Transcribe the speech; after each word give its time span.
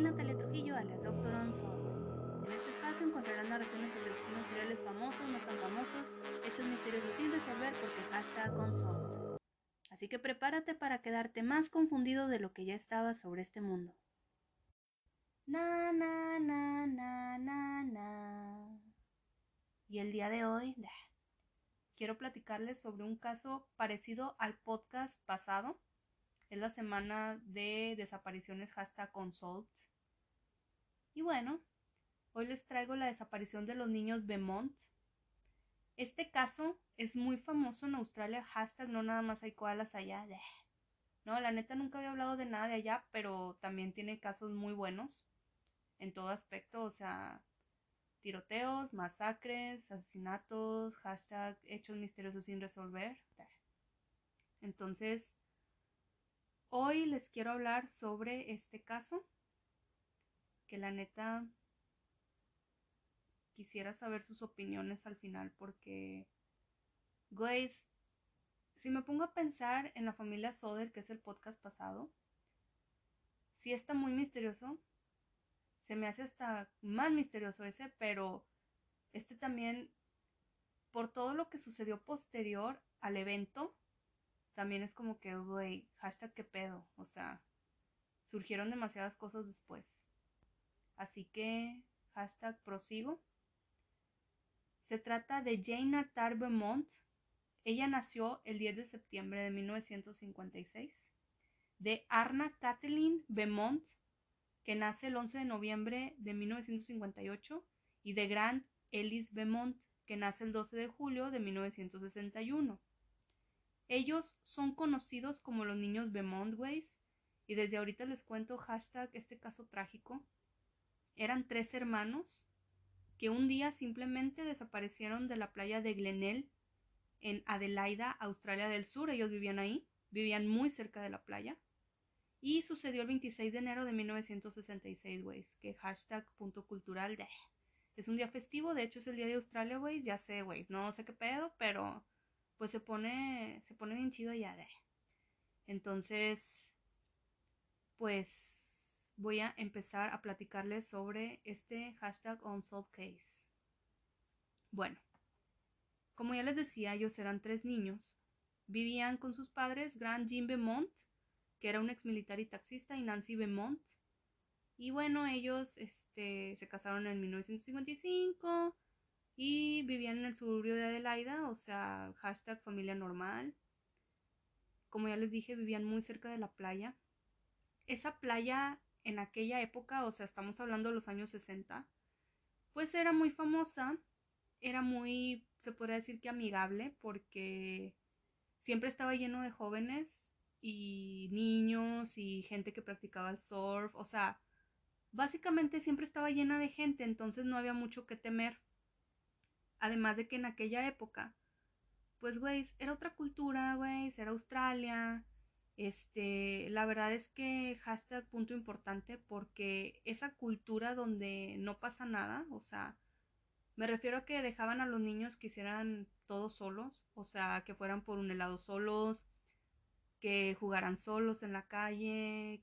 y 0.00 0.02
Natalia 0.02 0.34
Trujillo, 0.34 0.76
alias 0.76 1.02
Doctor 1.02 1.34
Unsolved. 1.34 2.46
En 2.46 2.52
este 2.52 2.70
espacio 2.70 3.06
encontrarán 3.06 3.50
narraciones 3.50 3.92
sobre 3.92 4.10
asesinos 4.10 4.46
seriales 4.46 4.80
famosos, 4.80 5.28
no 5.28 5.38
tan 5.40 5.56
famosos, 5.58 6.14
hechos 6.42 6.66
misteriosos 6.66 7.14
sin 7.16 7.30
resolver 7.30 7.74
porque 7.74 8.00
hashtag 8.10 8.58
Unsolved. 8.58 9.36
Así 9.90 10.08
que 10.08 10.18
prepárate 10.18 10.74
para 10.74 11.02
quedarte 11.02 11.42
más 11.42 11.68
confundido 11.68 12.28
de 12.28 12.38
lo 12.38 12.54
que 12.54 12.64
ya 12.64 12.74
estabas 12.74 13.20
sobre 13.20 13.42
este 13.42 13.60
mundo. 13.60 13.94
Na, 15.46 15.92
na, 15.92 16.38
na, 16.38 16.86
na, 16.86 17.38
na, 17.38 17.82
na. 17.84 18.80
Y 19.86 19.98
el 19.98 20.12
día 20.12 20.30
de 20.30 20.46
hoy 20.46 20.76
quiero 21.96 22.16
platicarles 22.16 22.80
sobre 22.80 23.04
un 23.04 23.16
caso 23.16 23.68
parecido 23.76 24.34
al 24.38 24.54
podcast 24.54 25.22
pasado. 25.26 25.78
Es 26.48 26.58
la 26.58 26.70
semana 26.70 27.38
de 27.44 27.96
desapariciones 27.98 28.72
hashtag 28.72 29.12
Consult. 29.12 29.68
Y 31.20 31.22
bueno, 31.22 31.60
hoy 32.32 32.46
les 32.46 32.64
traigo 32.64 32.96
la 32.96 33.04
desaparición 33.04 33.66
de 33.66 33.74
los 33.74 33.90
niños 33.90 34.24
Beaumont. 34.24 34.72
Este 35.98 36.30
caso 36.30 36.78
es 36.96 37.14
muy 37.14 37.36
famoso 37.36 37.84
en 37.84 37.94
Australia, 37.96 38.42
hashtag 38.42 38.88
no 38.88 39.02
nada 39.02 39.20
más 39.20 39.42
hay 39.42 39.52
koalas 39.52 39.94
allá. 39.94 40.24
No, 41.26 41.38
la 41.38 41.52
neta 41.52 41.74
nunca 41.74 41.98
había 41.98 42.12
hablado 42.12 42.38
de 42.38 42.46
nada 42.46 42.68
de 42.68 42.74
allá, 42.76 43.04
pero 43.10 43.58
también 43.60 43.92
tiene 43.92 44.18
casos 44.18 44.52
muy 44.52 44.72
buenos 44.72 45.22
en 45.98 46.14
todo 46.14 46.30
aspecto, 46.30 46.84
o 46.84 46.90
sea, 46.90 47.42
tiroteos, 48.22 48.94
masacres, 48.94 49.92
asesinatos, 49.92 50.96
hashtag 50.96 51.58
hechos 51.64 51.98
misteriosos 51.98 52.46
sin 52.46 52.62
resolver. 52.62 53.20
Entonces, 54.62 55.30
hoy 56.70 57.04
les 57.04 57.28
quiero 57.28 57.50
hablar 57.50 57.90
sobre 57.90 58.54
este 58.54 58.80
caso, 58.80 59.26
que 60.70 60.78
la 60.78 60.92
neta 60.92 61.44
quisiera 63.56 63.92
saber 63.92 64.22
sus 64.22 64.40
opiniones 64.40 65.04
al 65.04 65.16
final 65.16 65.50
porque, 65.58 66.28
guys, 67.30 67.84
si 68.76 68.88
me 68.88 69.02
pongo 69.02 69.24
a 69.24 69.34
pensar 69.34 69.90
en 69.96 70.04
la 70.04 70.12
familia 70.12 70.54
Soder, 70.54 70.92
que 70.92 71.00
es 71.00 71.10
el 71.10 71.18
podcast 71.18 71.60
pasado, 71.60 72.12
sí 73.56 73.72
está 73.72 73.94
muy 73.94 74.12
misterioso, 74.12 74.78
se 75.88 75.96
me 75.96 76.06
hace 76.06 76.22
hasta 76.22 76.70
más 76.82 77.10
misterioso 77.10 77.64
ese, 77.64 77.92
pero 77.98 78.46
este 79.12 79.34
también, 79.34 79.90
por 80.92 81.12
todo 81.12 81.34
lo 81.34 81.50
que 81.50 81.58
sucedió 81.58 82.00
posterior 82.00 82.80
al 83.00 83.16
evento, 83.16 83.76
también 84.54 84.84
es 84.84 84.94
como 84.94 85.18
que, 85.18 85.34
güey, 85.34 85.88
hashtag 85.96 86.32
qué 86.32 86.44
pedo, 86.44 86.86
o 86.94 87.06
sea, 87.06 87.42
surgieron 88.30 88.70
demasiadas 88.70 89.16
cosas 89.16 89.48
después. 89.48 89.84
Así 91.00 91.24
que, 91.32 91.82
hashtag 92.14 92.62
prosigo. 92.62 93.22
Se 94.88 94.98
trata 94.98 95.40
de 95.40 95.62
Jane 95.64 95.96
Arthur 95.96 96.36
Beaumont. 96.36 96.86
Ella 97.64 97.86
nació 97.86 98.42
el 98.44 98.58
10 98.58 98.76
de 98.76 98.84
septiembre 98.84 99.40
de 99.40 99.50
1956. 99.50 100.94
De 101.78 102.04
Arna 102.10 102.52
Kathleen 102.60 103.24
Beaumont 103.28 103.82
que 104.64 104.74
nace 104.74 105.06
el 105.06 105.16
11 105.16 105.38
de 105.38 105.44
noviembre 105.44 106.14
de 106.18 106.34
1958, 106.34 107.64
y 108.02 108.12
de 108.12 108.28
Grant 108.28 108.66
Ellis 108.90 109.32
Beaumont, 109.32 109.76
que 110.06 110.16
nace 110.16 110.44
el 110.44 110.52
12 110.52 110.76
de 110.76 110.88
julio 110.88 111.30
de 111.30 111.40
1961. 111.40 112.78
Ellos 113.88 114.36
son 114.42 114.74
conocidos 114.74 115.40
como 115.40 115.64
los 115.64 115.76
niños 115.76 116.12
Beaumont 116.12 116.58
Ways, 116.58 116.94
y 117.46 117.54
desde 117.54 117.78
ahorita 117.78 118.04
les 118.04 118.22
cuento 118.22 118.60
este 119.12 119.38
caso 119.38 119.66
trágico. 119.66 120.22
Eran 121.20 121.46
tres 121.46 121.74
hermanos 121.74 122.46
que 123.18 123.28
un 123.28 123.46
día 123.46 123.72
simplemente 123.72 124.42
desaparecieron 124.42 125.28
de 125.28 125.36
la 125.36 125.52
playa 125.52 125.82
de 125.82 125.92
Glenelg 125.92 126.46
en 127.20 127.42
Adelaida, 127.44 128.10
Australia 128.12 128.70
del 128.70 128.86
Sur. 128.86 129.10
Ellos 129.10 129.30
vivían 129.30 129.58
ahí, 129.58 129.86
vivían 130.08 130.48
muy 130.48 130.70
cerca 130.70 131.02
de 131.02 131.10
la 131.10 131.22
playa. 131.22 131.58
Y 132.40 132.62
sucedió 132.62 133.02
el 133.02 133.08
26 133.08 133.52
de 133.52 133.58
enero 133.58 133.84
de 133.84 133.92
1966, 133.92 135.22
güey. 135.22 135.46
Que 135.60 135.74
hashtag 135.74 136.26
punto 136.38 136.64
cultural 136.64 137.16
de... 137.16 137.28
Es 137.96 138.08
un 138.08 138.16
día 138.16 138.28
festivo, 138.28 138.72
de 138.72 138.84
hecho 138.84 139.00
es 139.00 139.06
el 139.06 139.16
día 139.16 139.26
de 139.26 139.34
Australia, 139.34 139.76
güey. 139.76 140.02
Ya 140.02 140.16
sé, 140.16 140.40
güey. 140.40 140.64
No 140.70 140.90
sé 140.94 141.04
qué 141.04 141.12
pedo, 141.12 141.52
pero 141.58 142.02
pues 142.56 142.70
se 142.70 142.80
pone, 142.80 143.62
se 143.66 143.74
pone 143.74 143.94
bien 143.94 144.10
chido 144.10 144.32
ya 144.32 144.56
de... 144.56 144.66
Entonces, 145.66 146.66
pues 147.98 148.49
voy 149.20 149.40
a 149.40 149.54
empezar 149.58 150.14
a 150.14 150.22
platicarles 150.22 150.86
sobre 150.88 151.40
este 151.44 151.92
hashtag 152.00 152.42
unsolved 152.44 152.90
case. 152.90 153.44
Bueno, 154.70 154.98
como 156.14 156.34
ya 156.34 156.42
les 156.42 156.56
decía, 156.56 156.94
ellos 156.94 157.18
eran 157.18 157.40
tres 157.40 157.64
niños. 157.64 158.16
Vivían 158.66 159.18
con 159.18 159.34
sus 159.34 159.50
padres, 159.50 159.98
Grand 159.98 160.28
Jim 160.28 160.46
Beaumont, 160.46 160.88
que 161.60 161.68
era 161.68 161.80
un 161.80 161.90
ex 161.90 162.04
militar 162.04 162.40
y 162.40 162.46
taxista, 162.46 162.96
y 162.96 163.02
Nancy 163.02 163.36
Beaumont. 163.36 163.78
Y 164.78 164.90
bueno, 164.90 165.26
ellos 165.26 165.76
este, 165.76 166.56
se 166.58 166.68
casaron 166.68 167.06
en 167.06 167.20
1955 167.20 168.74
y 169.36 169.82
vivían 169.82 170.18
en 170.18 170.24
el 170.24 170.36
suburbio 170.36 170.74
de 170.74 170.84
Adelaida, 170.84 171.46
o 171.50 171.56
sea, 171.56 172.14
hashtag 172.16 172.62
familia 172.62 172.94
normal. 172.94 173.54
Como 174.88 175.08
ya 175.08 175.16
les 175.16 175.30
dije, 175.30 175.56
vivían 175.56 175.84
muy 175.84 176.00
cerca 176.00 176.30
de 176.30 176.38
la 176.38 176.50
playa. 176.52 176.96
Esa 177.86 178.18
playa 178.18 178.80
en 179.04 179.18
aquella 179.18 179.60
época, 179.60 180.04
o 180.04 180.12
sea, 180.12 180.26
estamos 180.26 180.58
hablando 180.60 180.88
de 180.88 180.94
los 180.96 181.08
años 181.08 181.30
60, 181.30 181.86
pues 182.72 182.94
era 182.94 183.12
muy 183.12 183.30
famosa, 183.30 183.96
era 184.60 184.82
muy, 184.82 185.46
se 185.62 185.72
podría 185.72 185.96
decir 185.96 186.20
que 186.20 186.28
amigable, 186.28 186.96
porque 187.00 187.94
siempre 188.60 188.88
estaba 188.88 189.14
lleno 189.14 189.42
de 189.42 189.50
jóvenes 189.50 190.08
y 190.60 191.28
niños 191.32 192.16
y 192.16 192.42
gente 192.42 192.72
que 192.72 192.82
practicaba 192.82 193.30
el 193.30 193.38
surf, 193.38 193.94
o 193.94 194.04
sea, 194.04 194.40
básicamente 195.12 195.80
siempre 195.80 196.06
estaba 196.06 196.30
llena 196.30 196.58
de 196.58 196.68
gente, 196.68 197.04
entonces 197.04 197.44
no 197.44 197.56
había 197.56 197.72
mucho 197.72 198.06
que 198.06 198.16
temer. 198.16 198.58
Además 199.78 200.16
de 200.16 200.28
que 200.28 200.36
en 200.36 200.44
aquella 200.44 200.86
época, 200.86 201.34
pues, 202.18 202.38
güey, 202.38 202.70
era 202.78 202.92
otra 202.92 203.14
cultura, 203.14 203.74
güey, 203.76 204.12
era 204.16 204.30
Australia. 204.30 205.24
Este, 205.80 206.68
la 206.68 206.84
verdad 206.84 207.14
es 207.14 207.30
que 207.30 207.78
hashtag 207.84 208.26
punto 208.26 208.52
importante 208.52 209.16
porque 209.16 210.02
esa 210.04 210.28
cultura 210.34 210.94
donde 210.94 211.56
no 211.58 211.78
pasa 211.78 212.04
nada, 212.04 212.44
o 212.50 212.60
sea, 212.60 212.98
me 213.76 213.86
refiero 213.86 214.18
a 214.18 214.24
que 214.26 214.42
dejaban 214.42 214.82
a 214.82 214.86
los 214.86 215.00
niños 215.00 215.38
que 215.38 215.46
hicieran 215.46 216.06
todos 216.26 216.54
solos, 216.54 217.02
o 217.14 217.24
sea, 217.24 217.62
que 217.64 217.74
fueran 217.74 218.02
por 218.02 218.18
un 218.18 218.30
helado 218.30 218.58
solos, 218.58 219.24
que 220.20 220.54
jugaran 220.60 220.98
solos 220.98 221.42
en 221.42 221.54
la 221.54 221.62
calle. 221.62 222.62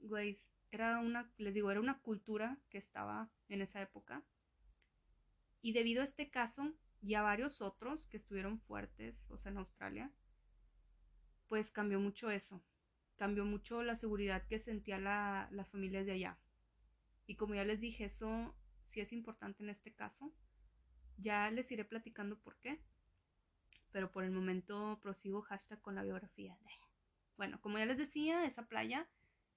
Güey, 0.00 0.40
era 0.70 1.00
una, 1.00 1.30
les 1.36 1.52
digo, 1.52 1.70
era 1.70 1.80
una 1.80 1.98
cultura 1.98 2.56
que 2.70 2.78
estaba 2.78 3.28
en 3.50 3.60
esa 3.60 3.82
época. 3.82 4.22
Y 5.60 5.74
debido 5.74 6.00
a 6.00 6.06
este 6.06 6.30
caso 6.30 6.72
y 7.02 7.12
a 7.12 7.20
varios 7.20 7.60
otros 7.60 8.06
que 8.06 8.16
estuvieron 8.16 8.58
fuertes, 8.58 9.22
o 9.28 9.36
sea, 9.36 9.52
en 9.52 9.58
Australia, 9.58 10.10
pues 11.52 11.70
cambió 11.70 12.00
mucho 12.00 12.30
eso. 12.30 12.64
Cambió 13.16 13.44
mucho 13.44 13.82
la 13.82 13.98
seguridad 13.98 14.42
que 14.46 14.58
sentía 14.58 14.98
la, 14.98 15.50
las 15.50 15.68
familias 15.68 16.06
de 16.06 16.12
allá. 16.12 16.38
Y 17.26 17.36
como 17.36 17.54
ya 17.54 17.62
les 17.62 17.78
dije, 17.78 18.06
eso 18.06 18.54
sí 18.90 19.02
es 19.02 19.12
importante 19.12 19.62
en 19.62 19.68
este 19.68 19.92
caso. 19.92 20.32
Ya 21.18 21.50
les 21.50 21.70
iré 21.70 21.84
platicando 21.84 22.38
por 22.38 22.56
qué 22.56 22.80
pero 23.90 24.10
por 24.10 24.24
el 24.24 24.30
momento 24.30 24.98
prosigo 25.02 25.42
hashtag 25.42 25.78
con 25.82 25.94
la 25.94 26.02
biografía. 26.02 26.56
Bueno, 27.36 27.60
como 27.60 27.76
ya 27.76 27.84
les 27.84 27.98
decía, 27.98 28.46
esa 28.46 28.66
playa 28.66 29.06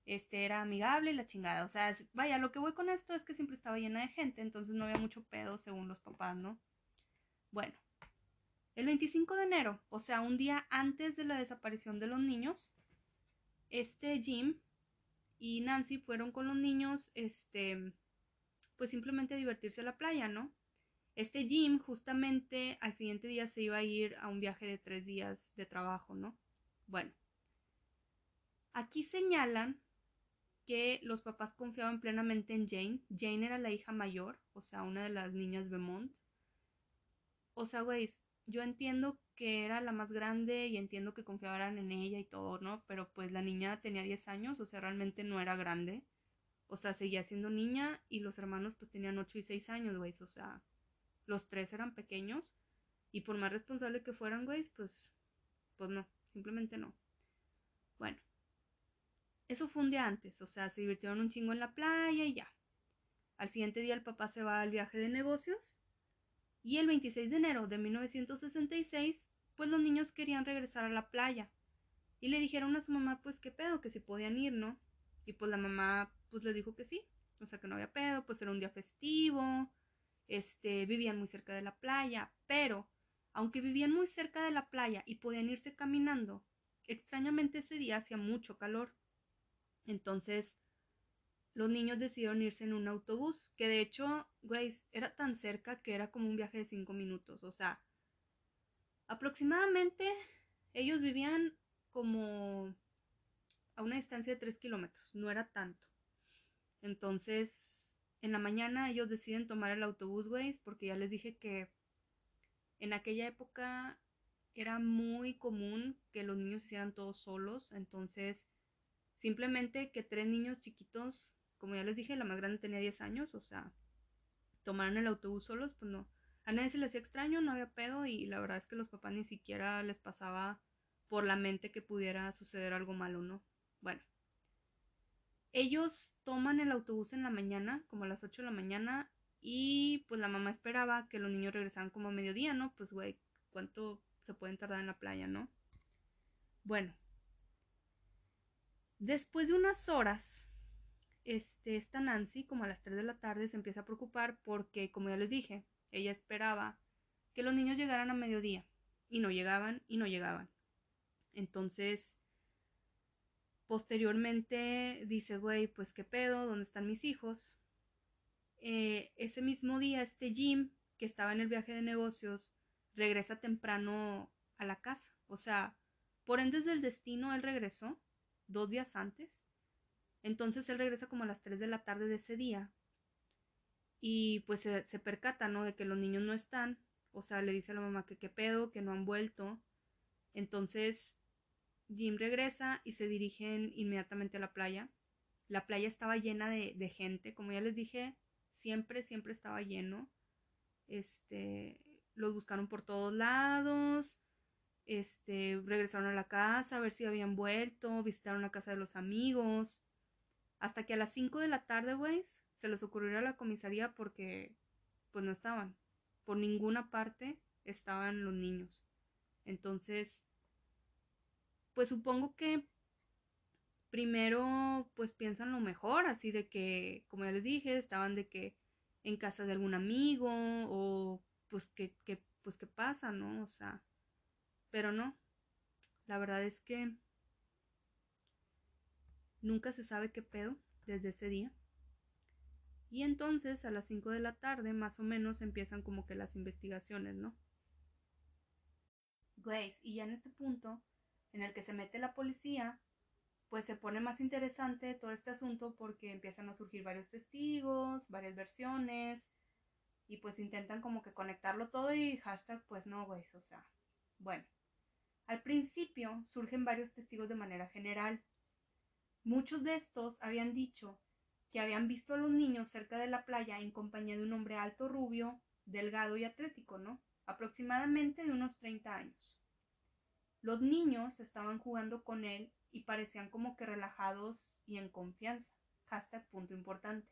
este, 0.06 0.44
era 0.44 0.62
amigable 0.62 1.12
y 1.12 1.16
la 1.16 1.28
chingada. 1.28 1.64
O 1.64 1.70
sea, 1.70 1.96
vaya, 2.12 2.38
lo 2.40 2.52
que 2.52 2.60
voy 2.60 2.74
con 2.74 2.90
esto 2.90 3.14
es 3.14 3.24
que 3.24 3.36
siempre 3.36 3.56
estaba 3.56 3.80
llena 3.80 4.02
de 4.02 4.10
gente, 4.10 4.42
entonces 4.42 4.76
no 4.76 4.84
había 4.84 4.98
mucho 4.98 5.24
pedo 5.24 5.58
según 5.58 5.88
los 5.88 6.00
papás, 6.00 6.36
¿no? 6.36 6.60
Bueno, 7.52 7.74
el 8.76 8.86
25 8.86 9.36
de 9.36 9.44
enero, 9.44 9.82
o 9.90 10.00
sea, 10.00 10.22
un 10.22 10.38
día 10.38 10.68
antes 10.70 11.16
de 11.16 11.24
la 11.24 11.40
desaparición 11.40 12.00
de 12.00 12.08
los 12.08 12.20
niños, 12.20 12.74
este 13.70 14.22
Jim 14.22 14.60
y 15.40 15.62
Nancy 15.62 15.98
fueron 15.98 16.32
con 16.32 16.48
los 16.48 16.58
niños, 16.58 17.12
este, 17.14 17.94
pues 18.76 18.90
simplemente 18.90 19.34
a 19.34 19.38
divertirse 19.38 19.82
a 19.82 19.86
la 19.86 19.98
playa, 19.98 20.28
¿no? 20.28 20.54
Este 21.16 21.48
Jim 21.48 21.80
justamente 21.80 22.78
al 22.82 22.94
siguiente 22.94 23.28
día 23.28 23.48
se 23.48 23.62
iba 23.62 23.78
a 23.78 23.84
ir 23.84 24.16
a 24.18 24.28
un 24.28 24.42
viaje 24.42 24.66
de 24.66 24.78
tres 24.78 25.06
días 25.06 25.54
de 25.56 25.66
trabajo, 25.66 26.14
¿no? 26.14 26.38
Bueno, 26.88 27.12
aquí 28.74 29.04
señalan 29.04 29.80
que 30.66 31.00
los 31.04 31.22
papás 31.22 31.54
confiaban 31.54 32.02
plenamente 32.02 32.54
en 32.54 32.68
Jane. 32.68 33.00
Jane 33.10 33.46
era 33.46 33.58
la 33.58 33.72
hija 33.72 33.94
mayor, 33.94 34.38
o 34.54 34.62
sea, 34.62 34.84
una 34.84 35.04
de 35.04 35.10
las 35.10 35.32
niñas 35.32 35.70
Beaumont. 35.70 36.12
O 37.54 37.66
sea, 37.66 37.82
güey, 37.82 38.14
yo 38.48 38.62
entiendo 38.62 39.18
que 39.36 39.66
era 39.66 39.82
la 39.82 39.92
más 39.92 40.12
grande 40.12 40.68
y 40.68 40.78
entiendo 40.78 41.14
que 41.14 41.24
confiaban 41.24 41.78
en 41.78 41.92
ella 41.92 42.20
y 42.20 42.26
todo, 42.26 42.60
¿no? 42.60 42.84
Pero 42.88 43.10
pues 43.14 43.32
la 43.32 43.42
niña 43.42 43.82
tenía 43.82 44.04
10 44.04 44.28
años, 44.28 44.60
o 44.60 44.66
sea, 44.66 44.82
realmente 44.82 45.24
no 45.24 45.42
era 45.42 45.56
grande. 45.56 46.04
O 46.68 46.78
sea, 46.78 46.94
seguía 46.94 47.24
siendo 47.24 47.50
niña 47.50 48.02
y 48.10 48.20
los 48.20 48.38
hermanos 48.38 48.76
pues 48.80 48.90
tenían 48.92 49.18
8 49.18 49.38
y 49.40 49.44
6 49.44 49.70
años, 49.70 49.98
güey. 49.98 50.16
O 50.20 50.28
sea, 50.28 50.62
los 51.26 51.48
tres 51.48 51.72
eran 51.74 51.94
pequeños 51.94 52.56
y 53.12 53.22
por 53.22 53.38
más 53.38 53.52
responsable 53.52 54.04
que 54.04 54.14
fueran, 54.14 54.46
güey, 54.46 54.64
pues, 54.76 55.08
pues 55.78 55.90
no, 55.90 56.08
simplemente 56.34 56.78
no. 56.78 56.94
Bueno, 57.98 58.18
eso 59.48 59.68
fue 59.68 59.84
un 59.84 59.92
día 59.92 60.06
antes, 60.06 60.42
o 60.42 60.48
sea, 60.48 60.70
se 60.70 60.82
divirtieron 60.82 61.20
un 61.20 61.30
chingo 61.30 61.54
en 61.54 61.60
la 61.60 61.74
playa 61.74 62.26
y 62.26 62.34
ya. 62.34 62.52
Al 63.38 63.50
siguiente 63.50 63.80
día 63.80 63.94
el 63.94 64.04
papá 64.04 64.30
se 64.30 64.44
va 64.44 64.62
al 64.62 64.72
viaje 64.72 64.98
de 64.98 65.10
negocios 65.10 65.76
y 66.66 66.80
el 66.80 66.88
26 66.88 67.30
de 67.30 67.38
enero 67.38 67.68
de 67.68 67.78
1966, 67.78 69.22
pues 69.56 69.70
los 69.70 69.80
niños 69.80 70.12
querían 70.12 70.46
regresar 70.46 70.84
a 70.84 70.90
la 70.90 71.12
playa 71.12 71.48
y 72.20 72.30
le 72.30 72.40
dijeron 72.40 72.76
a 72.76 72.82
su 72.82 72.92
mamá 72.92 73.20
pues 73.22 73.38
qué 73.40 73.52
pedo, 73.52 73.82
que 73.82 73.92
si 73.92 74.00
podían 74.00 74.36
ir, 74.36 74.52
¿no? 74.52 74.76
Y 75.28 75.34
pues 75.34 75.52
la 75.52 75.58
mamá 75.58 76.12
pues 76.32 76.44
le 76.44 76.54
dijo 76.54 76.74
que 76.76 76.84
sí, 76.84 77.02
o 77.40 77.46
sea 77.46 77.60
que 77.60 77.68
no 77.68 77.76
había 77.76 77.94
pedo, 77.94 78.26
pues 78.26 78.42
era 78.42 78.50
un 78.50 78.60
día 78.60 78.72
festivo, 78.72 79.72
este, 80.28 80.88
vivían 80.88 81.20
muy 81.20 81.28
cerca 81.28 81.54
de 81.54 81.62
la 81.62 81.76
playa, 81.76 82.32
pero 82.48 82.90
aunque 83.32 83.62
vivían 83.62 83.92
muy 83.92 84.08
cerca 84.08 84.44
de 84.44 84.52
la 84.52 84.68
playa 84.72 85.04
y 85.06 85.16
podían 85.16 85.50
irse 85.52 85.76
caminando, 85.76 86.44
extrañamente 86.88 87.60
ese 87.60 87.76
día 87.76 87.98
hacía 87.98 88.18
mucho 88.18 88.58
calor. 88.58 88.92
Entonces, 89.86 90.58
los 91.56 91.70
niños 91.70 92.00
decidieron 92.00 92.42
irse 92.42 92.66
en 92.66 92.74
un 92.74 92.88
autobús, 92.88 93.52
que 93.58 93.68
de 93.68 93.80
hecho, 93.80 94.28
güey, 94.44 94.74
era 94.92 95.16
tan 95.16 95.36
cerca 95.36 95.82
que 95.82 95.96
era 95.96 96.12
como 96.12 96.30
un 96.30 96.36
viaje 96.36 96.60
de 96.60 96.66
cinco 96.66 96.94
minutos, 96.94 97.44
o 97.44 97.52
sea, 97.52 97.82
aproximadamente 99.08 100.06
ellos 100.74 101.02
vivían 101.02 101.56
como 101.92 102.76
a 103.78 103.84
una 103.84 103.96
distancia 103.96 104.34
de 104.34 104.40
tres 104.40 104.58
kilómetros, 104.58 105.16
no 105.16 105.32
era 105.32 105.48
tanto. 105.48 105.82
Entonces, 106.82 107.88
en 108.22 108.34
la 108.34 108.40
mañana 108.40 108.92
ellos 108.92 109.10
deciden 109.10 109.48
tomar 109.48 109.72
el 109.72 109.84
autobús, 109.84 110.28
güey, 110.28 110.60
porque 110.64 110.88
ya 110.88 110.98
les 110.98 111.10
dije 111.10 111.38
que 111.38 111.70
en 112.80 112.92
aquella 112.92 113.28
época 113.28 113.98
era 114.56 114.80
muy 114.80 115.36
común 115.36 115.98
que 116.12 116.24
los 116.24 116.38
niños 116.38 116.66
hicieran 116.66 116.94
todos 116.94 117.18
solos, 117.18 117.72
entonces 117.72 118.46
simplemente 119.20 119.92
que 119.92 120.04
tres 120.04 120.28
niños 120.28 120.60
chiquitos, 120.60 121.26
como 121.58 121.76
ya 121.76 121.84
les 121.84 121.96
dije, 121.96 122.16
la 122.16 122.26
más 122.26 122.38
grande 122.38 122.58
tenía 122.58 122.80
10 122.80 123.02
años, 123.02 123.34
o 123.36 123.42
sea, 123.42 123.72
tomaron 124.64 124.98
el 124.98 125.08
autobús 125.08 125.46
solos, 125.46 125.74
pues 125.80 125.92
no, 125.92 126.08
a 126.46 126.52
nadie 126.52 126.72
se 126.72 126.78
les 126.78 126.90
hacía 126.90 127.02
extraño, 127.02 127.42
no 127.42 127.52
había 127.52 127.70
pedo 127.70 128.06
y 128.06 128.26
la 128.26 128.40
verdad 128.40 128.58
es 128.58 128.66
que 128.68 128.76
los 128.76 128.90
papás 128.90 129.14
ni 129.14 129.26
siquiera 129.26 129.82
les 129.84 129.98
pasaba 129.98 130.60
por 131.08 131.24
la 131.24 131.36
mente 131.36 131.72
que 131.72 131.82
pudiera 131.82 132.32
suceder 132.34 132.74
algo 132.74 132.94
malo, 132.94 133.22
¿no? 133.22 133.42
Bueno, 133.82 134.02
ellos 135.52 136.14
toman 136.24 136.60
el 136.60 136.72
autobús 136.72 137.14
en 137.14 137.24
la 137.24 137.30
mañana, 137.30 137.84
como 137.90 138.04
a 138.04 138.08
las 138.08 138.24
8 138.24 138.42
de 138.42 138.46
la 138.48 138.52
mañana, 138.52 139.10
y 139.42 140.06
pues 140.08 140.20
la 140.20 140.28
mamá 140.28 140.52
esperaba 140.52 141.08
que 141.08 141.20
los 141.20 141.32
niños 141.32 141.54
regresaran 141.54 141.90
como 141.90 142.10
a 142.10 142.12
mediodía, 142.12 142.54
¿no? 142.54 142.74
Pues, 142.76 142.92
güey, 142.92 143.18
¿cuánto 143.52 144.02
se 144.26 144.34
pueden 144.34 144.58
tardar 144.58 144.80
en 144.80 144.88
la 144.88 144.98
playa, 144.98 145.28
no? 145.28 145.48
Bueno, 146.64 146.94
después 149.00 149.48
de 149.48 149.54
unas 149.54 149.88
horas, 149.88 150.45
este, 151.26 151.76
esta 151.76 152.00
Nancy, 152.00 152.44
como 152.46 152.64
a 152.64 152.68
las 152.68 152.82
3 152.82 152.96
de 152.96 153.04
la 153.04 153.18
tarde, 153.18 153.48
se 153.48 153.58
empieza 153.58 153.82
a 153.82 153.86
preocupar 153.86 154.38
porque, 154.44 154.92
como 154.92 155.10
ya 155.10 155.18
les 155.18 155.30
dije, 155.30 155.66
ella 155.92 156.12
esperaba 156.12 156.78
que 157.34 157.44
los 157.44 157.54
niños 157.54 157.78
llegaran 157.78 158.10
a 158.10 158.14
mediodía, 158.14 158.66
y 159.10 159.20
no 159.20 159.30
llegaban, 159.30 159.82
y 159.88 159.98
no 159.98 160.08
llegaban. 160.08 160.50
Entonces, 161.34 162.16
Posteriormente 163.68 165.04
dice, 165.08 165.38
güey, 165.38 165.68
pues 165.68 165.92
qué 165.92 166.04
pedo, 166.04 166.46
¿dónde 166.46 166.66
están 166.66 166.86
mis 166.86 167.04
hijos? 167.04 167.52
Eh, 168.60 169.12
ese 169.16 169.42
mismo 169.42 169.80
día, 169.80 170.04
este 170.04 170.32
Jim, 170.32 170.70
que 170.98 171.06
estaba 171.06 171.34
en 171.34 171.42
el 171.42 171.48
viaje 171.48 171.74
de 171.74 171.82
negocios, 171.82 172.52
regresa 172.94 173.38
temprano 173.38 174.30
a 174.58 174.66
la 174.66 174.76
casa. 174.76 175.16
O 175.28 175.38
sea, 175.38 175.76
por 176.26 176.40
ende 176.40 176.62
del 176.62 176.82
destino, 176.82 177.34
él 177.34 177.42
regresó 177.42 177.98
dos 178.48 178.70
días 178.70 178.96
antes. 178.96 179.30
Entonces 180.26 180.68
él 180.70 180.80
regresa 180.80 181.06
como 181.06 181.24
a 181.24 181.28
las 181.28 181.44
3 181.44 181.60
de 181.60 181.68
la 181.68 181.84
tarde 181.84 182.08
de 182.08 182.16
ese 182.16 182.36
día. 182.36 182.72
Y 184.02 184.40
pues 184.48 184.62
se, 184.62 184.82
percata, 184.98 185.48
¿no? 185.48 185.64
De 185.64 185.76
que 185.76 185.86
los 185.86 186.00
niños 186.00 186.24
no 186.24 186.34
están. 186.34 186.80
O 187.12 187.22
sea, 187.22 187.44
le 187.44 187.52
dice 187.52 187.72
a 187.72 187.76
la 187.76 187.82
mamá 187.82 188.08
que 188.08 188.18
qué 188.18 188.28
pedo, 188.28 188.72
que 188.72 188.82
no 188.82 188.92
han 188.92 189.06
vuelto. 189.06 189.62
Entonces 190.34 191.14
Jim 191.90 192.18
regresa 192.18 192.82
y 192.84 192.94
se 192.94 193.08
dirigen 193.08 193.72
inmediatamente 193.76 194.38
a 194.38 194.40
la 194.40 194.52
playa. 194.52 194.90
La 195.48 195.68
playa 195.68 195.88
estaba 195.88 196.18
llena 196.18 196.50
de, 196.50 196.90
gente, 196.90 197.36
como 197.36 197.52
ya 197.52 197.62
les 197.62 197.76
dije, 197.76 198.18
siempre, 198.64 199.04
siempre 199.04 199.32
estaba 199.32 199.62
lleno. 199.62 200.10
Este, 200.88 201.80
los 202.16 202.34
buscaron 202.34 202.68
por 202.68 202.82
todos 202.82 203.14
lados. 203.14 204.18
Este, 204.88 205.62
regresaron 205.64 206.08
a 206.08 206.16
la 206.16 206.28
casa 206.28 206.78
a 206.78 206.80
ver 206.80 206.94
si 206.94 207.06
habían 207.06 207.36
vuelto, 207.36 208.02
visitaron 208.02 208.42
la 208.42 208.50
casa 208.50 208.72
de 208.72 208.78
los 208.78 208.96
amigos. 208.96 209.86
Hasta 210.66 210.84
que 210.84 210.96
a 210.96 210.98
las 210.98 211.14
5 211.14 211.38
de 211.38 211.48
la 211.48 211.64
tarde, 211.64 211.94
güey, 211.94 212.26
se 212.60 212.68
les 212.68 212.82
ocurrió 212.82 213.12
ir 213.12 213.18
a 213.18 213.22
la 213.22 213.36
comisaría 213.36 213.92
porque 213.92 214.52
pues 215.12 215.24
no 215.24 215.32
estaban. 215.32 215.76
Por 216.26 216.38
ninguna 216.38 216.90
parte 216.90 217.38
estaban 217.66 218.24
los 218.26 218.34
niños. 218.34 218.84
Entonces, 219.46 220.26
pues 221.76 221.90
supongo 221.90 222.36
que 222.36 222.68
primero 223.92 224.90
pues 224.96 225.14
piensan 225.14 225.52
lo 225.52 225.60
mejor, 225.60 226.08
así 226.08 226.32
de 226.32 226.48
que, 226.48 227.06
como 227.12 227.26
ya 227.26 227.32
les 227.32 227.44
dije, 227.44 227.78
estaban 227.78 228.16
de 228.16 228.28
que 228.28 228.56
en 229.04 229.18
casa 229.18 229.46
de 229.46 229.52
algún 229.52 229.76
amigo 229.76 230.32
o 230.32 231.22
pues 231.48 231.68
que, 231.68 231.94
que 232.04 232.24
pues 232.42 232.58
qué 232.58 232.66
pasa, 232.66 233.12
¿no? 233.12 233.44
O 233.44 233.48
sea, 233.48 233.84
pero 234.72 234.92
no, 234.92 235.16
la 236.08 236.18
verdad 236.18 236.44
es 236.44 236.60
que 236.62 236.92
nunca 239.46 239.72
se 239.74 239.84
sabe 239.84 240.12
qué 240.12 240.22
pedo 240.22 240.56
desde 240.86 241.10
ese 241.10 241.28
día. 241.28 241.52
Y 242.90 243.04
entonces 243.04 243.66
a 243.66 243.72
las 243.72 243.86
5 243.88 244.12
de 244.12 244.20
la 244.20 244.36
tarde 244.36 244.74
más 244.74 245.00
o 245.00 245.04
menos 245.04 245.42
empiezan 245.42 245.82
como 245.82 246.06
que 246.06 246.16
las 246.16 246.36
investigaciones, 246.36 247.16
¿no? 247.16 247.36
Grace, 249.38 249.78
y 249.82 249.96
ya 249.96 250.06
en 250.06 250.12
este 250.12 250.30
punto 250.30 250.82
en 251.34 251.42
el 251.42 251.54
que 251.54 251.64
se 251.64 251.74
mete 251.74 252.00
la 252.00 252.16
policía, 252.16 252.80
pues 253.50 253.66
se 253.66 253.76
pone 253.76 254.00
más 254.00 254.20
interesante 254.22 254.94
todo 254.96 255.12
este 255.12 255.32
asunto 255.32 255.76
porque 255.78 256.12
empiezan 256.12 256.50
a 256.50 256.56
surgir 256.56 256.84
varios 256.84 257.10
testigos, 257.10 258.08
varias 258.10 258.36
versiones, 258.36 259.22
y 260.08 260.18
pues 260.18 260.40
intentan 260.40 260.82
como 260.82 261.02
que 261.02 261.14
conectarlo 261.14 261.70
todo 261.70 261.94
y 261.94 262.18
hashtag 262.18 262.64
pues 262.68 262.86
no, 262.86 263.06
güey, 263.06 263.24
o 263.34 263.42
sea, 263.42 263.66
bueno. 264.20 264.46
Al 265.28 265.42
principio 265.42 266.24
surgen 266.34 266.66
varios 266.66 266.94
testigos 266.94 267.30
de 267.30 267.36
manera 267.36 267.68
general. 267.70 268.22
Muchos 269.26 269.64
de 269.64 269.74
estos 269.78 270.16
habían 270.22 270.54
dicho 270.54 271.00
que 271.52 271.60
habían 271.60 271.88
visto 271.88 272.14
a 272.14 272.18
los 272.18 272.30
niños 272.30 272.70
cerca 272.70 273.00
de 273.00 273.08
la 273.08 273.26
playa 273.26 273.60
en 273.60 273.72
compañía 273.72 274.16
de 274.16 274.22
un 274.22 274.32
hombre 274.34 274.56
alto, 274.56 274.88
rubio, 274.88 275.42
delgado 275.66 276.16
y 276.16 276.26
atlético, 276.26 276.78
¿no? 276.78 277.02
Aproximadamente 277.26 278.24
de 278.24 278.32
unos 278.32 278.56
30 278.58 278.96
años. 278.96 279.36
Los 280.42 280.62
niños 280.62 281.20
estaban 281.20 281.58
jugando 281.58 282.04
con 282.04 282.24
él 282.24 282.52
y 282.72 282.84
parecían 282.84 283.32
como 283.32 283.58
que 283.58 283.66
relajados 283.66 284.38
y 284.68 284.78
en 284.78 284.90
confianza. 284.90 285.50
Hashtag 285.86 286.24
punto 286.28 286.54
importante. 286.54 287.08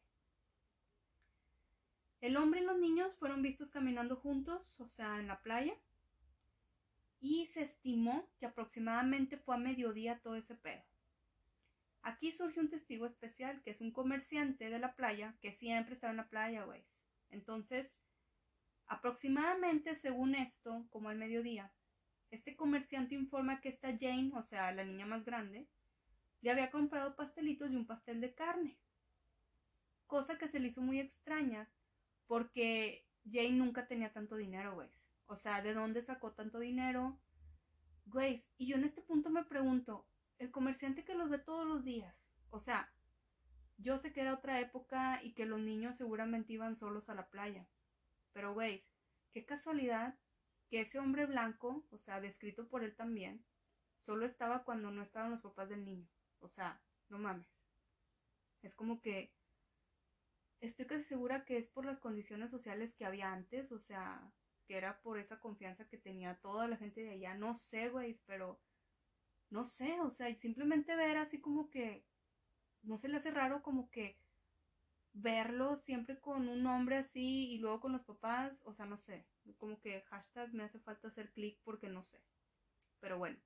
El 2.21 2.37
hombre 2.37 2.61
y 2.61 2.63
los 2.63 2.77
niños 2.77 3.15
fueron 3.15 3.41
vistos 3.41 3.71
caminando 3.71 4.17
juntos, 4.17 4.79
o 4.79 4.87
sea, 4.87 5.19
en 5.19 5.27
la 5.27 5.41
playa, 5.41 5.73
y 7.19 7.47
se 7.47 7.63
estimó 7.63 8.29
que 8.37 8.45
aproximadamente 8.45 9.37
fue 9.37 9.55
a 9.55 9.57
mediodía 9.57 10.19
todo 10.19 10.35
ese 10.35 10.53
pedo. 10.53 10.92
Aquí 12.03 12.33
surge 12.33 12.59
un 12.59 12.69
testigo 12.69 13.05
especial, 13.05 13.61
que 13.63 13.71
es 13.71 13.81
un 13.81 13.91
comerciante 13.91 14.69
de 14.69 14.77
la 14.77 14.95
playa, 14.95 15.35
que 15.41 15.53
siempre 15.53 15.95
está 15.95 16.09
en 16.09 16.17
la 16.17 16.27
playa, 16.27 16.63
güey. 16.63 16.83
Entonces, 17.29 17.89
aproximadamente 18.87 19.95
según 19.95 20.35
esto, 20.35 20.85
como 20.89 21.09
al 21.09 21.17
mediodía, 21.17 21.71
este 22.29 22.55
comerciante 22.55 23.15
informa 23.15 23.61
que 23.61 23.69
esta 23.69 23.97
Jane, 23.97 24.31
o 24.35 24.43
sea, 24.43 24.71
la 24.73 24.83
niña 24.83 25.05
más 25.05 25.23
grande, 25.23 25.67
le 26.41 26.51
había 26.51 26.71
comprado 26.71 27.15
pastelitos 27.15 27.71
y 27.71 27.75
un 27.77 27.87
pastel 27.87 28.19
de 28.19 28.33
carne. 28.33 28.77
Cosa 30.05 30.37
que 30.37 30.49
se 30.49 30.59
le 30.59 30.67
hizo 30.67 30.81
muy 30.81 30.99
extraña 30.99 31.69
porque 32.27 33.05
Jane 33.31 33.51
nunca 33.51 33.87
tenía 33.87 34.11
tanto 34.11 34.35
dinero, 34.35 34.73
güey. 34.73 34.89
O 35.27 35.37
sea, 35.37 35.61
¿de 35.61 35.73
dónde 35.73 36.03
sacó 36.03 36.33
tanto 36.33 36.59
dinero? 36.59 37.17
Güey, 38.07 38.43
y 38.57 38.67
yo 38.67 38.75
en 38.75 38.83
este 38.83 39.01
punto 39.01 39.29
me 39.29 39.45
pregunto, 39.45 40.05
el 40.43 40.51
comerciante 40.51 41.03
que 41.03 41.15
los 41.15 41.29
ve 41.29 41.39
todos 41.39 41.65
los 41.65 41.83
días, 41.83 42.15
o 42.49 42.59
sea, 42.59 42.91
yo 43.77 43.97
sé 43.97 44.13
que 44.13 44.21
era 44.21 44.33
otra 44.33 44.59
época 44.59 45.21
y 45.23 45.33
que 45.33 45.45
los 45.45 45.59
niños 45.59 45.97
seguramente 45.97 46.53
iban 46.53 46.77
solos 46.77 47.09
a 47.09 47.15
la 47.15 47.27
playa, 47.27 47.67
pero 48.33 48.53
güey, 48.53 48.85
qué 49.33 49.45
casualidad 49.45 50.15
que 50.69 50.81
ese 50.81 50.99
hombre 50.99 51.25
blanco, 51.25 51.85
o 51.91 51.97
sea, 51.97 52.19
descrito 52.19 52.67
por 52.67 52.83
él 52.83 52.95
también, 52.95 53.43
solo 53.97 54.25
estaba 54.25 54.63
cuando 54.63 54.91
no 54.91 55.01
estaban 55.01 55.31
los 55.31 55.41
papás 55.41 55.69
del 55.69 55.85
niño. 55.85 56.07
O 56.39 56.49
sea, 56.49 56.81
no 57.09 57.19
mames. 57.19 57.47
Es 58.61 58.75
como 58.75 59.01
que 59.01 59.31
estoy 60.61 60.85
casi 60.85 61.03
segura 61.03 61.45
que 61.45 61.57
es 61.57 61.67
por 61.67 61.85
las 61.85 61.99
condiciones 61.99 62.51
sociales 62.51 62.95
que 62.95 63.05
había 63.05 63.31
antes, 63.31 63.71
o 63.71 63.79
sea, 63.79 64.31
que 64.65 64.77
era 64.77 64.99
por 65.01 65.19
esa 65.19 65.39
confianza 65.39 65.87
que 65.87 65.97
tenía 65.97 66.39
toda 66.41 66.67
la 66.67 66.77
gente 66.77 67.01
de 67.01 67.11
allá, 67.11 67.35
no 67.35 67.55
sé, 67.55 67.89
güey, 67.89 68.19
pero 68.25 68.59
no 69.49 69.65
sé, 69.65 69.99
o 70.01 70.11
sea, 70.11 70.33
simplemente 70.35 70.95
ver 70.95 71.17
así 71.17 71.39
como 71.39 71.69
que, 71.69 72.05
no 72.83 72.97
se 72.97 73.07
le 73.07 73.17
hace 73.17 73.31
raro 73.31 73.63
como 73.63 73.89
que 73.89 74.17
verlo 75.13 75.77
siempre 75.77 76.19
con 76.19 76.49
un 76.49 76.63
nombre 76.63 76.97
así 76.97 77.51
y 77.51 77.57
luego 77.59 77.79
con 77.79 77.93
los 77.93 78.03
papás, 78.03 78.51
o 78.63 78.73
sea, 78.73 78.85
no 78.85 78.97
sé, 78.97 79.25
como 79.57 79.79
que 79.79 80.01
hashtag 80.01 80.53
me 80.53 80.63
hace 80.63 80.79
falta 80.79 81.07
hacer 81.07 81.31
clic 81.31 81.59
porque 81.63 81.87
no 81.87 82.03
sé, 82.03 82.19
pero 82.99 83.17
bueno. 83.17 83.37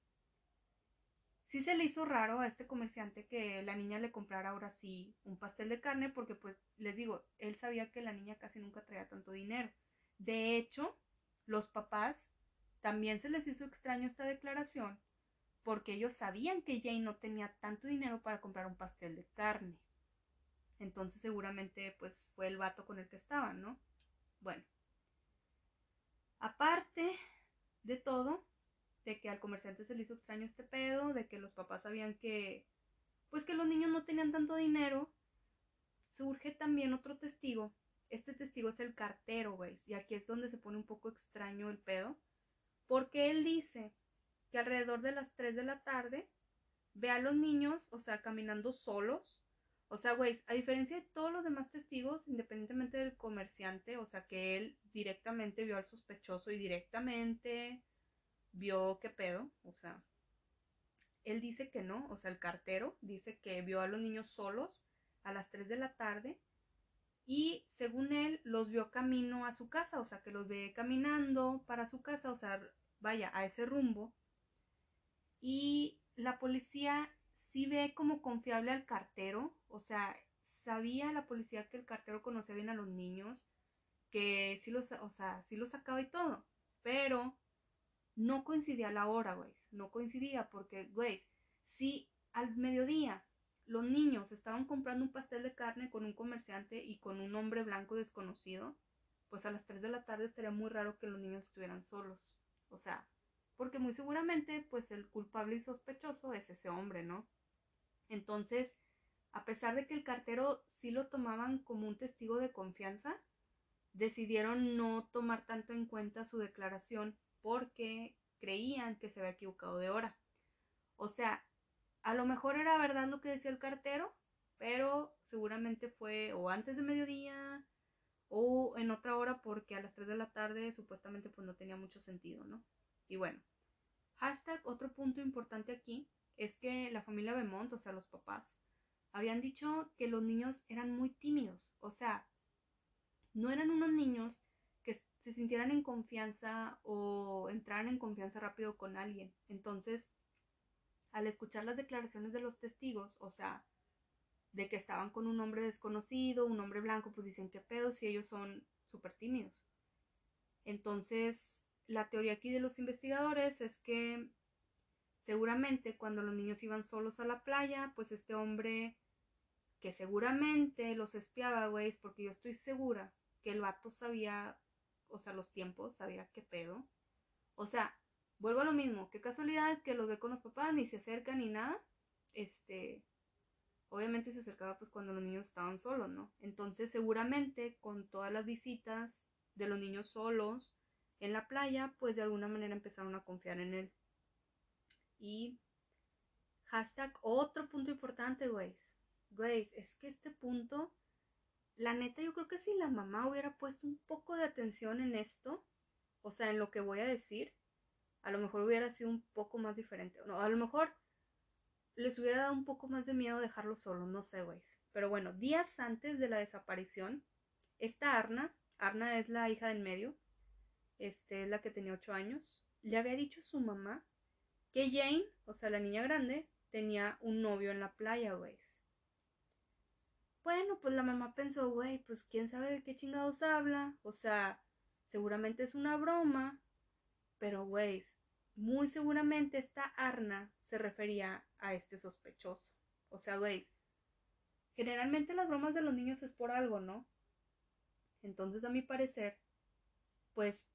Sí 1.50 1.64
se 1.64 1.76
le 1.76 1.86
hizo 1.86 2.04
raro 2.04 2.42
a 2.42 2.48
este 2.48 2.68
comerciante 2.68 3.26
que 3.26 3.62
la 3.64 3.76
niña 3.76 4.00
le 4.00 4.12
comprara 4.12 4.50
ahora 4.50 4.70
sí 4.82 5.16
un 5.24 5.38
pastel 5.38 5.70
de 5.70 5.80
carne 5.80 6.10
porque 6.10 6.36
pues 6.36 6.58
les 6.78 6.96
digo, 6.96 7.26
él 7.38 7.56
sabía 7.56 7.90
que 7.90 8.02
la 8.02 8.12
niña 8.12 8.36
casi 8.36 8.60
nunca 8.60 8.84
traía 8.84 9.08
tanto 9.08 9.32
dinero. 9.32 9.72
De 10.18 10.58
hecho, 10.58 10.98
los 11.46 11.70
papás 11.70 12.18
también 12.82 13.20
se 13.20 13.30
les 13.30 13.48
hizo 13.48 13.64
extraño 13.64 14.08
esta 14.08 14.26
declaración 14.26 15.00
porque 15.68 15.96
ellos 15.96 16.16
sabían 16.16 16.62
que 16.62 16.80
Jane 16.80 17.02
no 17.02 17.18
tenía 17.18 17.54
tanto 17.60 17.90
dinero 17.90 18.22
para 18.22 18.40
comprar 18.40 18.68
un 18.68 18.78
pastel 18.78 19.18
de 19.18 19.26
carne. 19.36 19.76
Entonces 20.80 21.22
seguramente 21.22 21.94
pues 22.00 22.32
fue 22.38 22.48
el 22.48 22.56
vato 22.56 22.86
con 22.86 23.00
el 23.00 23.10
que 23.10 23.18
estaban, 23.18 23.62
¿no? 23.62 23.78
Bueno. 24.40 24.64
Aparte 26.40 27.20
de 27.84 27.98
todo, 27.98 28.46
de 29.04 29.20
que 29.20 29.28
al 29.28 29.42
comerciante 29.42 29.84
se 29.84 29.94
le 29.94 30.04
hizo 30.04 30.14
extraño 30.14 30.46
este 30.46 30.64
pedo, 30.64 31.12
de 31.12 31.28
que 31.28 31.38
los 31.38 31.52
papás 31.52 31.84
sabían 31.84 32.14
que, 32.14 32.64
pues 33.30 33.44
que 33.44 33.54
los 33.54 33.68
niños 33.68 33.92
no 33.92 34.06
tenían 34.06 34.32
tanto 34.32 34.56
dinero, 34.56 35.12
surge 36.16 36.52
también 36.52 36.94
otro 36.94 37.18
testigo. 37.18 37.74
Este 38.10 38.34
testigo 38.34 38.70
es 38.70 38.80
el 38.80 38.96
cartero, 38.96 39.58
güey, 39.58 39.82
y 39.86 39.96
aquí 39.96 40.16
es 40.16 40.26
donde 40.28 40.50
se 40.50 40.58
pone 40.58 40.78
un 40.78 40.86
poco 40.86 41.10
extraño 41.10 41.70
el 41.70 41.78
pedo, 41.78 42.16
porque 42.88 43.32
él 43.32 43.44
dice 43.44 43.92
que 44.52 44.58
alrededor 44.58 45.02
de 45.02 45.12
las 45.12 45.34
3 45.36 45.56
de 45.56 45.64
la 45.64 45.80
tarde 45.84 46.30
ve 46.94 47.10
a 47.10 47.20
los 47.20 47.36
niños, 47.36 47.88
o 47.92 48.00
sea, 48.00 48.22
caminando 48.22 48.74
solos, 48.74 49.42
o 49.90 49.98
sea, 49.98 50.14
güey, 50.14 50.44
a 50.48 50.54
diferencia 50.54 50.98
de 50.98 51.08
todos 51.14 51.32
los 51.32 51.44
demás 51.44 51.72
testigos, 51.72 52.28
independientemente 52.28 52.98
del 52.98 53.16
comerciante, 53.16 53.98
o 53.98 54.06
sea, 54.06 54.26
que 54.26 54.58
él 54.58 54.78
directamente 54.92 55.64
vio 55.64 55.78
al 55.78 55.86
sospechoso 55.86 56.52
y 56.52 56.58
directamente 56.58 57.82
vio 58.52 59.00
qué 59.00 59.10
pedo, 59.10 59.50
o 59.64 59.72
sea, 59.74 60.02
él 61.24 61.42
dice 61.42 61.70
que 61.70 61.84
no, 61.84 62.08
o 62.10 62.18
sea, 62.18 62.32
el 62.32 62.40
cartero 62.40 62.98
dice 63.02 63.38
que 63.40 63.62
vio 63.62 63.82
a 63.82 63.88
los 63.88 64.00
niños 64.00 64.30
solos 64.32 64.84
a 65.24 65.34
las 65.34 65.50
3 65.52 65.68
de 65.68 65.78
la 65.78 65.94
tarde 65.94 66.40
y 67.26 67.66
según 67.78 68.14
él 68.14 68.40
los 68.44 68.72
vio 68.72 68.90
camino 68.90 69.46
a 69.46 69.54
su 69.54 69.70
casa, 69.70 70.00
o 70.00 70.06
sea, 70.06 70.22
que 70.22 70.32
los 70.32 70.48
ve 70.48 70.72
caminando 70.74 71.64
para 71.68 71.86
su 71.86 72.02
casa, 72.02 72.32
o 72.32 72.38
sea, 72.38 72.62
vaya, 73.00 73.30
a 73.34 73.46
ese 73.46 73.66
rumbo. 73.66 74.14
Y 75.40 76.00
la 76.16 76.40
policía 76.40 77.10
sí 77.52 77.66
ve 77.66 77.94
como 77.96 78.22
confiable 78.22 78.72
al 78.72 78.86
cartero, 78.86 79.54
o 79.68 79.80
sea, 79.80 80.16
sabía 80.64 81.12
la 81.14 81.26
policía 81.26 81.68
que 81.70 81.78
el 81.78 81.86
cartero 81.86 82.22
conocía 82.22 82.56
bien 82.56 82.70
a 82.70 82.76
los 82.76 82.88
niños, 82.88 83.46
que 84.10 84.60
sí 84.64 84.72
los, 84.72 84.92
o 84.92 85.10
sea, 85.10 85.44
sí 85.44 85.56
los 85.56 85.72
sacaba 85.72 86.02
y 86.02 86.10
todo, 86.10 86.46
pero 86.82 87.38
no 88.16 88.44
coincidía 88.44 88.92
la 88.92 89.08
hora, 89.08 89.36
güey. 89.36 89.54
No 89.72 89.90
coincidía 89.90 90.50
porque, 90.50 90.86
güey, 90.86 91.24
si 91.66 92.10
al 92.34 92.56
mediodía 92.58 93.24
los 93.66 93.84
niños 93.84 94.32
estaban 94.32 94.66
comprando 94.66 95.04
un 95.04 95.12
pastel 95.12 95.44
de 95.44 95.54
carne 95.54 95.90
con 95.90 96.06
un 96.06 96.14
comerciante 96.14 96.84
y 96.84 96.98
con 96.98 97.20
un 97.20 97.36
hombre 97.36 97.64
blanco 97.64 97.96
desconocido, 97.96 98.76
pues 99.30 99.46
a 99.46 99.52
las 99.52 99.66
3 99.66 99.82
de 99.82 99.90
la 99.90 100.06
tarde 100.06 100.26
estaría 100.26 100.52
muy 100.52 100.70
raro 100.70 100.98
que 100.98 101.08
los 101.08 101.20
niños 101.20 101.44
estuvieran 101.44 101.84
solos. 101.84 102.32
O 102.70 102.78
sea, 102.78 103.06
porque 103.58 103.80
muy 103.80 103.94
seguramente, 103.94 104.66
pues 104.70 104.90
el 104.92 105.08
culpable 105.10 105.56
y 105.56 105.62
sospechoso 105.62 106.34
es 106.34 106.50
ese 106.50 106.70
hombre, 106.70 107.04
¿no? 107.04 107.28
Entonces, 108.08 108.72
a 109.32 109.44
pesar 109.44 109.76
de 109.76 109.88
que 109.88 109.94
el 109.94 110.04
cartero 110.04 110.64
sí 110.70 110.92
lo 110.92 111.08
tomaban 111.08 111.60
como 111.60 111.88
un 111.88 111.98
testigo 111.98 112.38
de 112.38 112.52
confianza, 112.52 113.22
decidieron 113.94 114.78
no 114.78 115.10
tomar 115.12 115.46
tanto 115.46 115.74
en 115.74 115.86
cuenta 115.86 116.26
su 116.26 116.38
declaración 116.38 117.18
porque 117.42 118.16
creían 118.40 118.98
que 118.98 119.10
se 119.10 119.20
había 119.20 119.32
equivocado 119.32 119.78
de 119.78 119.90
hora. 119.90 120.18
O 120.96 121.10
sea, 121.10 121.44
a 122.04 122.14
lo 122.14 122.26
mejor 122.26 122.58
era 122.58 122.78
verdad 122.78 123.08
lo 123.08 123.22
que 123.22 123.30
decía 123.30 123.52
el 123.52 123.60
cartero, 123.60 124.16
pero 124.58 125.18
seguramente 125.30 125.90
fue 125.90 126.34
o 126.34 126.50
antes 126.50 126.76
de 126.78 126.84
mediodía 126.84 127.66
o 128.30 128.78
en 128.78 128.92
otra 128.92 129.18
hora 129.18 129.42
porque 129.42 129.76
a 129.76 129.82
las 129.82 129.94
3 129.94 130.08
de 130.08 130.16
la 130.16 130.32
tarde 130.32 130.72
supuestamente 130.74 131.30
pues 131.30 131.46
no 131.46 131.56
tenía 131.56 131.78
mucho 131.78 132.00
sentido, 132.00 132.44
¿no? 132.44 132.64
Y 133.08 133.16
bueno, 133.16 133.40
hashtag 134.18 134.60
otro 134.66 134.94
punto 134.94 135.22
importante 135.22 135.72
aquí 135.72 136.08
es 136.38 136.56
que 136.58 136.92
la 136.92 137.02
familia 137.02 137.34
Bemont, 137.34 137.72
o 137.74 137.80
sea, 137.80 137.92
los 137.92 138.08
papás, 138.08 138.46
habían 139.12 139.42
dicho 139.42 139.92
que 139.98 140.08
los 140.08 140.22
niños 140.22 140.62
eran 140.68 140.92
muy 140.92 141.12
tímidos, 141.12 141.72
o 141.80 141.92
sea, 141.92 142.28
no 143.34 143.52
eran 143.52 143.70
unos 143.70 143.92
niños 143.92 144.42
se 145.28 145.34
sintieran 145.34 145.72
en 145.72 145.84
confianza 145.84 146.80
o 146.84 147.50
entraran 147.50 147.90
en 147.90 148.00
confianza 148.00 148.40
rápido 148.40 148.78
con 148.78 148.96
alguien. 148.96 149.34
Entonces, 149.50 150.10
al 151.12 151.28
escuchar 151.28 151.66
las 151.66 151.76
declaraciones 151.76 152.32
de 152.32 152.40
los 152.40 152.58
testigos, 152.60 153.18
o 153.20 153.30
sea, 153.30 153.66
de 154.54 154.70
que 154.70 154.78
estaban 154.78 155.10
con 155.10 155.28
un 155.28 155.42
hombre 155.42 155.64
desconocido, 155.64 156.46
un 156.46 156.62
hombre 156.62 156.80
blanco, 156.80 157.12
pues 157.12 157.26
dicen 157.26 157.50
qué 157.50 157.60
pedo 157.60 157.92
si 157.92 158.08
ellos 158.08 158.26
son 158.26 158.66
súper 158.90 159.16
tímidos. 159.16 159.66
Entonces, 160.64 161.57
la 161.88 162.10
teoría 162.10 162.34
aquí 162.34 162.52
de 162.52 162.60
los 162.60 162.78
investigadores 162.80 163.60
es 163.62 163.80
que 163.80 164.30
seguramente 165.26 165.98
cuando 165.98 166.22
los 166.22 166.36
niños 166.36 166.64
iban 166.64 166.84
solos 166.86 167.20
a 167.20 167.26
la 167.26 167.44
playa, 167.44 167.92
pues 167.96 168.12
este 168.12 168.34
hombre 168.34 168.98
que 169.82 169.94
seguramente 169.94 170.96
los 170.96 171.16
espiaba, 171.16 171.68
güey, 171.68 171.98
porque 172.02 172.24
yo 172.24 172.32
estoy 172.32 172.56
segura 172.56 173.14
que 173.44 173.52
el 173.52 173.62
vato 173.62 173.92
sabía 173.92 174.58
o 175.10 175.20
sea, 175.20 175.34
los 175.34 175.52
tiempos, 175.52 175.96
sabía 175.96 176.30
qué 176.34 176.42
pedo. 176.42 176.88
O 177.56 177.66
sea, 177.66 177.98
vuelvo 178.40 178.62
a 178.62 178.66
lo 178.66 178.74
mismo, 178.74 179.10
qué 179.10 179.22
casualidad 179.22 179.82
que 179.82 179.94
los 179.94 180.08
ve 180.08 180.20
con 180.20 180.32
los 180.32 180.42
papás, 180.42 180.74
ni 180.74 180.88
se 180.88 180.98
acerca 180.98 181.36
ni 181.36 181.50
nada. 181.50 181.82
Este, 182.34 183.04
obviamente 183.90 184.32
se 184.32 184.40
acercaba 184.40 184.78
pues 184.78 184.90
cuando 184.90 185.14
los 185.14 185.24
niños 185.24 185.48
estaban 185.48 185.80
solos, 185.80 186.10
¿no? 186.10 186.32
Entonces 186.40 186.92
seguramente 186.92 187.78
con 187.80 188.08
todas 188.10 188.32
las 188.32 188.46
visitas 188.46 189.12
de 189.56 189.68
los 189.68 189.80
niños 189.80 190.12
solos 190.12 190.77
en 191.20 191.34
la 191.34 191.48
playa, 191.48 191.96
pues 192.00 192.16
de 192.16 192.22
alguna 192.22 192.48
manera 192.48 192.74
empezaron 192.74 193.16
a 193.16 193.24
confiar 193.24 193.60
en 193.60 193.74
él. 193.74 193.92
Y 195.20 195.60
hashtag 196.66 197.14
otro 197.22 197.68
punto 197.70 197.92
importante, 197.92 198.48
güey. 198.48 198.78
Güey, 199.32 199.70
es 199.74 199.96
que 199.96 200.08
este 200.08 200.32
punto 200.32 200.94
la 201.78 201.94
neta, 201.94 202.24
yo 202.24 202.34
creo 202.34 202.48
que 202.48 202.58
si 202.58 202.74
la 202.74 202.90
mamá 202.90 203.28
hubiera 203.28 203.56
puesto 203.56 203.86
un 203.86 204.00
poco 204.08 204.36
de 204.36 204.44
atención 204.44 205.00
en 205.00 205.16
esto, 205.16 205.64
o 206.24 206.32
sea, 206.32 206.50
en 206.50 206.58
lo 206.58 206.72
que 206.72 206.80
voy 206.80 207.00
a 207.00 207.06
decir, 207.06 207.54
a 208.24 208.32
lo 208.32 208.40
mejor 208.40 208.64
hubiera 208.64 208.92
sido 208.92 209.12
un 209.12 209.22
poco 209.34 209.60
más 209.60 209.76
diferente. 209.76 210.20
No, 210.26 210.42
a 210.42 210.50
lo 210.50 210.58
mejor 210.58 210.92
les 211.96 212.18
hubiera 212.18 212.42
dado 212.42 212.54
un 212.54 212.66
poco 212.66 212.88
más 212.88 213.06
de 213.06 213.14
miedo 213.14 213.40
dejarlo 213.40 213.76
solo, 213.76 214.08
no 214.08 214.24
sé, 214.24 214.42
güey. 214.42 214.60
Pero 214.92 215.10
bueno, 215.10 215.34
días 215.34 215.80
antes 215.80 216.18
de 216.18 216.28
la 216.28 216.40
desaparición, 216.40 217.24
esta 217.78 218.18
Arna, 218.18 218.52
Arna 218.80 219.20
es 219.20 219.30
la 219.30 219.48
hija 219.50 219.68
del 219.68 219.80
medio, 219.80 220.18
este 221.00 221.44
es 221.44 221.50
la 221.50 221.62
que 221.62 221.72
tenía 221.72 221.94
ocho 221.94 222.14
años, 222.14 222.62
le 222.82 222.98
había 222.98 223.16
dicho 223.16 223.42
a 223.42 223.44
su 223.44 223.60
mamá 223.60 224.04
que 224.72 224.92
Jane, 224.92 225.26
o 225.46 225.54
sea, 225.54 225.70
la 225.70 225.80
niña 225.80 226.04
grande, 226.04 226.48
tenía 226.72 227.18
un 227.22 227.42
novio 227.42 227.72
en 227.72 227.80
la 227.80 227.94
playa, 227.94 228.34
güey. 228.34 228.60
Bueno, 230.44 230.80
pues 230.80 230.94
la 230.94 231.04
mamá 231.04 231.34
pensó, 231.36 231.70
güey, 231.70 232.00
pues 232.04 232.24
quién 232.26 232.50
sabe 232.50 232.72
de 232.72 232.84
qué 232.84 232.96
chingados 232.96 233.42
habla. 233.42 233.94
O 234.02 234.14
sea, 234.14 234.62
seguramente 235.12 235.64
es 235.64 235.76
una 235.76 235.98
broma. 235.98 236.58
Pero, 237.38 237.66
güey, 237.66 238.06
muy 238.56 238.88
seguramente 238.88 239.58
esta 239.58 239.84
Arna 239.98 240.52
se 240.70 240.78
refería 240.78 241.46
a 241.60 241.74
este 241.74 241.98
sospechoso. 241.98 242.64
O 243.10 243.20
sea, 243.20 243.38
güey, 243.38 243.68
generalmente 244.76 245.34
las 245.34 245.50
bromas 245.50 245.74
de 245.74 245.82
los 245.82 245.94
niños 245.94 246.24
es 246.24 246.32
por 246.32 246.52
algo, 246.52 246.80
¿no? 246.80 247.06
Entonces, 248.24 248.64
a 248.64 248.70
mi 248.70 248.82
parecer, 248.82 249.38
pues 250.34 250.66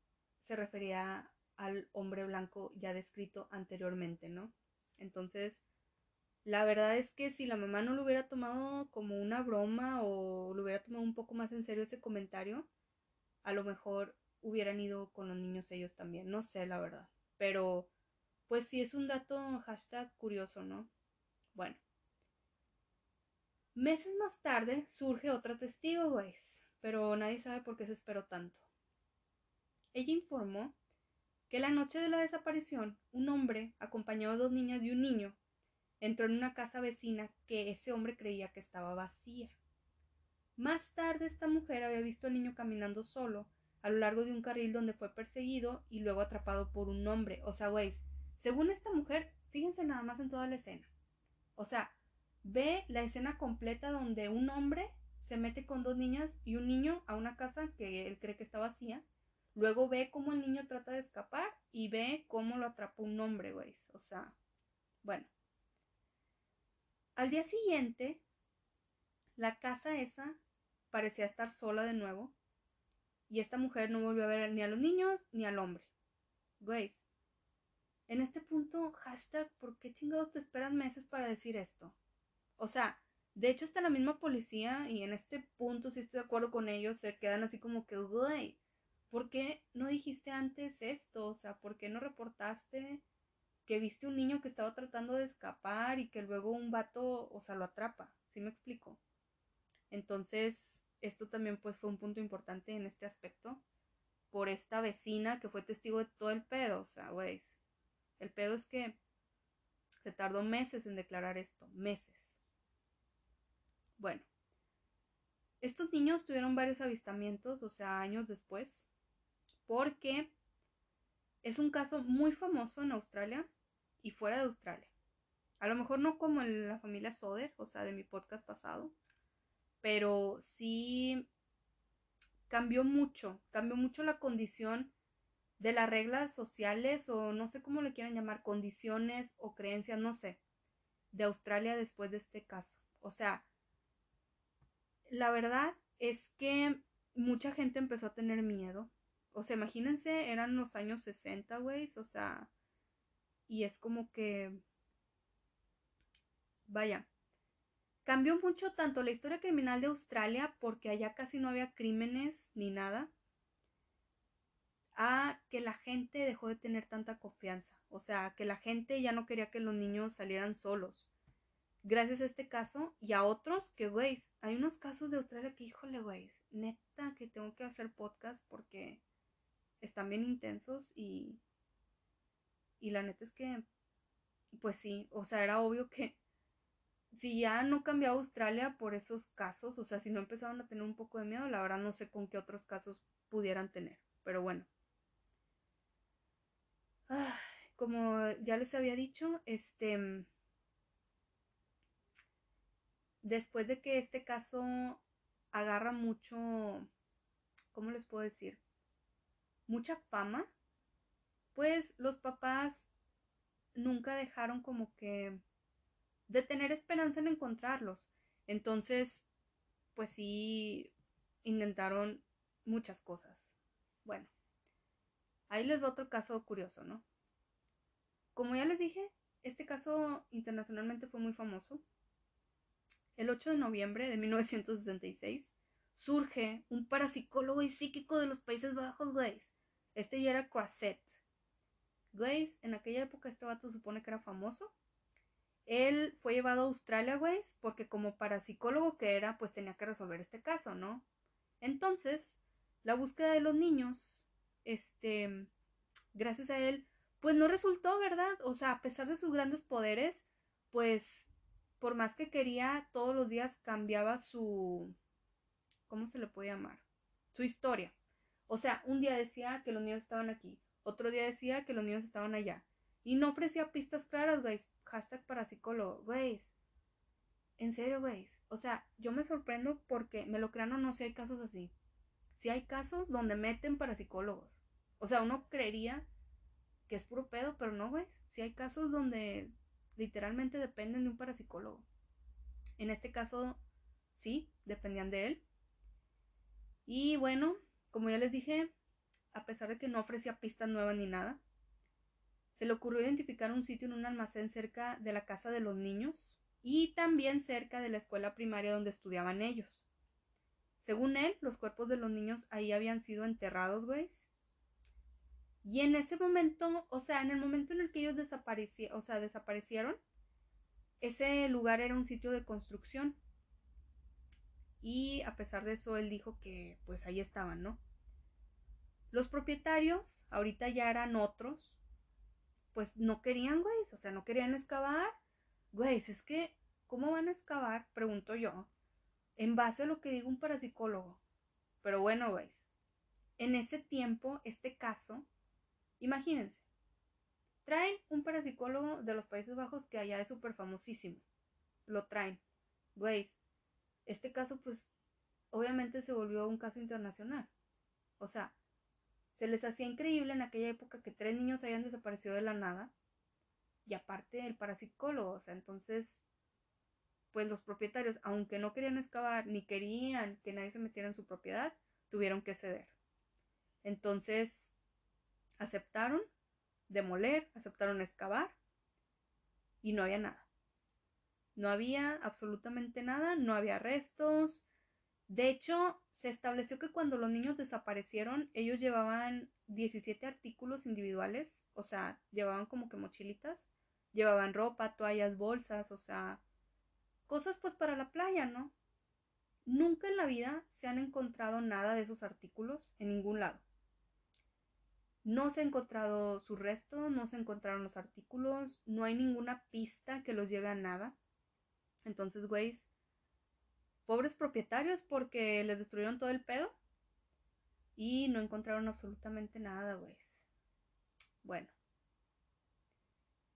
se 0.43 0.57
refería 0.57 1.31
al 1.57 1.89
hombre 1.93 2.25
blanco 2.25 2.73
ya 2.77 2.93
descrito 2.93 3.49
anteriormente, 3.51 4.29
¿no? 4.29 4.53
Entonces, 4.99 5.57
la 6.45 6.65
verdad 6.65 6.97
es 6.97 7.13
que 7.13 7.31
si 7.31 7.47
la 7.47 7.57
mamá 7.57 7.83
no 7.83 7.95
lo 7.95 8.05
hubiera 8.05 8.27
tomado 8.27 8.89
como 8.91 9.21
una 9.21 9.43
broma 9.43 10.03
o 10.03 10.55
lo 10.55 10.63
hubiera 10.65 10.83
tomado 10.83 11.05
un 11.05 11.15
poco 11.15 11.35
más 11.35 11.53
en 11.53 11.65
serio 11.65 11.85
ese 11.85 12.01
comentario, 12.01 12.67
a 13.45 13.53
lo 13.53 13.65
mejor 13.65 14.17
hubieran 14.41 14.81
ido 14.81 15.11
con 15.13 15.29
los 15.29 15.37
niños 15.37 15.71
ellos 15.71 15.95
también. 15.95 16.31
No 16.31 16.43
sé, 16.43 16.67
la 16.67 16.81
verdad. 16.81 17.09
Pero, 17.37 17.89
pues 18.49 18.69
sí 18.69 18.81
es 18.81 18.95
un 18.95 19.07
dato 19.09 19.39
hashtag 19.61 20.13
curioso, 20.17 20.63
¿no? 20.65 20.89
Bueno. 21.55 21.77
Meses 23.75 24.13
más 24.19 24.41
tarde 24.43 24.85
surge 24.89 25.31
otro 25.31 25.59
testigo, 25.59 26.11
güey, 26.11 26.35
pero 26.81 27.17
nadie 27.17 27.41
sabe 27.41 27.63
por 27.63 27.77
qué 27.77 27.87
se 27.87 27.95
esperó 27.95 28.25
tanto. 28.25 28.72
Ella 29.95 30.13
informó 30.13 30.75
que 31.49 31.61
la 31.61 31.71
noche 31.71 31.99
de 31.99 32.09
la 32.09 32.19
desaparición, 32.19 32.97
un 33.13 33.29
hombre, 33.29 33.73
acompañado 33.79 34.33
de 34.35 34.39
dos 34.39 34.53
niñas 34.53 34.83
y 34.83 34.91
un 34.91 35.03
niño, 35.03 35.35
entró 36.01 36.27
en 36.27 36.33
una 36.33 36.55
casa 36.55 36.81
vecina 36.81 37.31
que 37.47 37.71
ese 37.71 37.93
hombre 37.93 38.17
creía 38.17 38.49
que 38.49 38.61
estaba 38.61 38.95
vacía. 38.95 39.51
Más 40.57 40.83
tarde 40.95 41.27
esta 41.27 41.47
mujer 41.47 41.85
había 41.85 42.01
visto 42.01 42.27
al 42.27 42.35
niño 42.35 42.55
caminando 42.55 43.05
solo 43.05 43.47
a 43.83 43.91
lo 43.91 43.99
largo 43.99 44.25
de 44.25 44.33
un 44.33 44.43
carril 44.43 44.73
donde 44.73 44.95
fue 44.95 45.13
perseguido 45.15 45.83
y 45.91 46.01
luego 46.01 46.21
atrapado 46.21 46.71
por 46.73 46.89
un 46.89 47.07
hombre. 47.09 47.41
O 47.45 47.53
sea, 47.53 47.69
güey, 47.69 47.97
según 48.39 48.71
esta 48.71 48.93
mujer, 48.93 49.33
fíjense 49.51 49.85
nada 49.85 50.03
más 50.03 50.21
en 50.21 50.31
toda 50.31 50.47
la 50.47 50.55
escena. 50.55 50.87
O 51.55 51.65
sea, 51.65 51.91
ve 52.45 52.85
la 52.89 53.03
escena 53.03 53.39
completa 53.39 53.91
donde 53.91 54.29
un 54.29 54.51
hombre 54.51 54.91
se 55.29 55.37
mete 55.37 55.67
con 55.67 55.83
dos 55.83 55.97
niñas 55.97 56.31
y 56.45 56.57
un 56.57 56.67
niño 56.67 57.03
a 57.07 57.17
una 57.17 57.37
casa 57.37 57.73
que 57.77 58.07
él 58.07 58.19
cree 58.19 58.37
que 58.37 58.45
está 58.45 58.59
vacía. 58.59 59.03
Luego 59.55 59.89
ve 59.89 60.11
cómo 60.11 60.33
el 60.33 60.41
niño 60.41 60.67
trata 60.67 60.93
de 60.93 61.01
escapar 61.01 61.49
y 61.71 61.89
ve 61.89 62.25
cómo 62.29 62.57
lo 62.57 62.67
atrapó 62.67 63.03
un 63.03 63.21
hombre, 63.21 63.53
güey. 63.53 63.77
O 63.89 63.99
sea, 63.99 64.33
bueno. 65.03 65.27
Al 67.15 67.31
día 67.31 67.45
siguiente, 67.45 68.21
la 69.37 69.59
casa 69.59 69.97
esa 70.01 70.35
parecía 70.91 71.27
estar 71.27 71.53
sola 71.53 71.83
de 71.85 71.93
nuevo 71.93 72.33
y 73.29 73.41
esta 73.41 73.59
mujer 73.59 73.91
no 73.91 74.01
volvió 74.01 74.25
a 74.25 74.29
ver 74.29 74.53
ni 74.53 74.63
a 74.63 74.69
los 74.69 74.79
niños 74.79 75.21
ni 75.33 75.45
al 75.45 75.59
hombre. 75.59 75.85
Güey, 76.61 76.95
en 78.09 78.21
este 78.21 78.41
punto, 78.41 78.93
hashtag, 78.93 79.51
¿por 79.59 79.79
qué 79.79 79.93
chingados 79.93 80.33
te 80.33 80.39
esperan 80.39 80.77
meses 80.77 81.07
para 81.07 81.27
decir 81.29 81.57
esto? 81.57 81.95
O 82.57 82.69
sea, 82.69 83.01
de 83.35 83.49
hecho 83.49 83.65
está 83.65 83.81
la 83.81 83.91
misma 83.91 84.19
policía 84.21 84.89
y 84.91 85.03
en 85.03 85.13
este 85.13 85.49
punto, 85.57 85.91
si 85.91 86.01
estoy 86.01 86.21
de 86.21 86.27
acuerdo 86.27 86.51
con 86.51 86.69
ellos, 86.69 86.99
se 86.99 87.17
quedan 87.17 87.43
así 87.43 87.59
como 87.59 87.87
que, 87.87 87.97
güey, 87.97 88.59
¿por 89.13 89.29
qué 89.29 89.63
no 89.75 89.89
dijiste 89.89 90.31
antes 90.31 90.81
esto? 90.81 91.27
O 91.27 91.35
sea, 91.35 91.59
¿por 91.59 91.77
qué 91.77 91.91
no 91.91 92.01
reportaste 92.01 93.03
que 93.67 93.79
viste 93.79 94.07
un 94.07 94.17
niño 94.17 94.41
que 94.41 94.49
estaba 94.49 94.75
tratando 94.75 95.13
de 95.13 95.27
escapar 95.27 95.99
y 95.99 96.09
que 96.09 96.23
luego 96.23 96.51
un 96.51 96.71
vato, 96.71 97.29
o 97.31 97.43
sea, 97.43 97.55
lo 97.55 97.67
atrapa? 97.67 98.11
¿Sí 98.33 98.41
me 98.41 98.49
explico? 98.49 98.99
Entonces, 99.91 100.83
esto 101.03 101.29
también 101.29 101.59
pues 101.59 101.77
fue 101.77 101.91
un 101.91 101.99
punto 101.99 102.21
importante 102.21 102.73
en 102.73 102.87
este 102.87 103.05
aspecto 103.05 103.63
por 104.31 104.49
esta 104.49 104.81
vecina 104.81 105.41
que 105.41 105.51
fue 105.51 105.61
testigo 105.61 105.99
de 105.99 106.07
todo 106.17 106.31
el 106.31 106.43
pedo, 106.45 106.81
o 106.81 106.87
sea, 106.87 107.11
güey, 107.11 107.45
el 108.19 108.31
pedo 108.31 108.55
es 108.55 108.67
que 108.67 108.97
se 110.03 110.13
tardó 110.13 110.43
meses 110.43 110.87
en 110.87 110.97
declarar 110.97 111.37
esto, 111.37 111.69
meses. 111.75 112.41
Bueno, 113.99 114.23
estos 115.61 115.93
niños 115.93 116.25
tuvieron 116.25 116.55
varios 116.55 116.81
avistamientos, 116.81 117.63
o 117.63 117.69
sea, 117.69 118.01
años 118.01 118.27
después, 118.27 118.87
porque 119.67 120.31
es 121.43 121.59
un 121.59 121.71
caso 121.71 122.01
muy 122.03 122.33
famoso 122.33 122.83
en 122.83 122.93
Australia 122.93 123.47
y 124.03 124.11
fuera 124.11 124.37
de 124.37 124.45
Australia. 124.45 124.89
A 125.59 125.69
lo 125.69 125.75
mejor 125.75 125.99
no 125.99 126.19
como 126.19 126.43
en 126.43 126.69
la 126.69 126.79
familia 126.79 127.13
Soder, 127.13 127.55
o 127.57 127.67
sea, 127.67 127.85
de 127.85 127.93
mi 127.93 128.05
podcast 128.05 128.45
pasado, 128.45 128.93
pero 129.81 130.41
sí 130.41 131.29
cambió 132.49 132.85
mucho, 132.85 133.41
cambió 133.51 133.77
mucho 133.77 134.03
la 134.03 134.19
condición 134.19 134.93
de 135.59 135.73
las 135.73 135.89
reglas 135.89 136.35
sociales 136.35 137.09
o 137.09 137.33
no 137.33 137.49
sé 137.49 137.63
cómo 137.63 137.83
le 137.83 137.93
quieran 137.93 138.15
llamar, 138.15 138.43
condiciones 138.43 139.33
o 139.39 139.55
creencias, 139.55 139.99
no 139.99 140.13
sé, 140.13 140.41
de 141.13 141.25
Australia 141.25 141.77
después 141.77 142.11
de 142.11 142.17
este 142.17 142.45
caso. 142.45 142.75
O 143.01 143.13
sea, 143.13 143.45
la 145.11 145.31
verdad 145.31 145.73
es 145.99 146.31
que 146.37 146.81
mucha 147.15 147.53
gente 147.53 147.79
empezó 147.79 148.07
a 148.07 148.15
tener 148.15 148.43
miedo. 148.43 148.91
O 149.33 149.43
sea, 149.43 149.57
imagínense, 149.57 150.31
eran 150.31 150.57
los 150.57 150.77
años 150.77 151.03
60, 151.03 151.57
güey, 151.59 151.91
o 151.97 152.05
sea, 152.05 152.49
y 153.49 153.65
es 153.65 153.79
como 153.79 154.11
que, 154.13 154.53
vaya, 156.67 157.07
cambió 158.05 158.39
mucho 158.41 158.73
tanto 158.73 159.03
la 159.03 159.11
historia 159.11 159.41
criminal 159.41 159.81
de 159.81 159.89
Australia, 159.89 160.55
porque 160.61 160.91
allá 160.91 161.15
casi 161.15 161.39
no 161.39 161.49
había 161.49 161.73
crímenes 161.73 162.51
ni 162.55 162.71
nada, 162.71 163.11
a 164.95 165.41
que 165.49 165.61
la 165.61 165.73
gente 165.73 166.19
dejó 166.19 166.49
de 166.49 166.57
tener 166.57 166.87
tanta 166.87 167.19
confianza. 167.19 167.75
O 167.89 168.01
sea, 168.01 168.35
que 168.37 168.45
la 168.45 168.57
gente 168.57 169.01
ya 169.01 169.13
no 169.13 169.27
quería 169.27 169.51
que 169.51 169.61
los 169.61 169.75
niños 169.75 170.15
salieran 170.15 170.55
solos 170.55 171.13
gracias 171.83 172.21
a 172.21 172.27
este 172.27 172.49
caso 172.49 172.95
y 173.01 173.13
a 173.13 173.25
otros 173.25 173.71
que, 173.71 173.89
güey, 173.89 174.23
hay 174.41 174.57
unos 174.57 174.77
casos 174.77 175.11
de 175.11 175.17
Australia 175.17 175.55
que, 175.55 175.65
híjole, 175.65 176.01
güey, 176.01 176.31
neta 176.51 177.15
que 177.17 177.27
tengo 177.27 177.55
que 177.55 177.65
hacer 177.65 177.91
podcast 177.93 178.41
porque 178.49 179.01
están 179.83 180.09
bien 180.09 180.25
intensos 180.25 180.91
y, 180.95 181.39
y 182.81 182.91
la 182.91 183.03
neta 183.03 183.25
es 183.25 183.33
que, 183.33 183.63
pues 184.61 184.77
sí, 184.77 185.09
o 185.11 185.25
sea, 185.25 185.45
era 185.45 185.61
obvio 185.61 185.89
que 185.89 186.15
si 187.19 187.41
ya 187.41 187.63
no 187.63 187.85
cambiaba 187.85 188.17
Australia 188.17 188.77
por 188.79 188.95
esos 188.95 189.27
casos, 189.35 189.79
o 189.79 189.85
sea, 189.85 190.01
si 190.01 190.11
no 190.11 190.21
empezaron 190.21 190.61
a 190.61 190.67
tener 190.67 190.83
un 190.83 190.95
poco 190.95 191.19
de 191.19 191.27
miedo, 191.27 191.47
la 191.49 191.61
verdad 191.61 191.79
no 191.79 191.93
sé 191.93 192.09
con 192.09 192.27
qué 192.29 192.39
otros 192.39 192.65
casos 192.67 193.03
pudieran 193.29 193.71
tener, 193.71 193.99
pero 194.25 194.41
bueno. 194.43 194.65
como 197.77 198.31
ya 198.45 198.57
les 198.57 198.75
había 198.75 198.95
dicho, 198.95 199.43
este 199.45 200.25
después 203.23 203.69
de 203.69 203.81
que 203.81 203.99
este 203.99 204.25
caso 204.25 204.65
agarra 205.53 205.93
mucho, 205.93 206.37
¿cómo 207.75 207.91
les 207.91 208.05
puedo 208.05 208.25
decir? 208.25 208.59
Mucha 209.67 209.97
fama, 210.11 210.47
pues 211.55 211.93
los 211.97 212.19
papás 212.19 212.89
nunca 213.75 214.15
dejaron 214.15 214.63
como 214.63 214.95
que 214.97 215.39
de 216.29 216.43
tener 216.43 216.73
esperanza 216.73 217.21
en 217.21 217.29
encontrarlos. 217.29 218.11
Entonces, 218.47 219.25
pues 219.95 220.13
sí, 220.13 220.93
intentaron 221.45 222.23
muchas 222.65 223.01
cosas. 223.01 223.39
Bueno, 224.05 224.27
ahí 225.49 225.65
les 225.65 225.83
va 225.83 225.89
otro 225.89 226.09
caso 226.09 226.45
curioso, 226.45 226.85
¿no? 226.85 227.05
Como 228.35 228.57
ya 228.57 228.65
les 228.65 228.79
dije, 228.79 229.11
este 229.43 229.67
caso 229.67 230.25
internacionalmente 230.31 231.07
fue 231.07 231.21
muy 231.21 231.35
famoso 231.35 231.81
el 233.17 233.29
8 233.31 233.51
de 233.51 233.59
noviembre 233.59 234.09
de 234.09 234.17
1966, 234.17 235.47
surge 235.97 236.65
un 236.69 236.87
parapsicólogo 236.89 237.63
y 237.63 237.71
psíquico 237.71 238.19
de 238.19 238.27
los 238.27 238.41
Países 238.41 238.75
Bajos, 238.75 239.13
güey. 239.13 239.43
Este 239.95 240.21
ya 240.21 240.31
era 240.31 240.49
Crasset. 240.49 241.01
Güey, 242.13 242.57
en 242.63 242.75
aquella 242.75 243.03
época 243.03 243.29
este 243.29 243.45
vato 243.45 243.71
supone 243.71 244.03
que 244.03 244.11
era 244.11 244.21
famoso. 244.21 244.73
Él 245.67 246.19
fue 246.21 246.35
llevado 246.35 246.63
a 246.63 246.65
Australia, 246.65 247.17
güey, 247.17 247.45
porque 247.61 247.89
como 247.89 248.17
parapsicólogo 248.17 248.99
que 248.99 249.17
era, 249.17 249.39
pues 249.39 249.53
tenía 249.53 249.75
que 249.75 249.87
resolver 249.87 250.21
este 250.21 250.43
caso, 250.43 250.75
¿no? 250.75 251.05
Entonces, 251.61 252.37
la 252.83 252.95
búsqueda 252.95 253.33
de 253.33 253.41
los 253.41 253.55
niños, 253.55 254.23
este, 254.65 255.47
gracias 256.15 256.51
a 256.51 256.59
él, 256.59 256.87
pues 257.21 257.37
no 257.37 257.47
resultó, 257.47 257.99
¿verdad? 257.99 258.33
O 258.45 258.55
sea, 258.55 258.73
a 258.73 258.83
pesar 258.83 259.07
de 259.07 259.17
sus 259.17 259.33
grandes 259.33 259.63
poderes, 259.63 260.27
pues 260.73 261.25
por 261.79 261.95
más 261.95 262.15
que 262.17 262.31
quería, 262.31 262.89
todos 262.93 263.15
los 263.15 263.29
días 263.29 263.57
cambiaba 263.63 264.19
su, 264.19 264.95
¿cómo 265.93 266.07
se 266.07 266.19
le 266.19 266.27
puede 266.27 266.49
llamar? 266.49 266.79
Su 267.33 267.43
historia. 267.43 267.93
O 268.47 268.57
sea, 268.57 268.81
un 268.87 269.03
día 269.03 269.15
decía 269.15 269.61
que 269.63 269.73
los 269.73 269.83
niños 269.83 270.01
estaban 270.01 270.31
aquí, 270.31 270.59
otro 270.85 271.11
día 271.11 271.25
decía 271.27 271.67
que 271.67 271.75
los 271.75 271.85
niños 271.85 272.03
estaban 272.03 272.35
allá. 272.35 272.65
Y 273.05 273.17
no 273.17 273.29
ofrecía 273.29 273.73
pistas 273.73 274.07
claras, 274.07 274.41
güey. 274.41 274.65
Hashtag 274.85 275.23
para 275.27 275.45
psicólogo, 275.45 276.03
güey. 276.05 276.47
En 277.59 277.75
serio, 277.75 278.01
güey. 278.01 278.31
O 278.49 278.57
sea, 278.57 278.87
yo 278.97 279.13
me 279.13 279.23
sorprendo 279.23 279.83
porque, 279.87 280.25
me 280.25 280.39
lo 280.39 280.51
crean 280.51 280.73
o 280.73 280.79
no, 280.79 280.95
si 280.95 281.05
hay 281.05 281.13
casos 281.13 281.41
así. 281.41 281.71
Si 282.37 282.49
hay 282.49 282.65
casos 282.65 283.11
donde 283.11 283.37
meten 283.37 283.77
para 283.77 283.95
psicólogos. 283.95 284.51
O 284.99 285.07
sea, 285.07 285.21
uno 285.21 285.47
creería 285.51 286.07
que 286.89 286.97
es 286.97 287.05
puro 287.05 287.29
pedo, 287.29 287.59
pero 287.59 287.73
no, 287.73 287.91
güey. 287.91 288.07
Si 288.31 288.41
hay 288.41 288.55
casos 288.55 288.91
donde 288.91 289.53
literalmente 289.99 290.57
dependen 290.57 291.05
de 291.05 291.11
un 291.11 291.19
parapsicólogo. 291.19 291.85
En 292.79 292.89
este 292.89 293.13
caso, 293.13 293.59
sí, 294.15 294.51
dependían 294.65 295.11
de 295.11 295.27
él. 295.27 295.43
Y 296.87 297.17
bueno, 297.17 297.57
como 297.91 298.11
ya 298.11 298.19
les 298.19 298.33
dije, 298.33 298.71
a 299.33 299.47
pesar 299.47 299.69
de 299.69 299.79
que 299.79 299.89
no 299.89 300.01
ofrecía 300.01 300.41
pistas 300.41 300.69
nuevas 300.69 300.97
ni 300.97 301.07
nada, 301.07 301.39
se 302.59 302.67
le 302.67 302.73
ocurrió 302.73 303.01
identificar 303.01 303.53
un 303.53 303.65
sitio 303.65 303.87
en 303.87 303.95
un 303.95 304.07
almacén 304.07 304.51
cerca 304.51 304.99
de 305.01 305.13
la 305.13 305.25
casa 305.25 305.51
de 305.51 305.61
los 305.61 305.77
niños 305.77 306.35
y 306.63 306.95
también 306.95 307.43
cerca 307.43 307.81
de 307.81 307.89
la 307.89 307.99
escuela 307.99 308.35
primaria 308.35 308.73
donde 308.73 308.91
estudiaban 308.91 309.43
ellos. 309.43 309.83
Según 310.87 311.17
él, 311.17 311.37
los 311.41 311.57
cuerpos 311.59 311.89
de 311.89 311.97
los 311.97 312.11
niños 312.11 312.47
ahí 312.51 312.73
habían 312.73 313.01
sido 313.01 313.25
enterrados, 313.25 313.87
güey, 313.87 314.11
y 315.65 315.81
en 315.81 315.95
ese 315.95 316.17
momento, 316.17 316.87
o 316.89 317.01
sea, 317.01 317.23
en 317.23 317.31
el 317.31 317.39
momento 317.39 317.73
en 317.73 317.81
el 317.81 317.91
que 317.91 318.01
ellos 318.01 318.17
desaparecieron, 318.17 318.99
o 318.99 319.03
sea, 319.03 319.21
desaparecieron, 319.21 319.97
ese 321.01 321.49
lugar 321.49 321.81
era 321.81 321.95
un 321.95 322.05
sitio 322.05 322.33
de 322.33 322.45
construcción. 322.45 323.17
Y 324.83 325.23
a 325.23 325.37
pesar 325.37 325.65
de 325.65 325.73
eso 325.73 325.97
él 325.97 326.11
dijo 326.11 326.39
que 326.41 326.79
pues 326.85 327.07
ahí 327.07 327.21
estaban, 327.21 327.63
¿no? 327.63 327.79
Los 329.13 329.29
propietarios, 329.29 330.21
ahorita 330.31 330.69
ya 330.69 330.91
eran 330.91 331.17
otros, 331.17 331.73
pues 332.73 332.97
no 332.97 333.23
querían, 333.23 333.63
güey, 333.63 333.77
o 333.93 333.97
sea, 333.99 334.11
no 334.11 334.25
querían 334.25 334.55
excavar. 334.55 335.09
Güey, 335.73 335.99
es 335.99 336.23
que, 336.23 336.55
¿cómo 336.87 337.13
van 337.13 337.29
a 337.29 337.33
excavar? 337.33 337.87
Pregunto 337.95 338.35
yo, 338.35 338.67
en 339.37 339.55
base 339.55 339.85
a 339.85 339.87
lo 339.87 340.01
que 340.01 340.11
diga 340.11 340.29
un 340.29 340.41
parapsicólogo. 340.41 341.19
Pero 341.83 342.01
bueno, 342.01 342.31
güey, 342.31 342.51
en 343.39 343.55
ese 343.55 343.79
tiempo, 343.79 344.41
este 344.45 344.77
caso, 344.77 345.25
imagínense, 346.01 346.59
traen 347.65 347.97
un 348.09 348.23
parapsicólogo 348.23 349.03
de 349.03 349.15
los 349.15 349.27
Países 349.27 349.55
Bajos 349.55 349.87
que 349.87 349.99
allá 349.99 350.21
es 350.21 350.29
súper 350.29 350.55
famosísimo. 350.55 351.21
Lo 351.87 352.07
traen. 352.07 352.41
Güey, 352.95 353.27
este 354.07 354.33
caso, 354.33 354.59
pues, 354.61 354.89
obviamente 355.51 356.03
se 356.03 356.13
volvió 356.13 356.49
un 356.49 356.59
caso 356.59 356.81
internacional. 356.81 357.49
O 358.19 358.29
sea, 358.29 358.53
se 359.39 359.47
les 359.47 359.65
hacía 359.65 359.87
increíble 359.87 360.33
en 360.33 360.43
aquella 360.43 360.69
época 360.69 361.01
que 361.03 361.11
tres 361.11 361.37
niños 361.37 361.65
hayan 361.65 361.83
desaparecido 361.83 362.35
de 362.35 362.43
la 362.43 362.55
nada. 362.55 362.91
Y 363.87 363.95
aparte 363.95 364.47
el 364.47 364.57
parapsicólogo, 364.57 365.33
o 365.33 365.41
sea, 365.41 365.55
entonces, 365.55 366.21
pues 367.33 367.49
los 367.49 367.63
propietarios, 367.63 368.19
aunque 368.23 368.59
no 368.59 368.73
querían 368.73 368.99
excavar 368.99 369.47
ni 369.47 369.65
querían 369.65 370.37
que 370.45 370.53
nadie 370.53 370.71
se 370.71 370.79
metiera 370.79 371.09
en 371.09 371.15
su 371.15 371.25
propiedad, 371.25 371.73
tuvieron 372.11 372.43
que 372.43 372.55
ceder. 372.55 372.89
Entonces, 373.83 374.69
aceptaron 375.59 376.21
demoler, 376.89 377.51
aceptaron 377.55 378.01
excavar 378.01 378.55
y 379.83 379.93
no 379.93 380.05
había 380.05 380.19
nada. 380.19 380.47
No 381.63 381.69
había 381.69 382.19
absolutamente 382.25 383.05
nada, 383.05 383.37
no 383.37 383.55
había 383.55 383.79
restos. 383.79 384.65
De 385.29 385.49
hecho, 385.49 386.03
se 386.11 386.29
estableció 386.29 386.81
que 386.81 386.91
cuando 386.91 387.17
los 387.17 387.31
niños 387.31 387.57
desaparecieron, 387.57 388.51
ellos 388.53 388.81
llevaban 388.81 389.49
17 389.69 390.27
artículos 390.27 390.87
individuales, 390.87 391.63
o 391.75 391.85
sea, 391.85 392.19
llevaban 392.33 392.67
como 392.67 392.89
que 392.89 392.97
mochilitas, 392.97 393.61
llevaban 394.13 394.55
ropa, 394.55 394.97
toallas, 394.97 395.37
bolsas, 395.37 395.93
o 395.93 395.97
sea, 395.97 396.41
cosas 397.29 397.61
pues 397.61 397.77
para 397.77 397.97
la 397.97 398.11
playa, 398.11 398.45
¿no? 398.47 398.73
Nunca 399.65 400.09
en 400.09 400.17
la 400.17 400.27
vida 400.27 400.65
se 400.73 400.89
han 400.89 400.99
encontrado 400.99 401.61
nada 401.61 401.95
de 401.95 402.03
esos 402.03 402.25
artículos 402.25 402.93
en 402.99 403.11
ningún 403.11 403.39
lado. 403.39 403.61
No 405.23 405.49
se 405.53 405.61
ha 405.61 405.63
encontrado 405.63 406.41
su 406.41 406.57
resto, 406.57 407.09
no 407.09 407.29
se 407.29 407.37
encontraron 407.37 407.85
los 407.85 407.97
artículos, 407.97 408.81
no 408.85 409.05
hay 409.05 409.15
ninguna 409.15 409.63
pista 409.71 410.25
que 410.25 410.33
los 410.33 410.49
lleve 410.49 410.67
a 410.67 410.75
nada. 410.75 411.15
Entonces, 412.05 412.47
güeyes, 412.47 412.87
pobres 414.07 414.35
propietarios 414.35 415.03
porque 415.03 415.63
les 415.65 415.79
destruyeron 415.79 416.19
todo 416.19 416.31
el 416.31 416.43
pedo 416.43 416.73
y 417.97 418.29
no 418.29 418.41
encontraron 418.41 418.89
absolutamente 418.89 419.59
nada, 419.59 419.95
güeyes. 419.95 420.27
Bueno. 421.45 421.69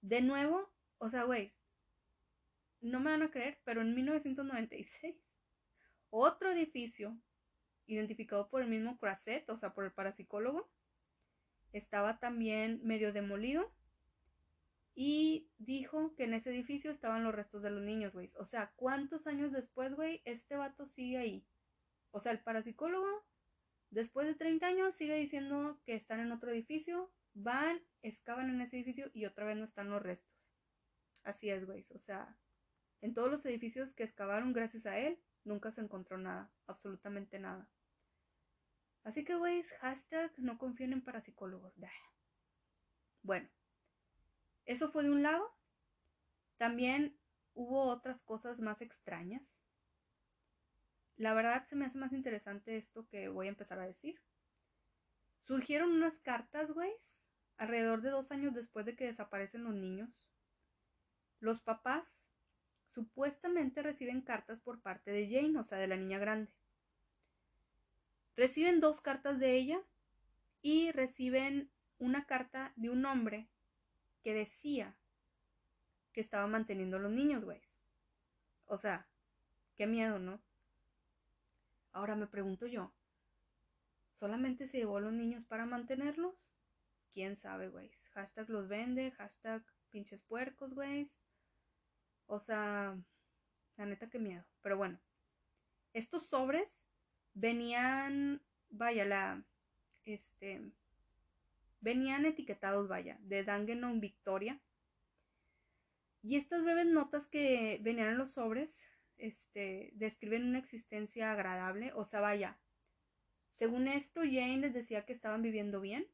De 0.02 0.20
nuevo, 0.20 0.70
o 0.98 1.10
sea, 1.10 1.24
güeyes, 1.24 1.52
no 2.80 3.00
me 3.00 3.10
van 3.10 3.22
a 3.22 3.30
creer, 3.30 3.58
pero 3.64 3.80
en 3.80 3.94
1996, 3.94 5.16
otro 6.10 6.52
edificio 6.52 7.16
identificado 7.86 8.48
por 8.48 8.62
el 8.62 8.68
mismo 8.68 8.98
Crasset, 8.98 9.48
o 9.50 9.56
sea, 9.56 9.74
por 9.74 9.84
el 9.84 9.92
parapsicólogo, 9.92 10.68
estaba 11.72 12.18
también 12.18 12.80
medio 12.82 13.12
demolido 13.12 13.72
y 14.98 15.50
dijo 15.58 16.14
que 16.16 16.24
en 16.24 16.32
ese 16.32 16.48
edificio 16.48 16.90
estaban 16.90 17.22
los 17.22 17.34
restos 17.34 17.62
de 17.62 17.68
los 17.68 17.82
niños, 17.82 18.14
güey. 18.14 18.32
O 18.38 18.46
sea, 18.46 18.72
¿cuántos 18.76 19.26
años 19.26 19.52
después, 19.52 19.94
güey, 19.94 20.22
este 20.24 20.56
vato 20.56 20.86
sigue 20.86 21.18
ahí? 21.18 21.46
O 22.12 22.20
sea, 22.20 22.32
el 22.32 22.40
parapsicólogo, 22.40 23.06
después 23.90 24.26
de 24.26 24.34
30 24.34 24.66
años, 24.66 24.94
sigue 24.94 25.16
diciendo 25.16 25.78
que 25.84 25.94
están 25.94 26.20
en 26.20 26.32
otro 26.32 26.50
edificio, 26.50 27.12
van, 27.34 27.78
excavan 28.00 28.48
en 28.48 28.62
ese 28.62 28.76
edificio 28.76 29.10
y 29.12 29.26
otra 29.26 29.44
vez 29.44 29.58
no 29.58 29.66
están 29.66 29.90
los 29.90 30.02
restos. 30.02 30.34
Así 31.24 31.50
es, 31.50 31.66
güey. 31.66 31.84
O 31.94 31.98
sea, 31.98 32.34
en 33.02 33.12
todos 33.12 33.30
los 33.30 33.44
edificios 33.44 33.92
que 33.92 34.04
excavaron 34.04 34.54
gracias 34.54 34.86
a 34.86 34.98
él, 34.98 35.20
nunca 35.44 35.72
se 35.72 35.82
encontró 35.82 36.16
nada, 36.16 36.50
absolutamente 36.66 37.38
nada. 37.38 37.68
Así 39.04 39.26
que, 39.26 39.34
güey, 39.34 39.62
hashtag 39.62 40.32
no 40.38 40.56
confíen 40.56 40.94
en 40.94 41.04
parapsicólogos. 41.04 41.74
Bueno, 43.22 43.48
eso 44.66 44.90
fue 44.90 45.04
de 45.04 45.10
un 45.10 45.22
lado. 45.22 45.54
También 46.58 47.16
hubo 47.54 47.82
otras 47.82 48.22
cosas 48.22 48.60
más 48.60 48.82
extrañas. 48.82 49.58
La 51.16 51.32
verdad 51.32 51.64
se 51.64 51.76
me 51.76 51.86
hace 51.86 51.98
más 51.98 52.12
interesante 52.12 52.76
esto 52.76 53.06
que 53.08 53.28
voy 53.28 53.46
a 53.46 53.50
empezar 53.50 53.78
a 53.78 53.86
decir. 53.86 54.20
Surgieron 55.44 55.92
unas 55.92 56.18
cartas, 56.18 56.72
güey, 56.72 56.92
alrededor 57.56 58.02
de 58.02 58.10
dos 58.10 58.30
años 58.30 58.52
después 58.52 58.84
de 58.84 58.96
que 58.96 59.06
desaparecen 59.06 59.64
los 59.64 59.74
niños. 59.74 60.28
Los 61.40 61.60
papás 61.60 62.22
supuestamente 62.88 63.82
reciben 63.82 64.22
cartas 64.22 64.60
por 64.60 64.80
parte 64.80 65.10
de 65.10 65.28
Jane, 65.28 65.58
o 65.58 65.64
sea, 65.64 65.78
de 65.78 65.86
la 65.86 65.96
niña 65.96 66.18
grande. 66.18 66.50
Reciben 68.36 68.80
dos 68.80 69.00
cartas 69.00 69.38
de 69.38 69.54
ella 69.56 69.80
y 70.60 70.90
reciben 70.92 71.70
una 71.98 72.26
carta 72.26 72.72
de 72.76 72.90
un 72.90 73.06
hombre 73.06 73.48
que 74.26 74.34
decía 74.34 74.92
que 76.12 76.20
estaba 76.20 76.48
manteniendo 76.48 76.96
a 76.96 76.98
los 76.98 77.12
niños, 77.12 77.44
güey. 77.44 77.62
O 78.64 78.76
sea, 78.76 79.06
qué 79.76 79.86
miedo, 79.86 80.18
¿no? 80.18 80.42
Ahora 81.92 82.16
me 82.16 82.26
pregunto 82.26 82.66
yo, 82.66 82.92
¿solamente 84.18 84.66
se 84.66 84.78
llevó 84.78 84.96
a 84.96 85.00
los 85.00 85.12
niños 85.12 85.44
para 85.44 85.64
mantenerlos? 85.64 86.34
¿Quién 87.12 87.36
sabe, 87.36 87.68
güey? 87.68 87.92
Hashtag 88.14 88.50
los 88.50 88.66
vende, 88.66 89.12
hashtag 89.12 89.64
pinches 89.90 90.22
puercos, 90.22 90.74
güey. 90.74 91.08
O 92.26 92.40
sea, 92.40 92.98
la 93.76 93.86
neta, 93.86 94.10
qué 94.10 94.18
miedo. 94.18 94.44
Pero 94.60 94.76
bueno, 94.76 94.98
estos 95.92 96.26
sobres 96.26 96.84
venían, 97.32 98.42
vaya, 98.70 99.04
la, 99.04 99.44
este, 100.04 100.72
venían 101.86 102.26
etiquetados, 102.26 102.88
vaya, 102.88 103.16
de 103.20 103.44
Dangenau 103.44 103.94
Victoria. 104.00 104.60
Y 106.20 106.34
estas 106.34 106.64
breves 106.64 106.86
notas 106.86 107.28
que 107.28 107.78
venían 107.80 108.08
en 108.08 108.18
los 108.18 108.32
sobres, 108.32 108.82
este, 109.18 109.90
describen 109.94 110.48
una 110.48 110.58
existencia 110.58 111.30
agradable, 111.30 111.92
o 111.94 112.04
sea, 112.04 112.18
vaya, 112.18 112.58
según 113.54 113.86
esto, 113.86 114.22
Jane 114.22 114.58
les 114.58 114.74
decía 114.74 115.06
que 115.06 115.12
estaban 115.12 115.42
viviendo 115.42 115.80
bien. 115.80 116.08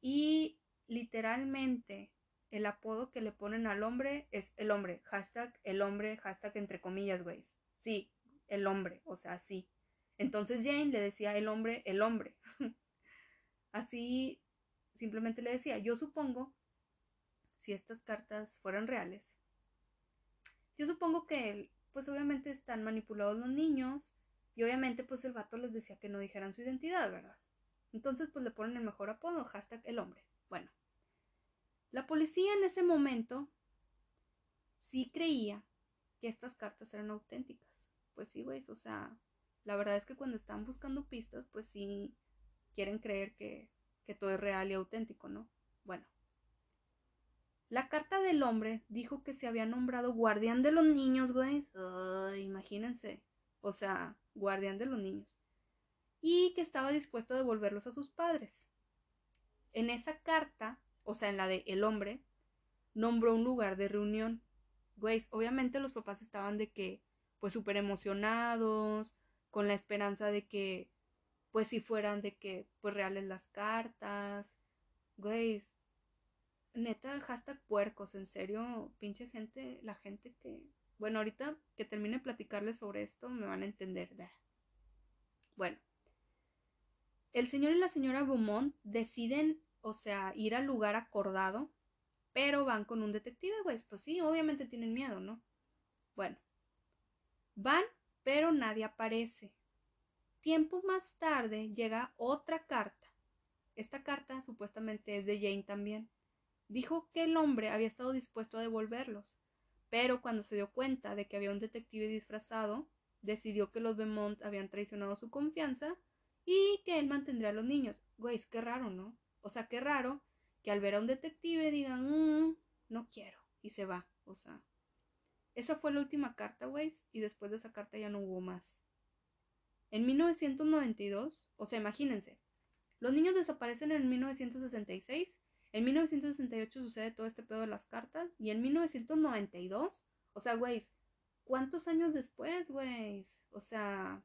Y 0.00 0.60
literalmente 0.86 2.12
el 2.52 2.66
apodo 2.66 3.10
que 3.10 3.20
le 3.20 3.32
ponen 3.32 3.66
al 3.66 3.82
hombre 3.82 4.28
es 4.30 4.52
el 4.56 4.70
hombre. 4.70 5.00
Hashtag 5.06 5.58
el 5.64 5.82
hombre, 5.82 6.18
hashtag 6.18 6.56
entre 6.56 6.80
comillas, 6.80 7.24
güey. 7.24 7.44
Sí, 7.82 8.12
el 8.46 8.68
hombre, 8.68 9.02
o 9.04 9.16
sea, 9.16 9.40
sí. 9.40 9.68
Entonces 10.18 10.64
Jane 10.64 10.86
le 10.86 11.00
decía 11.00 11.36
el 11.36 11.48
hombre, 11.48 11.82
el 11.84 12.00
hombre. 12.00 12.36
Así 13.76 14.40
simplemente 14.94 15.42
le 15.42 15.52
decía, 15.52 15.76
yo 15.76 15.96
supongo, 15.96 16.54
si 17.60 17.74
estas 17.74 18.00
cartas 18.00 18.58
fueran 18.60 18.86
reales, 18.86 19.36
yo 20.78 20.86
supongo 20.86 21.26
que, 21.26 21.70
pues 21.92 22.08
obviamente 22.08 22.50
están 22.50 22.82
manipulados 22.82 23.36
los 23.36 23.50
niños 23.50 24.14
y 24.54 24.62
obviamente 24.62 25.04
pues 25.04 25.26
el 25.26 25.32
vato 25.32 25.58
les 25.58 25.74
decía 25.74 25.98
que 25.98 26.08
no 26.08 26.18
dijeran 26.18 26.54
su 26.54 26.62
identidad, 26.62 27.10
¿verdad? 27.10 27.36
Entonces 27.92 28.30
pues 28.32 28.42
le 28.46 28.50
ponen 28.50 28.78
el 28.78 28.84
mejor 28.84 29.10
apodo, 29.10 29.44
hashtag 29.44 29.82
el 29.84 29.98
hombre. 29.98 30.24
Bueno, 30.48 30.70
la 31.90 32.06
policía 32.06 32.54
en 32.54 32.64
ese 32.64 32.82
momento 32.82 33.46
sí 34.78 35.10
creía 35.12 35.62
que 36.18 36.28
estas 36.28 36.54
cartas 36.54 36.94
eran 36.94 37.10
auténticas. 37.10 37.68
Pues 38.14 38.30
sí, 38.30 38.42
güey, 38.42 38.64
o 38.68 38.76
sea, 38.76 39.14
la 39.64 39.76
verdad 39.76 39.98
es 39.98 40.06
que 40.06 40.16
cuando 40.16 40.38
están 40.38 40.64
buscando 40.64 41.04
pistas, 41.04 41.46
pues 41.52 41.66
sí 41.66 42.16
quieren 42.76 42.98
creer 42.98 43.34
que, 43.34 43.68
todo 44.20 44.30
es 44.30 44.38
real 44.38 44.70
y 44.70 44.74
auténtico, 44.74 45.28
¿no? 45.28 45.48
Bueno. 45.82 46.04
La 47.68 47.88
carta 47.88 48.20
del 48.20 48.44
hombre 48.44 48.84
dijo 48.88 49.24
que 49.24 49.34
se 49.34 49.48
había 49.48 49.66
nombrado 49.66 50.12
guardián 50.12 50.62
de 50.62 50.70
los 50.70 50.84
niños, 50.84 51.32
güey. 51.32 51.66
imagínense. 52.38 53.20
O 53.62 53.72
sea, 53.72 54.14
guardián 54.34 54.78
de 54.78 54.86
los 54.86 55.00
niños. 55.00 55.36
Y 56.20 56.52
que 56.54 56.60
estaba 56.60 56.92
dispuesto 56.92 57.34
a 57.34 57.38
devolverlos 57.38 57.86
a 57.88 57.92
sus 57.92 58.08
padres. 58.08 58.54
En 59.72 59.90
esa 59.90 60.18
carta, 60.20 60.78
o 61.02 61.14
sea, 61.14 61.30
en 61.30 61.38
la 61.38 61.48
de 61.48 61.64
el 61.66 61.82
hombre, 61.82 62.20
nombró 62.94 63.34
un 63.34 63.42
lugar 63.42 63.76
de 63.76 63.88
reunión. 63.88 64.42
Güey, 64.96 65.22
obviamente 65.30 65.80
los 65.80 65.92
papás 65.92 66.22
estaban 66.22 66.58
de 66.58 66.70
que, 66.70 67.02
pues 67.40 67.52
súper 67.52 67.76
emocionados, 67.76 69.16
con 69.50 69.66
la 69.66 69.74
esperanza 69.74 70.26
de 70.30 70.46
que, 70.46 70.88
pues 71.56 71.68
si 71.68 71.80
fueran 71.80 72.20
de 72.20 72.36
que, 72.36 72.66
pues 72.82 72.92
reales 72.92 73.24
las 73.24 73.48
cartas, 73.48 74.46
güey, 75.16 75.62
neta, 76.74 77.18
hashtag 77.22 77.58
puercos, 77.62 78.14
en 78.14 78.26
serio, 78.26 78.92
pinche 78.98 79.26
gente, 79.28 79.80
la 79.82 79.94
gente 79.94 80.34
que, 80.42 80.60
Bueno, 80.98 81.18
ahorita 81.18 81.56
que 81.74 81.86
termine 81.86 82.18
de 82.18 82.24
platicarles 82.24 82.76
sobre 82.76 83.04
esto, 83.04 83.30
me 83.30 83.46
van 83.46 83.62
a 83.62 83.64
entender. 83.64 84.10
Bueno, 85.56 85.78
el 87.32 87.48
señor 87.48 87.72
y 87.72 87.78
la 87.78 87.88
señora 87.88 88.22
Beaumont 88.22 88.76
deciden, 88.82 89.58
o 89.80 89.94
sea, 89.94 90.34
ir 90.36 90.54
al 90.54 90.66
lugar 90.66 90.94
acordado, 90.94 91.70
pero 92.34 92.66
van 92.66 92.84
con 92.84 93.02
un 93.02 93.12
detective, 93.12 93.62
güey. 93.62 93.78
Pues 93.88 94.02
sí, 94.02 94.20
obviamente 94.20 94.66
tienen 94.66 94.92
miedo, 94.92 95.20
¿no? 95.20 95.40
Bueno, 96.16 96.36
van, 97.54 97.84
pero 98.24 98.52
nadie 98.52 98.84
aparece. 98.84 99.54
Tiempo 100.46 100.80
más 100.82 101.18
tarde 101.18 101.74
llega 101.74 102.14
otra 102.16 102.66
carta. 102.66 103.08
Esta 103.74 104.04
carta 104.04 104.42
supuestamente 104.42 105.16
es 105.16 105.26
de 105.26 105.40
Jane 105.40 105.64
también. 105.64 106.08
Dijo 106.68 107.10
que 107.12 107.24
el 107.24 107.36
hombre 107.36 107.70
había 107.70 107.88
estado 107.88 108.12
dispuesto 108.12 108.56
a 108.56 108.60
devolverlos, 108.60 109.34
pero 109.90 110.22
cuando 110.22 110.44
se 110.44 110.54
dio 110.54 110.70
cuenta 110.70 111.16
de 111.16 111.26
que 111.26 111.36
había 111.36 111.50
un 111.50 111.58
detective 111.58 112.06
disfrazado, 112.06 112.86
decidió 113.22 113.72
que 113.72 113.80
los 113.80 113.96
Beaumont 113.96 114.40
habían 114.44 114.68
traicionado 114.68 115.16
su 115.16 115.30
confianza 115.30 115.96
y 116.44 116.80
que 116.84 117.00
él 117.00 117.08
mantendría 117.08 117.48
a 117.48 117.52
los 117.52 117.64
niños. 117.64 117.96
Güey, 118.16 118.36
es 118.36 118.46
que 118.46 118.60
raro, 118.60 118.88
¿no? 118.88 119.16
O 119.40 119.50
sea, 119.50 119.66
qué 119.66 119.80
raro 119.80 120.22
que 120.62 120.70
al 120.70 120.78
ver 120.78 120.94
a 120.94 121.00
un 121.00 121.08
detective 121.08 121.72
digan, 121.72 122.04
mmm, 122.04 122.56
no 122.88 123.08
quiero, 123.10 123.40
y 123.62 123.70
se 123.70 123.84
va. 123.84 124.06
O 124.26 124.36
sea, 124.36 124.60
esa 125.56 125.74
fue 125.74 125.90
la 125.90 125.98
última 125.98 126.36
carta, 126.36 126.66
güey, 126.66 126.96
y 127.10 127.18
después 127.18 127.50
de 127.50 127.56
esa 127.56 127.72
carta 127.72 127.98
ya 127.98 128.10
no 128.10 128.20
hubo 128.20 128.40
más. 128.40 128.85
En 129.90 130.06
1992, 130.06 131.46
o 131.56 131.66
sea, 131.66 131.78
imagínense, 131.78 132.38
los 133.00 133.12
niños 133.12 133.34
desaparecen 133.34 133.92
en 133.92 134.08
1966 134.08 135.36
en 135.76 135.84
1968 135.84 136.80
sucede 136.80 137.10
todo 137.10 137.26
este 137.26 137.42
pedo 137.42 137.60
de 137.60 137.66
las 137.66 137.86
cartas. 137.86 138.32
Y 138.38 138.48
en 138.48 138.62
1992, 138.62 139.92
o 140.32 140.40
sea, 140.40 140.54
güey, 140.54 140.88
¿cuántos 141.44 141.86
años 141.86 142.14
después, 142.14 142.70
güey? 142.70 143.26
O 143.50 143.60
sea, 143.60 144.22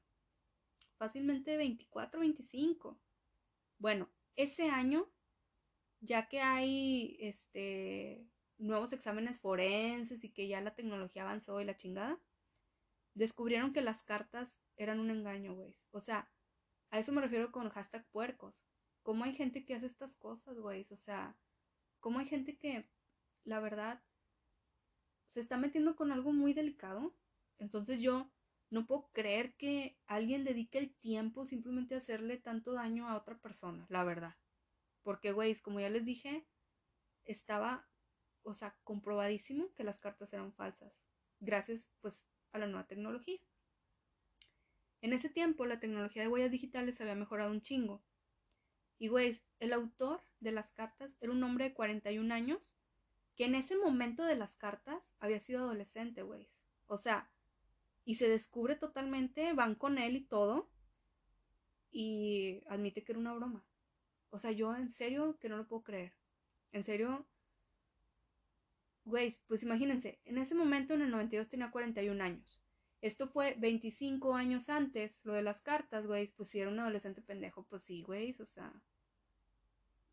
fácilmente 0.97 1.57
24, 1.57 2.21
25. 2.21 2.97
Bueno, 3.79 4.09
ese 4.37 4.69
año, 4.69 5.09
ya 5.99 6.29
que 6.29 6.39
hay 6.39 7.17
este 7.19 8.25
nuevos 8.57 8.93
exámenes 8.93 9.39
forenses 9.39 10.23
y 10.23 10.29
que 10.29 10.47
ya 10.47 10.61
la 10.61 10.75
tecnología 10.75 11.23
avanzó 11.23 11.59
y 11.59 11.65
la 11.65 11.75
chingada, 11.75 12.17
descubrieron 13.13 13.73
que 13.73 13.81
las 13.81 14.03
cartas 14.03 14.57
eran 14.77 14.99
un 14.99 15.09
engaño, 15.09 15.53
güey. 15.53 15.75
O 15.91 16.01
sea, 16.01 16.29
a 16.89 16.99
eso 16.99 17.11
me 17.11 17.21
refiero 17.21 17.51
con 17.51 17.69
hashtag 17.69 18.05
puercos. 18.11 18.55
¿Cómo 19.03 19.23
hay 19.23 19.33
gente 19.33 19.65
que 19.65 19.75
hace 19.75 19.85
estas 19.85 20.15
cosas, 20.15 20.59
güey? 20.59 20.87
O 20.89 20.97
sea, 20.97 21.35
¿cómo 21.99 22.19
hay 22.19 22.27
gente 22.27 22.57
que, 22.57 22.87
la 23.43 23.59
verdad, 23.59 24.01
se 25.33 25.39
está 25.39 25.57
metiendo 25.57 25.95
con 25.95 26.11
algo 26.11 26.33
muy 26.33 26.53
delicado? 26.53 27.13
Entonces 27.57 28.01
yo 28.01 28.29
no 28.69 28.87
puedo 28.87 29.09
creer 29.11 29.53
que 29.55 29.97
alguien 30.07 30.43
dedique 30.43 30.77
el 30.77 30.95
tiempo 30.95 31.45
simplemente 31.45 31.95
a 31.95 31.99
hacerle 31.99 32.37
tanto 32.37 32.73
daño 32.73 33.07
a 33.07 33.17
otra 33.17 33.37
persona, 33.37 33.85
la 33.89 34.03
verdad. 34.03 34.35
Porque, 35.03 35.31
güey, 35.31 35.55
como 35.55 35.79
ya 35.79 35.89
les 35.89 36.05
dije, 36.05 36.45
estaba, 37.25 37.87
o 38.43 38.53
sea, 38.53 38.75
comprobadísimo 38.83 39.73
que 39.73 39.83
las 39.83 39.99
cartas 39.99 40.31
eran 40.33 40.53
falsas. 40.53 40.93
Gracias, 41.39 41.89
pues, 42.01 42.25
a 42.51 42.59
la 42.59 42.67
nueva 42.67 42.87
tecnología. 42.87 43.39
En 45.01 45.13
ese 45.13 45.29
tiempo, 45.29 45.65
la 45.65 45.79
tecnología 45.79 46.21
de 46.21 46.27
huellas 46.27 46.51
digitales 46.51 47.01
había 47.01 47.15
mejorado 47.15 47.51
un 47.51 47.61
chingo. 47.61 48.03
Y, 48.99 49.07
güey, 49.07 49.41
el 49.59 49.73
autor 49.73 50.21
de 50.39 50.51
las 50.51 50.71
cartas 50.71 51.11
era 51.21 51.31
un 51.31 51.43
hombre 51.43 51.65
de 51.65 51.73
41 51.73 52.33
años 52.33 52.75
que 53.35 53.45
en 53.45 53.55
ese 53.55 53.75
momento 53.75 54.23
de 54.23 54.35
las 54.35 54.55
cartas 54.57 55.13
había 55.19 55.39
sido 55.39 55.61
adolescente, 55.61 56.21
güey. 56.21 56.47
O 56.85 56.97
sea, 56.97 57.31
y 58.05 58.15
se 58.15 58.27
descubre 58.27 58.75
totalmente, 58.75 59.53
van 59.53 59.75
con 59.75 59.97
él 59.97 60.15
y 60.15 60.21
todo, 60.21 60.69
y 61.91 62.61
admite 62.67 63.03
que 63.03 63.11
era 63.11 63.19
una 63.19 63.33
broma. 63.33 63.65
O 64.29 64.39
sea, 64.39 64.51
yo 64.51 64.75
en 64.75 64.91
serio 64.91 65.37
que 65.39 65.49
no 65.49 65.57
lo 65.57 65.67
puedo 65.67 65.83
creer. 65.83 66.13
En 66.71 66.83
serio, 66.83 67.25
güey, 69.05 69.39
pues 69.47 69.63
imagínense, 69.63 70.19
en 70.25 70.37
ese 70.37 70.55
momento 70.55 70.93
en 70.93 71.01
el 71.01 71.11
92 71.11 71.49
tenía 71.49 71.71
41 71.71 72.23
años. 72.23 72.61
Esto 73.01 73.27
fue 73.27 73.55
25 73.57 74.35
años 74.35 74.69
antes, 74.69 75.25
lo 75.25 75.33
de 75.33 75.41
las 75.41 75.61
cartas, 75.61 76.05
güey, 76.05 76.27
pues 76.35 76.49
si 76.49 76.59
era 76.59 76.69
un 76.69 76.79
adolescente 76.79 77.21
pendejo, 77.21 77.63
pues 77.63 77.83
sí, 77.83 78.03
güey, 78.03 78.35
o 78.39 78.45
sea, 78.45 78.71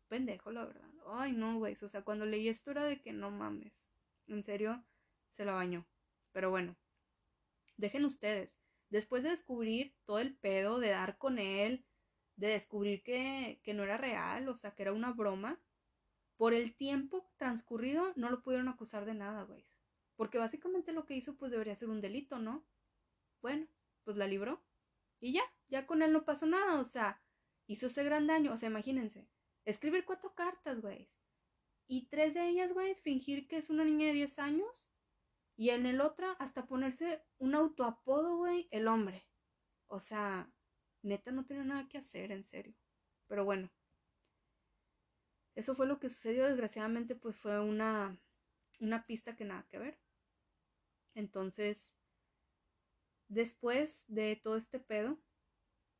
pendejo, 0.09 0.51
la 0.51 0.65
verdad. 0.65 0.89
Ay, 1.07 1.31
no, 1.31 1.57
güey. 1.57 1.77
O 1.81 1.87
sea, 1.87 2.01
cuando 2.01 2.25
leí 2.25 2.49
esto 2.49 2.71
era 2.71 2.83
de 2.83 2.99
que 2.99 3.13
no 3.13 3.31
mames. 3.31 3.87
En 4.27 4.43
serio, 4.43 4.83
se 5.37 5.45
la 5.45 5.53
bañó. 5.53 5.85
Pero 6.33 6.49
bueno, 6.49 6.75
dejen 7.77 8.03
ustedes. 8.05 8.51
Después 8.89 9.23
de 9.23 9.29
descubrir 9.29 9.95
todo 10.05 10.19
el 10.19 10.35
pedo, 10.35 10.79
de 10.79 10.89
dar 10.89 11.17
con 11.17 11.39
él, 11.39 11.85
de 12.35 12.47
descubrir 12.47 13.03
que, 13.03 13.61
que 13.63 13.73
no 13.73 13.83
era 13.83 13.97
real, 13.97 14.49
o 14.49 14.55
sea, 14.55 14.71
que 14.71 14.81
era 14.81 14.93
una 14.93 15.11
broma, 15.11 15.59
por 16.39 16.53
el 16.53 16.73
tiempo 16.73 17.29
transcurrido 17.35 18.13
no 18.15 18.29
lo 18.29 18.41
pudieron 18.41 18.69
acusar 18.69 19.03
de 19.03 19.13
nada, 19.13 19.43
güey. 19.43 19.65
Porque 20.15 20.37
básicamente 20.37 20.93
lo 20.93 21.05
que 21.05 21.13
hizo 21.13 21.35
pues 21.35 21.51
debería 21.51 21.75
ser 21.75 21.89
un 21.89 21.99
delito, 21.99 22.39
¿no? 22.39 22.63
Bueno, 23.41 23.67
pues 24.05 24.15
la 24.15 24.25
libró. 24.25 24.63
Y 25.19 25.33
ya, 25.33 25.43
ya 25.67 25.85
con 25.85 26.01
él 26.01 26.13
no 26.13 26.23
pasó 26.23 26.45
nada, 26.45 26.79
o 26.79 26.85
sea, 26.85 27.21
hizo 27.67 27.87
ese 27.87 28.05
gran 28.05 28.25
daño, 28.25 28.53
o 28.53 28.57
sea, 28.57 28.69
imagínense, 28.69 29.27
escribir 29.65 30.05
cuatro 30.05 30.33
cartas, 30.33 30.79
güey. 30.79 31.09
Y 31.87 32.05
tres 32.05 32.33
de 32.33 32.47
ellas, 32.47 32.71
güey, 32.71 32.95
fingir 32.95 33.45
que 33.49 33.57
es 33.57 33.69
una 33.69 33.83
niña 33.83 34.07
de 34.07 34.13
10 34.13 34.39
años. 34.39 34.89
Y 35.57 35.71
en 35.71 35.85
el 35.85 35.99
otro, 35.99 36.37
hasta 36.39 36.67
ponerse 36.67 37.21
un 37.37 37.53
autoapodo, 37.53 38.37
güey, 38.37 38.69
el 38.71 38.87
hombre. 38.87 39.27
O 39.87 39.99
sea, 39.99 40.49
neta 41.01 41.31
no 41.31 41.45
tenía 41.45 41.65
nada 41.65 41.89
que 41.89 41.97
hacer, 41.97 42.31
en 42.31 42.43
serio. 42.43 42.75
Pero 43.27 43.43
bueno. 43.43 43.69
Eso 45.59 45.75
fue 45.75 45.87
lo 45.87 45.99
que 45.99 46.07
sucedió. 46.07 46.45
Desgraciadamente, 46.45 47.15
pues 47.15 47.35
fue 47.35 47.59
una, 47.59 48.17
una 48.79 49.05
pista 49.05 49.35
que 49.35 49.43
nada 49.43 49.67
que 49.69 49.77
ver. 49.77 49.99
Entonces, 51.15 51.93
después 53.27 54.05
de 54.07 54.37
todo 54.37 54.55
este 54.55 54.79
pedo, 54.79 55.19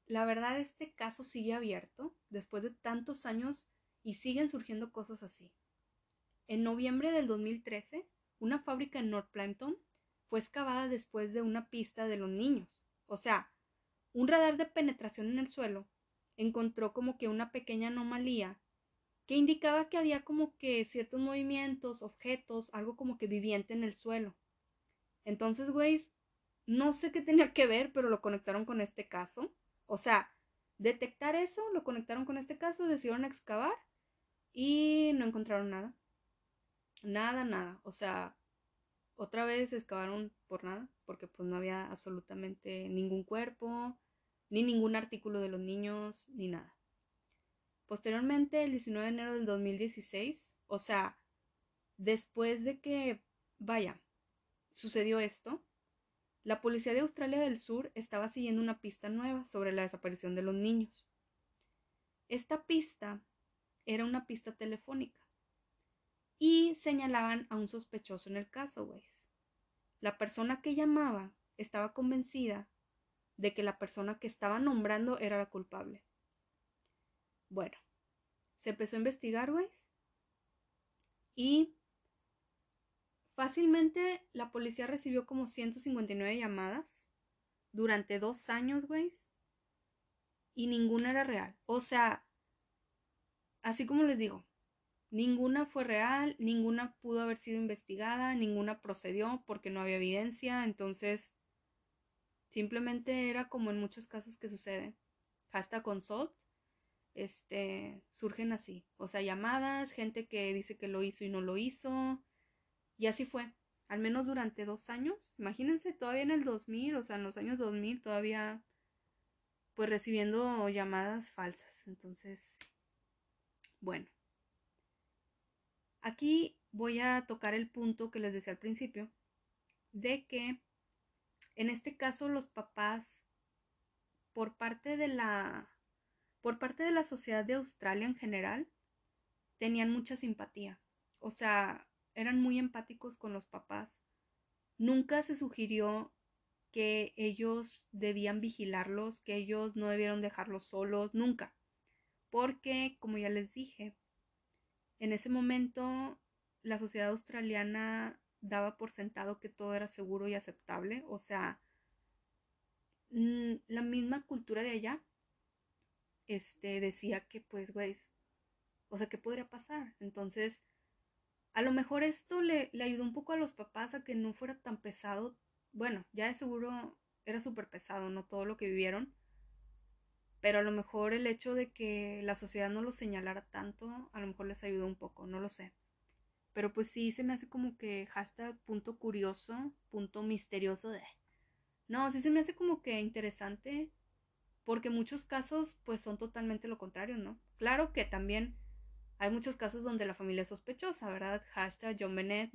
la 0.06 0.24
verdad 0.24 0.62
este 0.62 0.94
caso 0.94 1.26
sigue 1.26 1.54
abierto 1.54 2.16
después 2.30 2.64
de 2.64 2.70
tantos 2.70 3.26
años 3.26 3.70
y 4.02 4.14
siguen 4.14 4.50
surgiendo 4.50 4.94
cosas 4.94 5.24
así. 5.24 5.52
En 6.48 6.64
noviembre 6.64 7.12
del 7.12 7.28
2013, 7.28 8.08
una 8.40 8.60
fábrica 8.60 9.00
en 9.00 9.10
North 9.10 9.30
Plampton 9.30 9.76
fue 10.30 10.40
excavada 10.40 10.88
después 10.88 11.34
de 11.34 11.42
una 11.42 11.70
pista 11.70 12.08
de 12.08 12.16
los 12.16 12.30
niños. 12.30 12.70
O 13.08 13.18
sea, 13.18 13.52
un 14.14 14.30
radar 14.30 14.56
de 14.56 14.68
penetración 14.68 15.28
en 15.28 15.40
el 15.40 15.50
suelo 15.50 15.86
encontró 16.38 16.94
como 16.94 17.18
que 17.18 17.28
una 17.28 17.52
pequeña 17.52 17.90
anomalía 17.90 18.58
que 19.30 19.36
indicaba 19.36 19.90
que 19.90 19.98
había 20.00 20.24
como 20.26 20.58
que 20.58 20.86
ciertos 20.86 21.20
movimientos, 21.20 22.02
objetos, 22.02 22.72
algo 22.74 22.98
como 22.98 23.20
que 23.20 23.28
viviente 23.28 23.76
en 23.76 23.84
el 23.84 23.94
suelo. 23.94 24.36
Entonces, 25.24 25.70
güey, 25.70 26.04
no 26.66 26.94
sé 26.94 27.12
qué 27.12 27.22
tenía 27.22 27.54
que 27.54 27.68
ver, 27.68 27.94
pero 27.94 28.10
lo 28.10 28.22
conectaron 28.22 28.66
con 28.66 28.82
este 28.82 29.08
caso. 29.08 29.54
O 29.86 30.00
sea, 30.00 30.34
detectar 30.80 31.36
eso, 31.36 31.62
lo 31.76 31.84
conectaron 31.84 32.26
con 32.26 32.40
este 32.40 32.58
caso, 32.58 32.88
decidieron 32.88 33.24
excavar 33.24 33.72
y 34.52 35.12
no 35.14 35.28
encontraron 35.28 35.70
nada. 35.70 35.94
Nada, 37.04 37.46
nada. 37.46 37.80
O 37.84 37.92
sea, 37.92 38.36
otra 39.16 39.46
vez 39.46 39.72
excavaron 39.74 40.34
por 40.48 40.64
nada, 40.64 40.90
porque 41.06 41.28
pues 41.28 41.48
no 41.48 41.56
había 41.56 41.86
absolutamente 41.92 42.90
ningún 42.90 43.24
cuerpo, 43.24 43.96
ni 44.50 44.64
ningún 44.64 44.96
artículo 44.96 45.40
de 45.40 45.50
los 45.50 45.60
niños, 45.60 46.28
ni 46.30 46.48
nada. 46.48 46.79
Posteriormente, 47.90 48.64
el 48.64 48.70
19 48.70 49.08
de 49.08 49.14
enero 49.14 49.34
del 49.34 49.48
2016, 49.48 50.54
o 50.68 50.78
sea, 50.78 51.18
después 51.98 52.64
de 52.64 52.80
que, 52.80 53.24
vaya, 53.58 54.00
sucedió 54.76 55.20
esto, 55.20 55.64
la 56.44 56.62
policía 56.62 56.94
de 56.94 57.00
Australia 57.00 57.40
del 57.40 57.58
Sur 57.58 57.92
estaba 57.96 58.30
siguiendo 58.30 58.62
una 58.62 58.80
pista 58.80 59.10
nueva 59.10 59.44
sobre 59.48 59.72
la 59.72 59.82
desaparición 59.82 60.36
de 60.36 60.44
los 60.44 60.54
niños. 60.54 61.10
Esta 62.28 62.64
pista 62.64 63.24
era 63.88 64.06
una 64.06 64.28
pista 64.28 64.56
telefónica 64.56 65.28
y 66.38 66.76
señalaban 66.76 67.48
a 67.50 67.56
un 67.56 67.70
sospechoso 67.70 68.30
en 68.30 68.38
el 68.38 68.52
caso, 68.52 68.86
güey. 68.86 69.02
La 70.00 70.20
persona 70.20 70.62
que 70.62 70.76
llamaba 70.76 71.34
estaba 71.58 71.94
convencida 71.94 72.70
de 73.38 73.56
que 73.56 73.64
la 73.64 73.80
persona 73.80 74.20
que 74.20 74.28
estaba 74.28 74.60
nombrando 74.60 75.18
era 75.18 75.40
la 75.40 75.48
culpable. 75.48 76.04
Bueno, 77.50 77.78
se 78.58 78.72
empezó 78.72 78.96
a 78.96 79.00
investigar, 79.00 79.52
güey. 79.52 79.68
Y 81.36 81.76
Fácilmente 83.40 84.28
la 84.34 84.52
policía 84.52 84.86
recibió 84.86 85.26
como 85.26 85.48
159 85.48 86.38
llamadas 86.38 87.08
durante 87.72 88.20
dos 88.20 88.50
años, 88.50 88.86
güey. 88.86 89.14
Y 90.56 90.68
ninguna 90.68 91.12
era 91.12 91.24
real. 91.24 91.56
O 91.66 91.80
sea, 91.80 92.26
así 93.62 93.86
como 93.86 94.04
les 94.04 94.18
digo, 94.18 94.46
Ninguna 95.12 95.66
fue 95.66 95.86
real, 95.86 96.36
ninguna 96.38 96.96
pudo 97.02 97.22
haber 97.22 97.38
sido 97.40 97.58
investigada, 97.58 98.36
ninguna 98.36 98.82
procedió 98.82 99.42
porque 99.48 99.70
no 99.70 99.80
había 99.80 99.96
evidencia, 99.96 100.66
entonces 100.66 101.34
simplemente 102.52 103.30
era 103.30 103.48
como 103.48 103.72
en 103.72 103.80
muchos 103.80 104.06
casos 104.06 104.38
que 104.38 104.50
sucede. 104.50 104.94
Hasta 105.52 105.82
consult, 105.82 106.32
este, 107.24 108.02
surgen 108.12 108.52
así, 108.54 108.86
o 108.98 109.08
sea, 109.08 109.22
llamadas, 109.22 109.92
gente 109.92 110.28
que 110.28 110.54
dice 110.54 110.78
que 110.78 110.88
lo 110.88 111.04
hizo 111.04 111.26
y 111.26 111.30
no 111.30 111.42
lo 111.42 111.58
hizo, 111.58 112.24
y 112.98 113.08
así 113.08 113.26
fue, 113.26 113.52
al 113.88 114.00
menos 114.00 114.28
durante 114.28 114.66
dos 114.66 114.90
años, 114.90 115.34
imagínense, 115.38 115.94
todavía 115.94 116.24
en 116.24 116.32
el 116.32 116.44
2000, 116.44 116.96
o 116.96 117.04
sea, 117.04 117.18
en 117.18 117.24
los 117.24 117.38
años 117.38 117.58
2000 117.58 118.02
todavía, 118.02 118.64
pues 119.74 119.90
recibiendo 119.90 120.70
llamadas 120.70 121.32
falsas, 121.32 121.88
entonces, 121.88 122.58
bueno. 123.82 124.08
Aquí 126.02 126.58
voy 126.72 127.00
a 127.00 127.26
tocar 127.28 127.54
el 127.54 127.70
punto 127.70 128.12
que 128.12 128.20
les 128.20 128.34
decía 128.34 128.54
al 128.54 128.60
principio, 128.60 129.10
de 129.92 130.26
que 130.26 130.62
en 131.56 131.70
este 131.70 131.98
caso 131.98 132.30
los 132.30 132.48
papás, 132.48 133.22
por 134.34 134.56
parte 134.56 134.96
de 134.96 135.10
la, 135.10 135.70
por 136.42 136.60
parte 136.60 136.84
de 136.84 136.92
la 136.92 137.04
sociedad 137.04 137.46
de 137.46 137.56
Australia 137.56 138.06
en 138.06 138.16
general, 138.16 138.68
tenían 139.58 139.92
mucha 139.92 140.16
simpatía. 140.16 140.80
O 141.20 141.32
sea, 141.32 141.88
eran 142.16 142.42
muy 142.42 142.58
empáticos 142.58 143.18
con 143.18 143.34
los 143.34 143.48
papás. 143.48 144.00
Nunca 144.78 145.24
se 145.24 145.36
sugirió 145.36 146.14
que 146.72 147.14
ellos 147.18 147.88
debían 147.92 148.42
vigilarlos, 148.42 149.22
que 149.22 149.36
ellos 149.36 149.76
no 149.76 149.90
debieron 149.90 150.22
dejarlos 150.22 150.66
solos, 150.66 151.14
nunca. 151.14 151.54
Porque, 152.30 152.98
como 153.00 153.18
ya 153.18 153.30
les 153.30 153.54
dije, 153.54 153.96
en 155.00 155.14
ese 155.14 155.30
momento, 155.30 156.20
la 156.62 156.78
sociedad 156.78 157.10
australiana 157.10 158.22
daba 158.42 158.78
por 158.78 158.92
sentado 158.92 159.40
que 159.40 159.50
todo 159.50 159.74
era 159.74 159.88
seguro 159.88 160.28
y 160.28 160.36
aceptable. 160.36 161.04
O 161.08 161.20
sea, 161.20 161.60
mm, 163.10 163.56
la 163.68 163.82
misma 163.82 164.24
cultura 164.26 164.62
de 164.62 164.72
allá 164.72 165.02
este, 166.30 166.80
decía 166.80 167.22
que, 167.28 167.42
pues, 167.42 167.74
güey, 167.74 167.96
o 168.90 168.98
sea, 168.98 169.08
¿qué 169.10 169.18
podría 169.18 169.50
pasar? 169.50 169.96
Entonces, 170.00 170.62
a 171.54 171.62
lo 171.62 171.72
mejor 171.72 172.04
esto 172.04 172.42
le, 172.42 172.72
ayudó 172.82 173.04
un 173.04 173.14
poco 173.14 173.34
a 173.34 173.38
los 173.38 173.52
papás 173.52 173.94
a 173.94 174.04
que 174.04 174.16
no 174.16 174.34
fuera 174.34 174.60
tan 174.60 174.78
pesado. 174.78 175.36
Bueno, 175.74 176.06
ya 176.14 176.28
de 176.28 176.36
seguro 176.36 176.98
era 177.26 177.42
súper 177.42 177.68
pesado, 177.70 178.10
¿no? 178.10 178.26
Todo 178.26 178.46
lo 178.46 178.58
que 178.58 178.68
vivieron 178.68 179.14
pero 180.42 180.60
a 180.60 180.62
lo 180.62 180.72
mejor 180.72 181.14
el 181.14 181.28
hecho 181.28 181.54
de 181.54 181.72
que 181.72 182.22
la 182.24 182.36
sociedad 182.36 182.70
no 182.70 182.82
lo 182.82 182.92
señalara 182.92 183.46
tanto, 183.52 184.10
a 184.14 184.20
lo 184.22 184.28
mejor 184.28 184.48
les 184.48 184.64
ayudó 184.64 184.86
un 184.86 184.96
poco, 184.96 185.28
no 185.28 185.40
lo 185.40 185.50
sé. 185.50 185.74
Pero 186.54 186.74
pues 186.74 186.90
sí 186.92 187.12
se 187.12 187.24
me 187.24 187.34
hace 187.34 187.48
como 187.48 187.78
que 187.78 188.08
hashtag 188.12 188.58
punto 188.66 188.98
curioso, 188.98 189.74
punto 189.90 190.24
misterioso 190.24 190.90
de... 190.90 191.02
No, 191.88 192.12
sí 192.12 192.22
se 192.22 192.30
me 192.30 192.40
hace 192.40 192.56
como 192.56 192.82
que 192.82 193.00
interesante 193.02 193.92
porque 194.66 194.90
muchos 194.90 195.26
casos 195.26 195.78
pues 195.84 196.02
son 196.02 196.18
totalmente 196.18 196.68
lo 196.68 196.78
contrario, 196.78 197.18
¿no? 197.18 197.40
Claro 197.58 197.92
que 197.94 198.06
también 198.06 198.56
hay 199.18 199.30
muchos 199.32 199.58
casos 199.58 199.84
donde 199.84 200.06
la 200.06 200.14
familia 200.14 200.44
es 200.44 200.50
sospechosa, 200.50 201.10
¿verdad? 201.10 201.44
Hashtag 201.52 201.98
John 202.00 202.16
Bennett. 202.16 202.52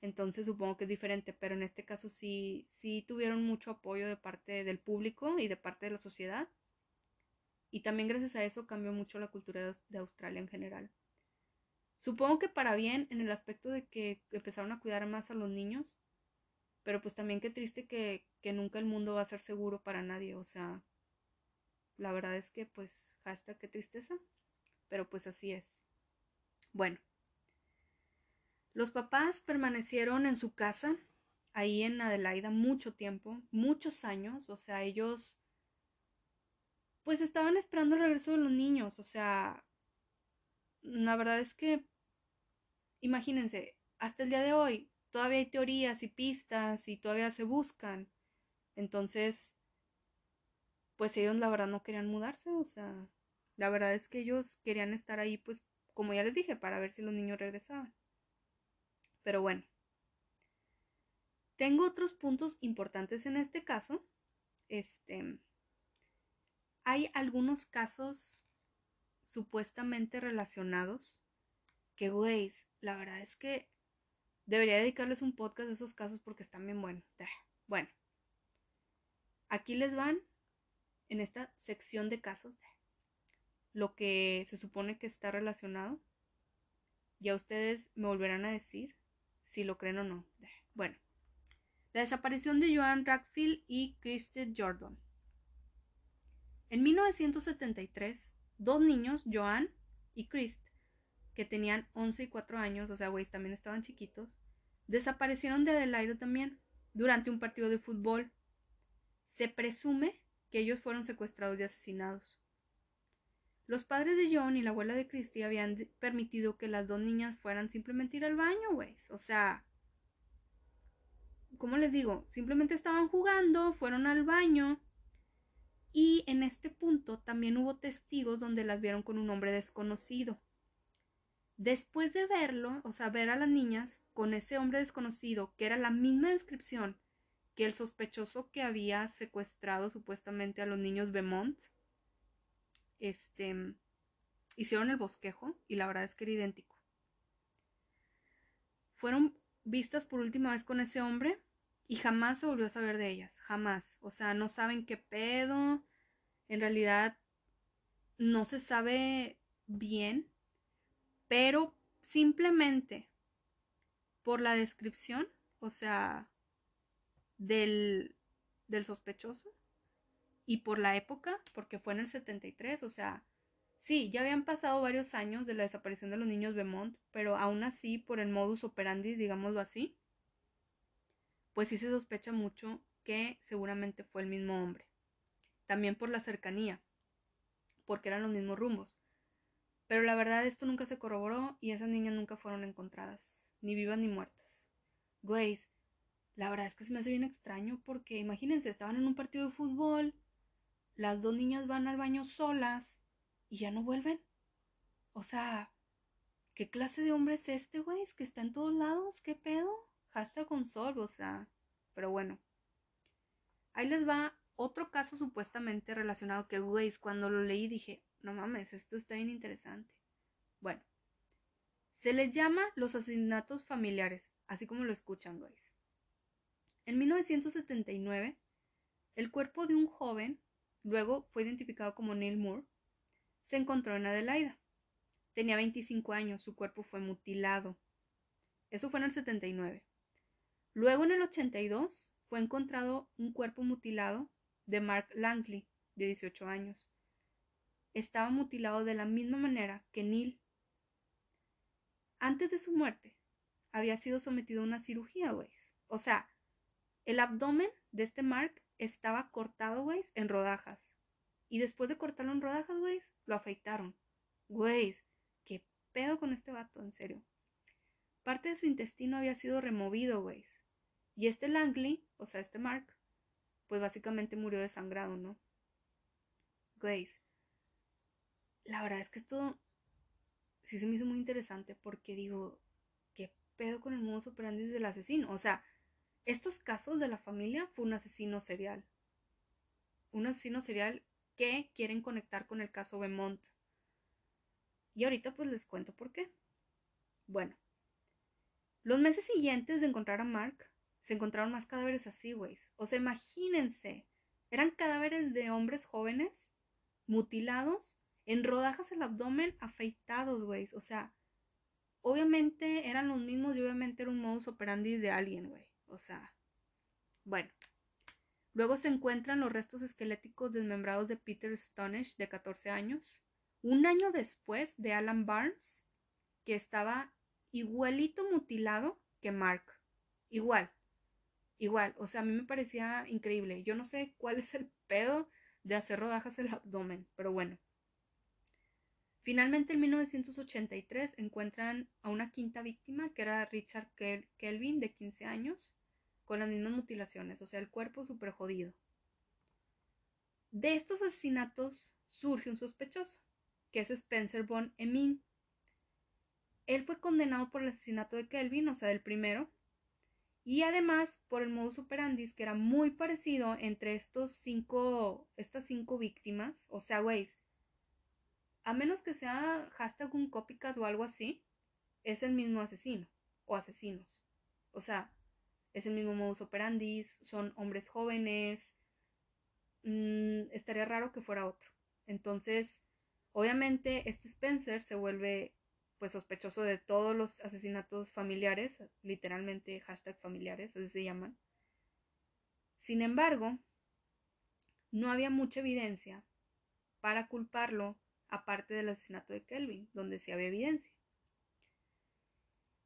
Entonces 0.00 0.46
supongo 0.46 0.76
que 0.76 0.84
es 0.84 0.88
diferente, 0.88 1.32
pero 1.32 1.54
en 1.54 1.62
este 1.62 1.84
caso 1.84 2.08
sí, 2.08 2.68
sí 2.70 3.04
tuvieron 3.08 3.44
mucho 3.44 3.72
apoyo 3.72 4.06
de 4.06 4.16
parte 4.16 4.62
del 4.62 4.78
público 4.78 5.38
y 5.38 5.48
de 5.48 5.56
parte 5.56 5.86
de 5.86 5.92
la 5.92 5.98
sociedad. 5.98 6.48
Y 7.70 7.80
también 7.80 8.08
gracias 8.08 8.36
a 8.36 8.44
eso 8.44 8.66
cambió 8.66 8.92
mucho 8.92 9.18
la 9.18 9.28
cultura 9.28 9.76
de 9.88 9.98
Australia 9.98 10.40
en 10.40 10.48
general. 10.48 10.90
Supongo 11.98 12.38
que 12.38 12.48
para 12.48 12.76
bien 12.76 13.08
en 13.10 13.20
el 13.20 13.30
aspecto 13.30 13.70
de 13.70 13.86
que 13.86 14.22
empezaron 14.30 14.70
a 14.70 14.78
cuidar 14.78 15.04
más 15.06 15.30
a 15.30 15.34
los 15.34 15.50
niños, 15.50 15.98
pero 16.88 17.02
pues 17.02 17.14
también 17.14 17.38
qué 17.38 17.50
triste 17.50 17.86
que, 17.86 18.24
que 18.40 18.54
nunca 18.54 18.78
el 18.78 18.86
mundo 18.86 19.12
va 19.12 19.20
a 19.20 19.26
ser 19.26 19.42
seguro 19.42 19.82
para 19.82 20.00
nadie, 20.00 20.34
o 20.34 20.46
sea, 20.46 20.82
la 21.98 22.12
verdad 22.12 22.34
es 22.34 22.48
que 22.48 22.64
pues 22.64 23.04
hashtag 23.24 23.58
qué 23.58 23.68
tristeza, 23.68 24.14
pero 24.88 25.06
pues 25.06 25.26
así 25.26 25.52
es. 25.52 25.82
Bueno, 26.72 26.98
los 28.72 28.90
papás 28.90 29.42
permanecieron 29.42 30.24
en 30.24 30.36
su 30.36 30.54
casa, 30.54 30.96
ahí 31.52 31.82
en 31.82 32.00
Adelaida, 32.00 32.48
mucho 32.48 32.94
tiempo, 32.94 33.42
muchos 33.50 34.02
años, 34.02 34.48
o 34.48 34.56
sea, 34.56 34.82
ellos 34.82 35.38
pues 37.04 37.20
estaban 37.20 37.58
esperando 37.58 37.96
el 37.96 38.00
regreso 38.00 38.30
de 38.30 38.38
los 38.38 38.50
niños, 38.50 38.98
o 38.98 39.04
sea, 39.04 39.62
la 40.80 41.16
verdad 41.16 41.38
es 41.38 41.52
que, 41.52 41.84
imagínense, 43.02 43.76
hasta 43.98 44.22
el 44.22 44.30
día 44.30 44.40
de 44.40 44.54
hoy 44.54 44.90
todavía 45.10 45.38
hay 45.38 45.46
teorías 45.46 46.02
y 46.02 46.08
pistas 46.08 46.88
y 46.88 46.96
todavía 46.96 47.30
se 47.32 47.44
buscan. 47.44 48.08
Entonces, 48.76 49.54
pues 50.96 51.16
ellos 51.16 51.36
la 51.36 51.48
verdad 51.48 51.66
no 51.68 51.82
querían 51.82 52.08
mudarse, 52.08 52.50
o 52.50 52.64
sea, 52.64 53.08
la 53.56 53.70
verdad 53.70 53.94
es 53.94 54.08
que 54.08 54.20
ellos 54.20 54.56
querían 54.64 54.92
estar 54.94 55.20
ahí, 55.20 55.38
pues, 55.38 55.60
como 55.94 56.14
ya 56.14 56.22
les 56.22 56.34
dije, 56.34 56.56
para 56.56 56.78
ver 56.78 56.92
si 56.92 57.02
los 57.02 57.12
niños 57.12 57.38
regresaban. 57.38 57.92
Pero 59.22 59.42
bueno, 59.42 59.64
tengo 61.56 61.84
otros 61.84 62.12
puntos 62.14 62.56
importantes 62.60 63.26
en 63.26 63.36
este 63.36 63.64
caso. 63.64 64.02
Este, 64.68 65.38
hay 66.84 67.10
algunos 67.14 67.66
casos 67.66 68.42
supuestamente 69.26 70.20
relacionados 70.20 71.18
que, 71.96 72.10
güey, 72.10 72.52
la 72.80 72.96
verdad 72.96 73.20
es 73.20 73.36
que 73.36 73.68
debería 74.48 74.78
dedicarles 74.78 75.20
un 75.20 75.36
podcast 75.36 75.68
de 75.68 75.74
esos 75.74 75.92
casos 75.92 76.20
porque 76.20 76.42
están 76.42 76.64
bien 76.64 76.80
buenos. 76.80 77.04
Bueno, 77.66 77.88
aquí 79.50 79.76
les 79.76 79.94
van 79.94 80.18
en 81.10 81.20
esta 81.20 81.52
sección 81.58 82.08
de 82.08 82.22
casos 82.22 82.54
lo 83.74 83.94
que 83.94 84.46
se 84.48 84.56
supone 84.56 84.98
que 84.98 85.06
está 85.06 85.30
relacionado. 85.30 86.00
Ya 87.20 87.34
ustedes 87.34 87.90
me 87.94 88.08
volverán 88.08 88.46
a 88.46 88.50
decir 88.50 88.96
si 89.44 89.64
lo 89.64 89.76
creen 89.76 89.98
o 89.98 90.04
no. 90.04 90.26
Bueno, 90.72 90.96
la 91.92 92.00
desaparición 92.00 92.58
de 92.58 92.74
Joan 92.74 93.04
Rackfield 93.04 93.62
y 93.66 93.96
Christy 94.00 94.54
Jordan. 94.56 94.98
En 96.70 96.82
1973, 96.82 98.34
dos 98.56 98.80
niños, 98.80 99.24
Joan 99.30 99.68
y 100.14 100.28
Christ, 100.28 100.62
que 101.34 101.44
tenían 101.44 101.86
11 101.92 102.24
y 102.24 102.28
4 102.28 102.58
años, 102.58 102.88
o 102.90 102.96
sea, 102.96 103.08
güey, 103.08 103.26
también 103.26 103.52
estaban 103.52 103.82
chiquitos, 103.82 104.37
desaparecieron 104.88 105.64
de 105.64 105.70
Adelaida 105.70 106.16
también 106.16 106.58
durante 106.94 107.30
un 107.30 107.38
partido 107.38 107.68
de 107.68 107.78
fútbol. 107.78 108.32
Se 109.28 109.48
presume 109.48 110.20
que 110.50 110.58
ellos 110.58 110.80
fueron 110.80 111.04
secuestrados 111.04 111.60
y 111.60 111.62
asesinados. 111.62 112.40
Los 113.66 113.84
padres 113.84 114.16
de 114.16 114.34
John 114.34 114.56
y 114.56 114.62
la 114.62 114.70
abuela 114.70 114.94
de 114.94 115.06
Christy 115.06 115.42
habían 115.42 115.76
permitido 116.00 116.56
que 116.56 116.68
las 116.68 116.88
dos 116.88 117.00
niñas 117.00 117.38
fueran 117.38 117.68
simplemente 117.68 118.16
ir 118.16 118.24
al 118.24 118.34
baño, 118.34 118.72
güey. 118.72 118.96
O 119.10 119.18
sea, 119.18 119.64
¿cómo 121.58 121.76
les 121.76 121.92
digo? 121.92 122.26
Simplemente 122.30 122.74
estaban 122.74 123.08
jugando, 123.08 123.74
fueron 123.74 124.06
al 124.06 124.24
baño 124.24 124.80
y 125.92 126.24
en 126.26 126.42
este 126.42 126.70
punto 126.70 127.18
también 127.18 127.58
hubo 127.58 127.76
testigos 127.76 128.40
donde 128.40 128.64
las 128.64 128.80
vieron 128.80 129.02
con 129.02 129.18
un 129.18 129.28
hombre 129.28 129.52
desconocido. 129.52 130.40
Después 131.58 132.12
de 132.12 132.26
verlo, 132.26 132.80
o 132.84 132.92
sea, 132.92 133.10
ver 133.10 133.30
a 133.30 133.36
las 133.36 133.48
niñas 133.48 134.02
con 134.14 134.32
ese 134.32 134.58
hombre 134.58 134.78
desconocido, 134.78 135.54
que 135.56 135.66
era 135.66 135.76
la 135.76 135.90
misma 135.90 136.30
descripción 136.30 136.96
que 137.56 137.66
el 137.66 137.74
sospechoso 137.74 138.48
que 138.52 138.62
había 138.62 139.08
secuestrado 139.08 139.90
supuestamente 139.90 140.62
a 140.62 140.66
los 140.66 140.78
niños 140.78 141.10
Beaumont, 141.10 141.58
este, 143.00 143.74
hicieron 144.54 144.90
el 144.90 144.96
bosquejo 144.96 145.58
y 145.66 145.74
la 145.74 145.88
verdad 145.88 146.04
es 146.04 146.14
que 146.14 146.22
era 146.24 146.34
idéntico. 146.34 146.78
Fueron 148.94 149.36
vistas 149.64 150.06
por 150.06 150.20
última 150.20 150.52
vez 150.52 150.62
con 150.62 150.78
ese 150.78 151.00
hombre 151.00 151.40
y 151.88 151.96
jamás 151.96 152.38
se 152.38 152.46
volvió 152.46 152.66
a 152.66 152.70
saber 152.70 152.98
de 152.98 153.10
ellas, 153.10 153.36
jamás. 153.40 153.96
O 154.00 154.12
sea, 154.12 154.34
no 154.34 154.48
saben 154.48 154.86
qué 154.86 154.96
pedo. 154.96 155.82
En 156.48 156.60
realidad 156.60 157.18
no 158.16 158.44
se 158.44 158.60
sabe 158.60 159.40
bien, 159.66 160.28
pero 161.28 161.76
simplemente 162.00 163.08
por 164.22 164.40
la 164.40 164.54
descripción, 164.54 165.28
o 165.60 165.70
sea, 165.70 166.28
del, 167.38 168.16
del 168.66 168.84
sospechoso 168.84 169.54
y 170.46 170.58
por 170.58 170.78
la 170.78 170.96
época, 170.96 171.40
porque 171.52 171.78
fue 171.78 171.92
en 171.92 172.00
el 172.00 172.08
73, 172.08 172.82
o 172.82 172.90
sea, 172.90 173.24
sí, 173.78 174.10
ya 174.10 174.22
habían 174.22 174.44
pasado 174.44 174.80
varios 174.80 175.14
años 175.14 175.46
de 175.46 175.54
la 175.54 175.62
desaparición 175.62 176.10
de 176.10 176.16
los 176.16 176.26
niños 176.26 176.54
Beaumont, 176.54 176.96
pero 177.10 177.36
aún 177.36 177.62
así, 177.62 177.98
por 177.98 178.20
el 178.20 178.28
modus 178.28 178.64
operandi, 178.64 179.14
digámoslo 179.14 179.60
así, 179.60 179.96
pues 181.54 181.68
sí 181.68 181.76
se 181.76 181.90
sospecha 181.90 182.32
mucho 182.32 182.80
que 183.04 183.38
seguramente 183.42 184.04
fue 184.04 184.22
el 184.22 184.28
mismo 184.28 184.62
hombre. 184.62 184.86
También 185.66 185.96
por 185.96 186.08
la 186.08 186.20
cercanía, 186.20 186.80
porque 187.84 188.08
eran 188.08 188.22
los 188.22 188.30
mismos 188.30 188.58
rumbos. 188.58 188.98
Pero 189.88 190.02
la 190.02 190.14
verdad 190.14 190.46
esto 190.46 190.66
nunca 190.66 190.86
se 190.86 190.98
corroboró 190.98 191.56
y 191.60 191.72
esas 191.72 191.88
niñas 191.88 192.14
nunca 192.14 192.36
fueron 192.36 192.62
encontradas, 192.62 193.40
ni 193.62 193.74
vivas 193.74 193.98
ni 193.98 194.06
muertas. 194.06 194.46
Güeyes, 195.22 195.68
la 196.36 196.50
verdad 196.50 196.66
es 196.66 196.76
que 196.76 196.84
se 196.84 196.92
me 196.92 197.00
hace 197.00 197.10
bien 197.10 197.24
extraño 197.24 197.80
porque 197.84 198.18
imagínense, 198.18 198.68
estaban 198.68 198.96
en 198.96 199.06
un 199.06 199.14
partido 199.14 199.46
de 199.46 199.52
fútbol, 199.52 200.14
las 200.94 201.22
dos 201.22 201.34
niñas 201.34 201.66
van 201.66 201.88
al 201.88 201.96
baño 201.96 202.24
solas 202.24 202.98
y 203.48 203.58
ya 203.58 203.70
no 203.70 203.82
vuelven. 203.82 204.20
O 205.14 205.24
sea, 205.24 205.70
¿qué 206.54 206.68
clase 206.68 207.02
de 207.02 207.12
hombre 207.12 207.36
es 207.36 207.48
este, 207.48 207.80
güey? 207.80 207.98
que 208.14 208.24
está 208.24 208.42
en 208.42 208.52
todos 208.52 208.74
lados, 208.74 209.20
¿qué 209.22 209.34
pedo? 209.34 209.88
Hashtag 210.10 210.46
con 210.46 210.66
sol, 210.66 210.98
o 210.98 211.08
sea, 211.08 211.48
pero 211.94 212.10
bueno. 212.10 212.38
Ahí 213.72 213.88
les 213.88 214.06
va 214.06 214.34
otro 214.56 214.90
caso 214.90 215.16
supuestamente 215.16 215.94
relacionado 215.94 216.46
que, 216.46 216.58
güey, 216.58 216.92
cuando 217.00 217.30
lo 217.30 217.42
leí 217.42 217.68
dije, 217.68 218.02
no 218.22 218.34
mames, 218.34 218.72
esto 218.72 218.96
está 218.96 219.14
bien 219.14 219.30
interesante. 219.30 219.90
Bueno, 220.60 220.82
se 221.92 222.12
les 222.12 222.32
llama 222.32 222.62
los 222.74 222.94
asesinatos 222.94 223.64
familiares, 223.64 224.30
así 224.46 224.66
como 224.66 224.84
lo 224.84 224.92
escuchan, 224.92 225.38
güey. 225.38 225.52
En 226.84 226.98
1979, 226.98 228.38
el 229.14 229.30
cuerpo 229.30 229.66
de 229.66 229.74
un 229.74 229.86
joven, 229.86 230.40
luego 230.82 231.28
fue 231.32 231.42
identificado 231.42 231.94
como 231.94 232.14
Neil 232.14 232.38
Moore, 232.38 232.64
se 233.44 233.56
encontró 233.56 233.96
en 233.96 234.06
Adelaida. 234.06 234.58
Tenía 235.34 235.56
25 235.56 236.12
años, 236.12 236.42
su 236.42 236.54
cuerpo 236.54 236.82
fue 236.82 237.00
mutilado. 237.00 237.78
Eso 238.70 238.90
fue 238.90 239.00
en 239.00 239.04
el 239.04 239.12
79. 239.12 239.84
Luego 240.74 241.04
en 241.04 241.12
el 241.12 241.22
82 241.22 242.10
fue 242.28 242.40
encontrado 242.40 243.08
un 243.16 243.32
cuerpo 243.32 243.62
mutilado 243.62 244.30
de 244.66 244.80
Mark 244.80 245.08
Langley, 245.14 245.66
de 245.94 246.06
18 246.06 246.46
años 246.46 246.90
estaba 247.94 248.30
mutilado 248.30 248.84
de 248.84 248.94
la 248.94 249.04
misma 249.04 249.38
manera 249.38 249.84
que 249.92 250.02
Neil. 250.02 250.40
Antes 252.18 252.50
de 252.50 252.58
su 252.58 252.72
muerte, 252.72 253.14
había 253.72 253.96
sido 253.96 254.20
sometido 254.20 254.62
a 254.62 254.64
una 254.64 254.80
cirugía, 254.80 255.32
güey. 255.32 255.48
O 255.86 255.98
sea, 255.98 256.28
el 257.04 257.20
abdomen 257.20 257.70
de 257.92 258.02
este 258.02 258.22
Mark 258.22 258.62
estaba 258.78 259.30
cortado, 259.30 259.82
güey, 259.82 260.04
en 260.14 260.28
rodajas. 260.28 260.78
Y 261.48 261.58
después 261.58 261.88
de 261.88 261.96
cortarlo 261.96 262.32
en 262.32 262.42
rodajas, 262.42 262.78
güey, 262.78 263.00
lo 263.26 263.34
afeitaron. 263.34 263.96
Güey, 264.48 264.96
qué 265.44 265.64
pedo 265.92 266.18
con 266.18 266.32
este 266.32 266.52
vato, 266.52 266.82
en 266.82 266.92
serio. 266.92 267.22
Parte 268.22 268.50
de 268.50 268.56
su 268.56 268.66
intestino 268.66 269.16
había 269.16 269.34
sido 269.34 269.60
removido, 269.60 270.20
güey. 270.22 270.44
Y 271.16 271.26
este 271.26 271.48
Langley, 271.48 272.06
o 272.16 272.26
sea, 272.26 272.40
este 272.40 272.58
Mark, 272.58 272.86
pues 273.68 273.80
básicamente 273.80 274.36
murió 274.36 274.60
desangrado, 274.60 275.16
¿no? 275.16 275.38
Güey, 276.76 277.08
la 278.68 278.82
verdad 278.82 279.00
es 279.00 279.08
que 279.08 279.18
esto 279.18 279.58
sí 280.64 280.78
se 280.78 280.86
me 280.86 280.96
hizo 280.96 281.06
muy 281.06 281.18
interesante 281.18 281.74
porque 281.74 282.14
digo, 282.14 282.60
¿qué 283.14 283.32
pedo 283.56 283.80
con 283.80 283.94
el 283.94 284.00
modus 284.00 284.26
operandi 284.26 284.66
del 284.66 284.84
asesino? 284.84 285.32
O 285.32 285.38
sea, 285.38 285.64
estos 286.26 286.58
casos 286.58 287.00
de 287.00 287.08
la 287.08 287.16
familia 287.16 287.66
fue 287.68 287.86
un 287.86 287.94
asesino 287.94 288.42
serial. 288.42 288.84
Un 290.12 290.26
asesino 290.26 290.60
serial 290.60 291.02
que 291.36 291.70
quieren 291.74 292.02
conectar 292.02 292.46
con 292.46 292.60
el 292.60 292.70
caso 292.70 292.98
Beaumont. 292.98 293.40
Y 294.94 295.04
ahorita 295.04 295.34
pues 295.34 295.48
les 295.48 295.64
cuento 295.64 295.94
por 295.94 296.12
qué. 296.12 296.30
Bueno, 297.26 297.56
los 298.82 299.00
meses 299.00 299.24
siguientes 299.24 299.80
de 299.80 299.86
encontrar 299.86 300.20
a 300.20 300.24
Mark, 300.24 300.70
se 301.04 301.14
encontraron 301.14 301.52
más 301.52 301.66
cadáveres 301.66 302.06
así, 302.06 302.32
güey. 302.32 302.58
O 302.76 302.86
sea, 302.86 302.98
imagínense, 302.98 304.06
eran 304.50 304.70
cadáveres 304.72 305.32
de 305.32 305.50
hombres 305.50 305.86
jóvenes, 305.86 306.32
mutilados, 307.06 307.97
en 308.28 308.44
rodajas 308.44 308.92
el 308.92 309.00
abdomen 309.00 309.56
afeitados, 309.58 310.44
güey. 310.44 310.68
O 310.74 310.82
sea, 310.82 311.14
obviamente 312.02 312.86
eran 312.88 313.08
los 313.08 313.18
mismos 313.18 313.56
y 313.56 313.62
obviamente 313.62 314.02
era 314.02 314.10
un 314.10 314.20
modus 314.20 314.48
operandi 314.48 314.98
de 314.98 315.10
alguien, 315.10 315.48
güey. 315.48 315.64
O 315.86 315.98
sea, 315.98 316.34
bueno. 317.24 317.48
Luego 318.52 318.76
se 318.76 318.88
encuentran 318.88 319.40
los 319.40 319.50
restos 319.50 319.80
esqueléticos 319.80 320.52
desmembrados 320.52 321.08
de 321.08 321.16
Peter 321.16 321.56
Stonish, 321.56 322.16
de 322.16 322.28
14 322.28 322.68
años. 322.68 323.24
Un 323.62 323.86
año 323.86 324.12
después 324.12 324.74
de 324.76 324.92
Alan 324.92 325.24
Barnes, 325.24 325.86
que 326.44 326.54
estaba 326.54 327.10
igualito 327.50 328.30
mutilado 328.30 329.00
que 329.22 329.32
Mark. 329.32 329.64
Igual. 330.28 330.70
Igual. 331.56 331.94
O 331.96 332.08
sea, 332.08 332.20
a 332.20 332.24
mí 332.24 332.32
me 332.32 332.44
parecía 332.44 333.06
increíble. 333.08 333.62
Yo 333.62 333.74
no 333.74 333.84
sé 333.84 334.12
cuál 334.18 334.38
es 334.38 334.54
el 334.54 334.70
pedo 334.86 335.30
de 335.62 335.76
hacer 335.76 335.98
rodajas 335.98 336.38
el 336.38 336.48
abdomen, 336.48 337.06
pero 337.16 337.32
bueno. 337.32 337.58
Finalmente, 339.28 339.74
en 339.74 339.80
1983, 339.80 341.18
encuentran 341.18 341.86
a 342.00 342.08
una 342.08 342.30
quinta 342.30 342.62
víctima, 342.62 343.12
que 343.12 343.20
era 343.20 343.44
Richard 343.44 343.90
Kelvin, 344.38 344.80
de 344.80 344.94
15 344.94 345.26
años, 345.26 345.76
con 346.24 346.38
las 346.38 346.48
mismas 346.48 346.72
mutilaciones, 346.72 347.42
o 347.42 347.44
sea, 347.44 347.60
el 347.60 347.68
cuerpo 347.68 348.06
súper 348.06 348.30
jodido. 348.30 348.72
De 350.50 350.76
estos 350.76 351.02
asesinatos 351.02 351.92
surge 352.06 352.48
un 352.48 352.56
sospechoso, 352.56 353.18
que 353.70 353.80
es 353.80 353.90
Spencer 353.90 354.44
Von 354.44 354.72
Emin. 354.78 355.22
Él 356.66 356.86
fue 356.86 356.98
condenado 356.98 357.50
por 357.50 357.60
el 357.60 357.68
asesinato 357.68 358.16
de 358.16 358.28
Kelvin, 358.28 358.66
o 358.70 358.74
sea, 358.74 358.88
del 358.88 359.02
primero, 359.02 359.50
y 360.42 360.62
además 360.62 361.14
por 361.28 361.42
el 361.42 361.50
modus 361.50 361.78
operandi, 361.78 362.32
que 362.32 362.44
era 362.44 362.54
muy 362.54 362.92
parecido 362.92 363.56
entre 363.60 363.94
estos 363.94 364.36
cinco, 364.36 365.28
estas 365.36 365.66
cinco 365.66 365.98
víctimas, 365.98 366.54
o 366.68 366.80
sea, 366.80 367.00
güey, 367.00 367.30
a 368.68 368.74
menos 368.74 369.00
que 369.00 369.14
sea 369.14 369.66
hashtag 369.78 370.14
un 370.14 370.28
copycat 370.28 370.76
o 370.76 370.84
algo 370.84 371.02
así, 371.02 371.42
es 372.04 372.22
el 372.22 372.32
mismo 372.32 372.60
asesino 372.60 373.08
o 373.46 373.56
asesinos. 373.56 374.20
O 374.72 374.82
sea, 374.82 375.10
es 375.72 375.86
el 375.86 375.94
mismo 375.94 376.14
modus 376.14 376.42
operandi, 376.42 377.06
son 377.22 377.54
hombres 377.56 377.88
jóvenes. 377.88 378.74
Mm, 379.84 380.50
estaría 380.52 380.84
raro 380.84 381.12
que 381.12 381.22
fuera 381.22 381.46
otro. 381.46 381.70
Entonces, 382.04 382.78
obviamente, 383.32 384.06
este 384.10 384.28
Spencer 384.28 384.82
se 384.82 384.96
vuelve 384.96 385.54
pues 385.98 386.12
sospechoso 386.12 386.60
de 386.60 386.76
todos 386.76 387.16
los 387.16 387.40
asesinatos 387.40 388.12
familiares, 388.12 388.76
literalmente 389.00 389.80
hashtag 389.80 390.18
familiares, 390.20 390.76
así 390.76 390.90
se 390.90 391.04
llaman. 391.04 391.38
Sin 392.80 393.00
embargo, 393.00 393.58
no 394.90 395.10
había 395.10 395.30
mucha 395.30 395.60
evidencia 395.60 396.22
para 397.00 397.28
culparlo 397.28 397.98
aparte 398.28 398.74
del 398.74 398.88
asesinato 398.88 399.32
de 399.32 399.44
Kelvin, 399.44 399.88
donde 399.92 400.18
sí 400.18 400.32
había 400.32 400.48
evidencia. 400.48 400.92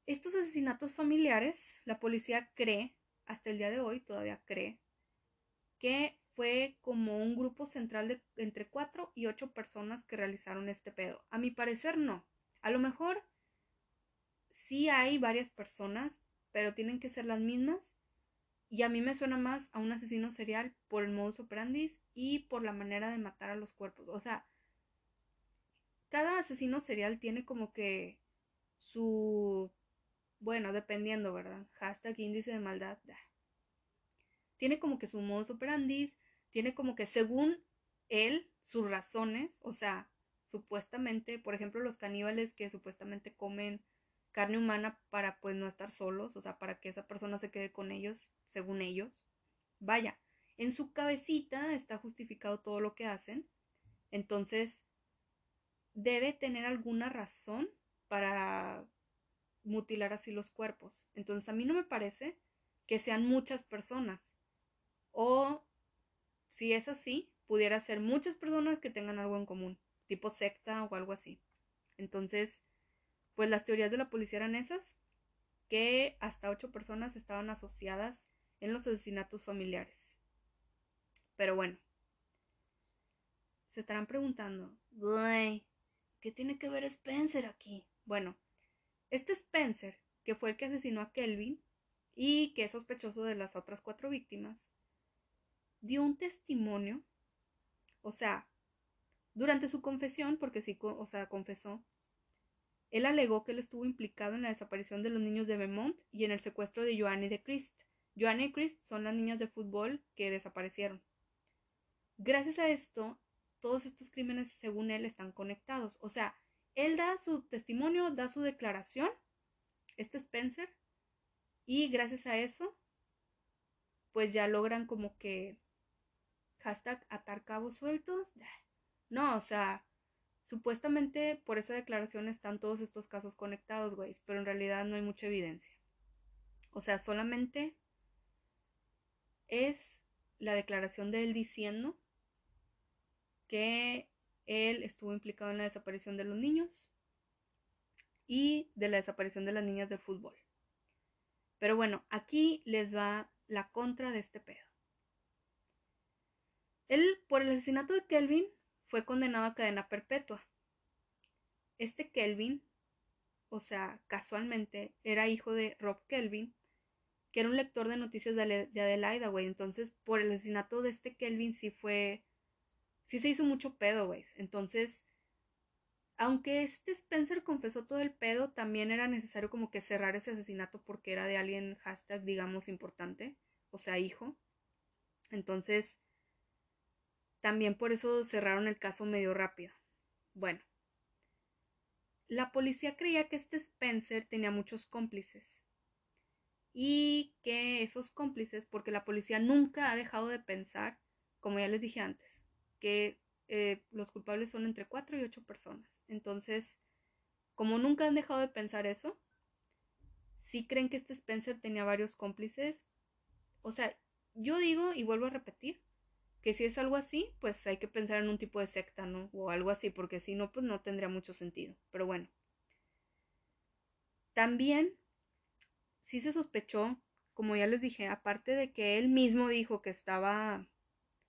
Estos 0.06 0.34
asesinatos 0.34 0.92
familiares, 0.92 1.76
la 1.84 2.00
policía 2.00 2.50
cree, 2.54 2.94
hasta 3.26 3.50
el 3.50 3.58
día 3.58 3.70
de 3.70 3.80
hoy 3.80 4.00
todavía 4.00 4.40
cree, 4.44 4.78
que 5.78 6.18
fue 6.34 6.76
como 6.80 7.18
un 7.18 7.36
grupo 7.36 7.66
central 7.66 8.08
de 8.08 8.22
entre 8.36 8.68
cuatro 8.68 9.12
y 9.14 9.26
ocho 9.26 9.52
personas 9.52 10.04
que 10.04 10.16
realizaron 10.16 10.68
este 10.68 10.92
pedo. 10.92 11.24
A 11.30 11.38
mi 11.38 11.50
parecer 11.50 11.98
no. 11.98 12.24
A 12.62 12.70
lo 12.70 12.78
mejor 12.78 13.22
sí 14.50 14.88
hay 14.88 15.18
varias 15.18 15.50
personas, 15.50 16.18
pero 16.50 16.74
tienen 16.74 17.00
que 17.00 17.10
ser 17.10 17.24
las 17.24 17.40
mismas. 17.40 17.94
Y 18.70 18.82
a 18.82 18.88
mí 18.88 19.02
me 19.02 19.14
suena 19.14 19.36
más 19.36 19.68
a 19.72 19.78
un 19.78 19.92
asesino 19.92 20.32
serial 20.32 20.74
por 20.88 21.04
el 21.04 21.10
modus 21.10 21.40
operandi 21.40 21.94
y 22.14 22.40
por 22.40 22.64
la 22.64 22.72
manera 22.72 23.10
de 23.10 23.18
matar 23.18 23.50
a 23.50 23.56
los 23.56 23.72
cuerpos. 23.72 24.08
O 24.08 24.20
sea, 24.20 24.46
cada 26.12 26.38
asesino 26.38 26.82
serial 26.82 27.18
tiene 27.18 27.46
como 27.46 27.72
que 27.72 28.18
su, 28.76 29.72
bueno, 30.40 30.74
dependiendo, 30.74 31.32
¿verdad? 31.32 31.66
Hashtag 31.72 32.20
índice 32.20 32.52
de 32.52 32.58
maldad. 32.58 32.98
Tiene 34.58 34.78
como 34.78 34.98
que 34.98 35.06
su 35.06 35.22
modus 35.22 35.48
operandi, 35.48 36.12
tiene 36.50 36.74
como 36.74 36.94
que 36.96 37.06
según 37.06 37.64
él, 38.10 38.50
sus 38.62 38.90
razones, 38.90 39.56
o 39.62 39.72
sea, 39.72 40.10
supuestamente, 40.50 41.38
por 41.38 41.54
ejemplo, 41.54 41.80
los 41.80 41.96
caníbales 41.96 42.52
que 42.52 42.68
supuestamente 42.68 43.32
comen 43.32 43.82
carne 44.32 44.58
humana 44.58 45.00
para 45.08 45.40
pues 45.40 45.56
no 45.56 45.66
estar 45.66 45.90
solos, 45.90 46.36
o 46.36 46.42
sea, 46.42 46.58
para 46.58 46.78
que 46.78 46.90
esa 46.90 47.06
persona 47.06 47.38
se 47.38 47.50
quede 47.50 47.72
con 47.72 47.90
ellos, 47.90 48.28
según 48.48 48.82
ellos. 48.82 49.26
Vaya, 49.80 50.18
en 50.58 50.72
su 50.72 50.92
cabecita 50.92 51.72
está 51.72 51.96
justificado 51.96 52.60
todo 52.60 52.80
lo 52.80 52.94
que 52.94 53.06
hacen. 53.06 53.48
Entonces, 54.10 54.82
debe 55.94 56.32
tener 56.32 56.64
alguna 56.64 57.08
razón 57.08 57.68
para 58.08 58.84
mutilar 59.64 60.12
así 60.12 60.32
los 60.32 60.50
cuerpos. 60.50 61.02
Entonces 61.14 61.48
a 61.48 61.52
mí 61.52 61.64
no 61.64 61.74
me 61.74 61.84
parece 61.84 62.38
que 62.86 62.98
sean 62.98 63.26
muchas 63.26 63.64
personas. 63.64 64.20
O 65.12 65.64
si 66.48 66.72
es 66.72 66.88
así, 66.88 67.32
pudiera 67.46 67.80
ser 67.80 68.00
muchas 68.00 68.36
personas 68.36 68.78
que 68.78 68.90
tengan 68.90 69.18
algo 69.18 69.36
en 69.36 69.46
común, 69.46 69.78
tipo 70.06 70.30
secta 70.30 70.84
o 70.84 70.94
algo 70.94 71.12
así. 71.12 71.40
Entonces, 71.96 72.62
pues 73.34 73.48
las 73.50 73.64
teorías 73.64 73.90
de 73.90 73.98
la 73.98 74.10
policía 74.10 74.38
eran 74.38 74.54
esas, 74.54 74.94
que 75.68 76.16
hasta 76.20 76.50
ocho 76.50 76.70
personas 76.70 77.16
estaban 77.16 77.48
asociadas 77.50 78.28
en 78.60 78.72
los 78.72 78.86
asesinatos 78.86 79.44
familiares. 79.44 80.12
Pero 81.36 81.56
bueno, 81.56 81.78
se 83.70 83.80
estarán 83.80 84.06
preguntando, 84.06 84.76
¿qué 86.22 86.32
tiene 86.32 86.58
que 86.58 86.70
ver 86.70 86.84
Spencer 86.84 87.44
aquí? 87.44 87.84
Bueno, 88.06 88.36
este 89.10 89.32
Spencer, 89.32 89.98
que 90.24 90.34
fue 90.34 90.50
el 90.50 90.56
que 90.56 90.64
asesinó 90.64 91.02
a 91.02 91.12
Kelvin 91.12 91.60
y 92.14 92.54
que 92.54 92.64
es 92.64 92.72
sospechoso 92.72 93.24
de 93.24 93.34
las 93.34 93.56
otras 93.56 93.82
cuatro 93.82 94.08
víctimas, 94.08 94.70
dio 95.82 96.02
un 96.02 96.16
testimonio, 96.16 97.02
o 98.00 98.12
sea, 98.12 98.48
durante 99.34 99.68
su 99.68 99.82
confesión, 99.82 100.38
porque 100.38 100.62
sí, 100.62 100.78
o 100.80 101.06
sea, 101.06 101.28
confesó, 101.28 101.84
él 102.90 103.06
alegó 103.06 103.42
que 103.42 103.52
él 103.52 103.58
estuvo 103.58 103.84
implicado 103.84 104.34
en 104.34 104.42
la 104.42 104.50
desaparición 104.50 105.02
de 105.02 105.10
los 105.10 105.20
niños 105.20 105.46
de 105.46 105.56
Vermont 105.56 105.98
y 106.12 106.24
en 106.24 106.30
el 106.30 106.40
secuestro 106.40 106.84
de 106.84 106.98
Joanne 106.98 107.26
y 107.26 107.28
de 107.30 107.42
Christ. 107.42 107.74
Joanne 108.16 108.44
y 108.44 108.52
Christ 108.52 108.78
son 108.84 109.04
las 109.04 109.14
niñas 109.14 109.38
de 109.38 109.48
fútbol 109.48 110.02
que 110.14 110.30
desaparecieron. 110.30 111.02
Gracias 112.18 112.58
a 112.58 112.68
esto, 112.68 113.18
todos 113.62 113.86
estos 113.86 114.10
crímenes, 114.10 114.52
según 114.52 114.90
él, 114.90 115.06
están 115.06 115.32
conectados. 115.32 115.96
O 116.02 116.10
sea, 116.10 116.36
él 116.74 116.98
da 116.98 117.16
su 117.16 117.42
testimonio, 117.44 118.10
da 118.10 118.28
su 118.28 118.42
declaración, 118.42 119.08
este 119.96 120.18
Spencer, 120.18 120.68
y 121.64 121.88
gracias 121.88 122.26
a 122.26 122.36
eso, 122.36 122.76
pues 124.12 124.32
ya 124.32 124.48
logran 124.48 124.86
como 124.86 125.16
que 125.16 125.56
hashtag 126.58 127.06
atar 127.08 127.44
cabos 127.44 127.76
sueltos. 127.76 128.28
No, 129.08 129.36
o 129.36 129.40
sea, 129.40 129.84
supuestamente 130.48 131.40
por 131.44 131.58
esa 131.58 131.74
declaración 131.74 132.28
están 132.28 132.58
todos 132.58 132.80
estos 132.80 133.06
casos 133.06 133.36
conectados, 133.36 133.94
güey, 133.94 134.16
pero 134.26 134.38
en 134.38 134.46
realidad 134.46 134.84
no 134.84 134.96
hay 134.96 135.02
mucha 135.02 135.26
evidencia. 135.26 135.76
O 136.70 136.80
sea, 136.80 136.98
solamente 136.98 137.76
es 139.48 140.02
la 140.38 140.54
declaración 140.54 141.10
de 141.10 141.24
él 141.24 141.34
diciendo 141.34 141.96
que 143.52 144.08
él 144.46 144.82
estuvo 144.82 145.12
implicado 145.12 145.50
en 145.50 145.58
la 145.58 145.64
desaparición 145.64 146.16
de 146.16 146.24
los 146.24 146.38
niños 146.38 146.88
y 148.26 148.70
de 148.76 148.88
la 148.88 148.96
desaparición 148.96 149.44
de 149.44 149.52
las 149.52 149.62
niñas 149.62 149.90
del 149.90 149.98
fútbol. 149.98 150.34
Pero 151.58 151.76
bueno, 151.76 152.02
aquí 152.08 152.62
les 152.64 152.94
va 152.94 153.30
la 153.48 153.68
contra 153.68 154.10
de 154.10 154.20
este 154.20 154.40
pedo. 154.40 154.64
Él, 156.88 157.04
por 157.28 157.42
el 157.42 157.50
asesinato 157.50 157.92
de 157.92 158.06
Kelvin, 158.06 158.46
fue 158.86 159.04
condenado 159.04 159.44
a 159.44 159.54
cadena 159.54 159.86
perpetua. 159.86 160.42
Este 161.76 162.10
Kelvin, 162.10 162.62
o 163.50 163.60
sea, 163.60 164.00
casualmente, 164.06 164.94
era 165.04 165.28
hijo 165.28 165.52
de 165.52 165.76
Rob 165.78 166.00
Kelvin, 166.06 166.54
que 167.32 167.40
era 167.40 167.50
un 167.50 167.56
lector 167.56 167.86
de 167.86 167.98
noticias 167.98 168.34
de, 168.34 168.70
Adelaida, 168.80 169.28
güey. 169.28 169.44
Entonces, 169.44 169.92
por 170.04 170.22
el 170.22 170.32
asesinato 170.32 170.80
de 170.80 170.88
este 170.88 171.16
Kelvin 171.16 171.52
sí 171.52 171.70
fue. 171.70 172.24
Sí 173.08 173.18
se 173.18 173.28
hizo 173.28 173.44
mucho 173.44 173.76
pedo, 173.76 174.06
güey. 174.06 174.24
Entonces, 174.36 175.04
aunque 176.16 176.62
este 176.62 176.92
Spencer 176.92 177.42
confesó 177.42 177.84
todo 177.84 178.00
el 178.00 178.12
pedo, 178.12 178.50
también 178.52 178.90
era 178.90 179.08
necesario 179.08 179.50
como 179.50 179.70
que 179.70 179.80
cerrar 179.80 180.16
ese 180.16 180.30
asesinato 180.30 180.80
porque 180.82 181.12
era 181.12 181.26
de 181.26 181.36
alguien, 181.36 181.76
hashtag, 181.76 182.24
digamos, 182.24 182.68
importante, 182.68 183.36
o 183.70 183.78
sea, 183.78 183.98
hijo. 183.98 184.36
Entonces, 185.30 185.98
también 187.40 187.76
por 187.76 187.92
eso 187.92 188.24
cerraron 188.24 188.68
el 188.68 188.78
caso 188.78 189.04
medio 189.04 189.34
rápido. 189.34 189.74
Bueno, 190.34 190.60
la 192.28 192.52
policía 192.52 192.96
creía 192.96 193.28
que 193.28 193.36
este 193.36 193.56
Spencer 193.58 194.26
tenía 194.26 194.50
muchos 194.50 194.86
cómplices 194.86 195.62
y 196.72 197.34
que 197.42 197.82
esos 197.82 198.12
cómplices, 198.12 198.64
porque 198.66 198.90
la 198.90 199.04
policía 199.04 199.38
nunca 199.38 199.90
ha 199.90 199.96
dejado 199.96 200.28
de 200.28 200.38
pensar, 200.38 200.98
como 201.40 201.58
ya 201.58 201.68
les 201.68 201.80
dije 201.80 202.00
antes, 202.00 202.41
que 202.82 203.20
eh, 203.46 203.80
los 203.92 204.10
culpables 204.10 204.50
son 204.50 204.66
entre 204.66 204.86
cuatro 204.86 205.16
y 205.16 205.22
ocho 205.22 205.40
personas. 205.44 206.02
Entonces, 206.08 206.76
como 207.54 207.78
nunca 207.78 208.06
han 208.06 208.16
dejado 208.16 208.40
de 208.40 208.48
pensar 208.48 208.88
eso, 208.88 209.20
si 210.40 210.66
creen 210.66 210.88
que 210.88 210.96
este 210.96 211.12
Spencer 211.12 211.60
tenía 211.60 211.84
varios 211.84 212.16
cómplices. 212.16 212.84
O 213.62 213.70
sea, 213.70 213.96
yo 214.34 214.58
digo 214.58 214.94
y 214.94 215.04
vuelvo 215.04 215.26
a 215.26 215.30
repetir 215.30 215.80
que 216.42 216.54
si 216.54 216.64
es 216.64 216.76
algo 216.76 216.96
así, 216.96 217.36
pues 217.38 217.64
hay 217.68 217.76
que 217.76 217.86
pensar 217.86 218.20
en 218.20 218.28
un 218.28 218.38
tipo 218.38 218.58
de 218.58 218.66
secta, 218.66 219.06
¿no? 219.06 219.30
O 219.32 219.50
algo 219.50 219.70
así, 219.70 219.90
porque 219.90 220.18
si 220.18 220.34
no, 220.34 220.50
pues 220.50 220.66
no 220.66 220.80
tendría 220.80 221.08
mucho 221.08 221.32
sentido. 221.32 221.76
Pero 221.92 222.04
bueno. 222.06 222.26
También 224.34 224.96
sí 226.02 226.20
se 226.20 226.32
sospechó, 226.32 226.98
como 227.32 227.54
ya 227.54 227.68
les 227.68 227.80
dije, 227.80 228.08
aparte 228.08 228.56
de 228.56 228.72
que 228.72 228.98
él 228.98 229.08
mismo 229.08 229.48
dijo 229.48 229.82
que 229.82 229.90
estaba 229.90 230.66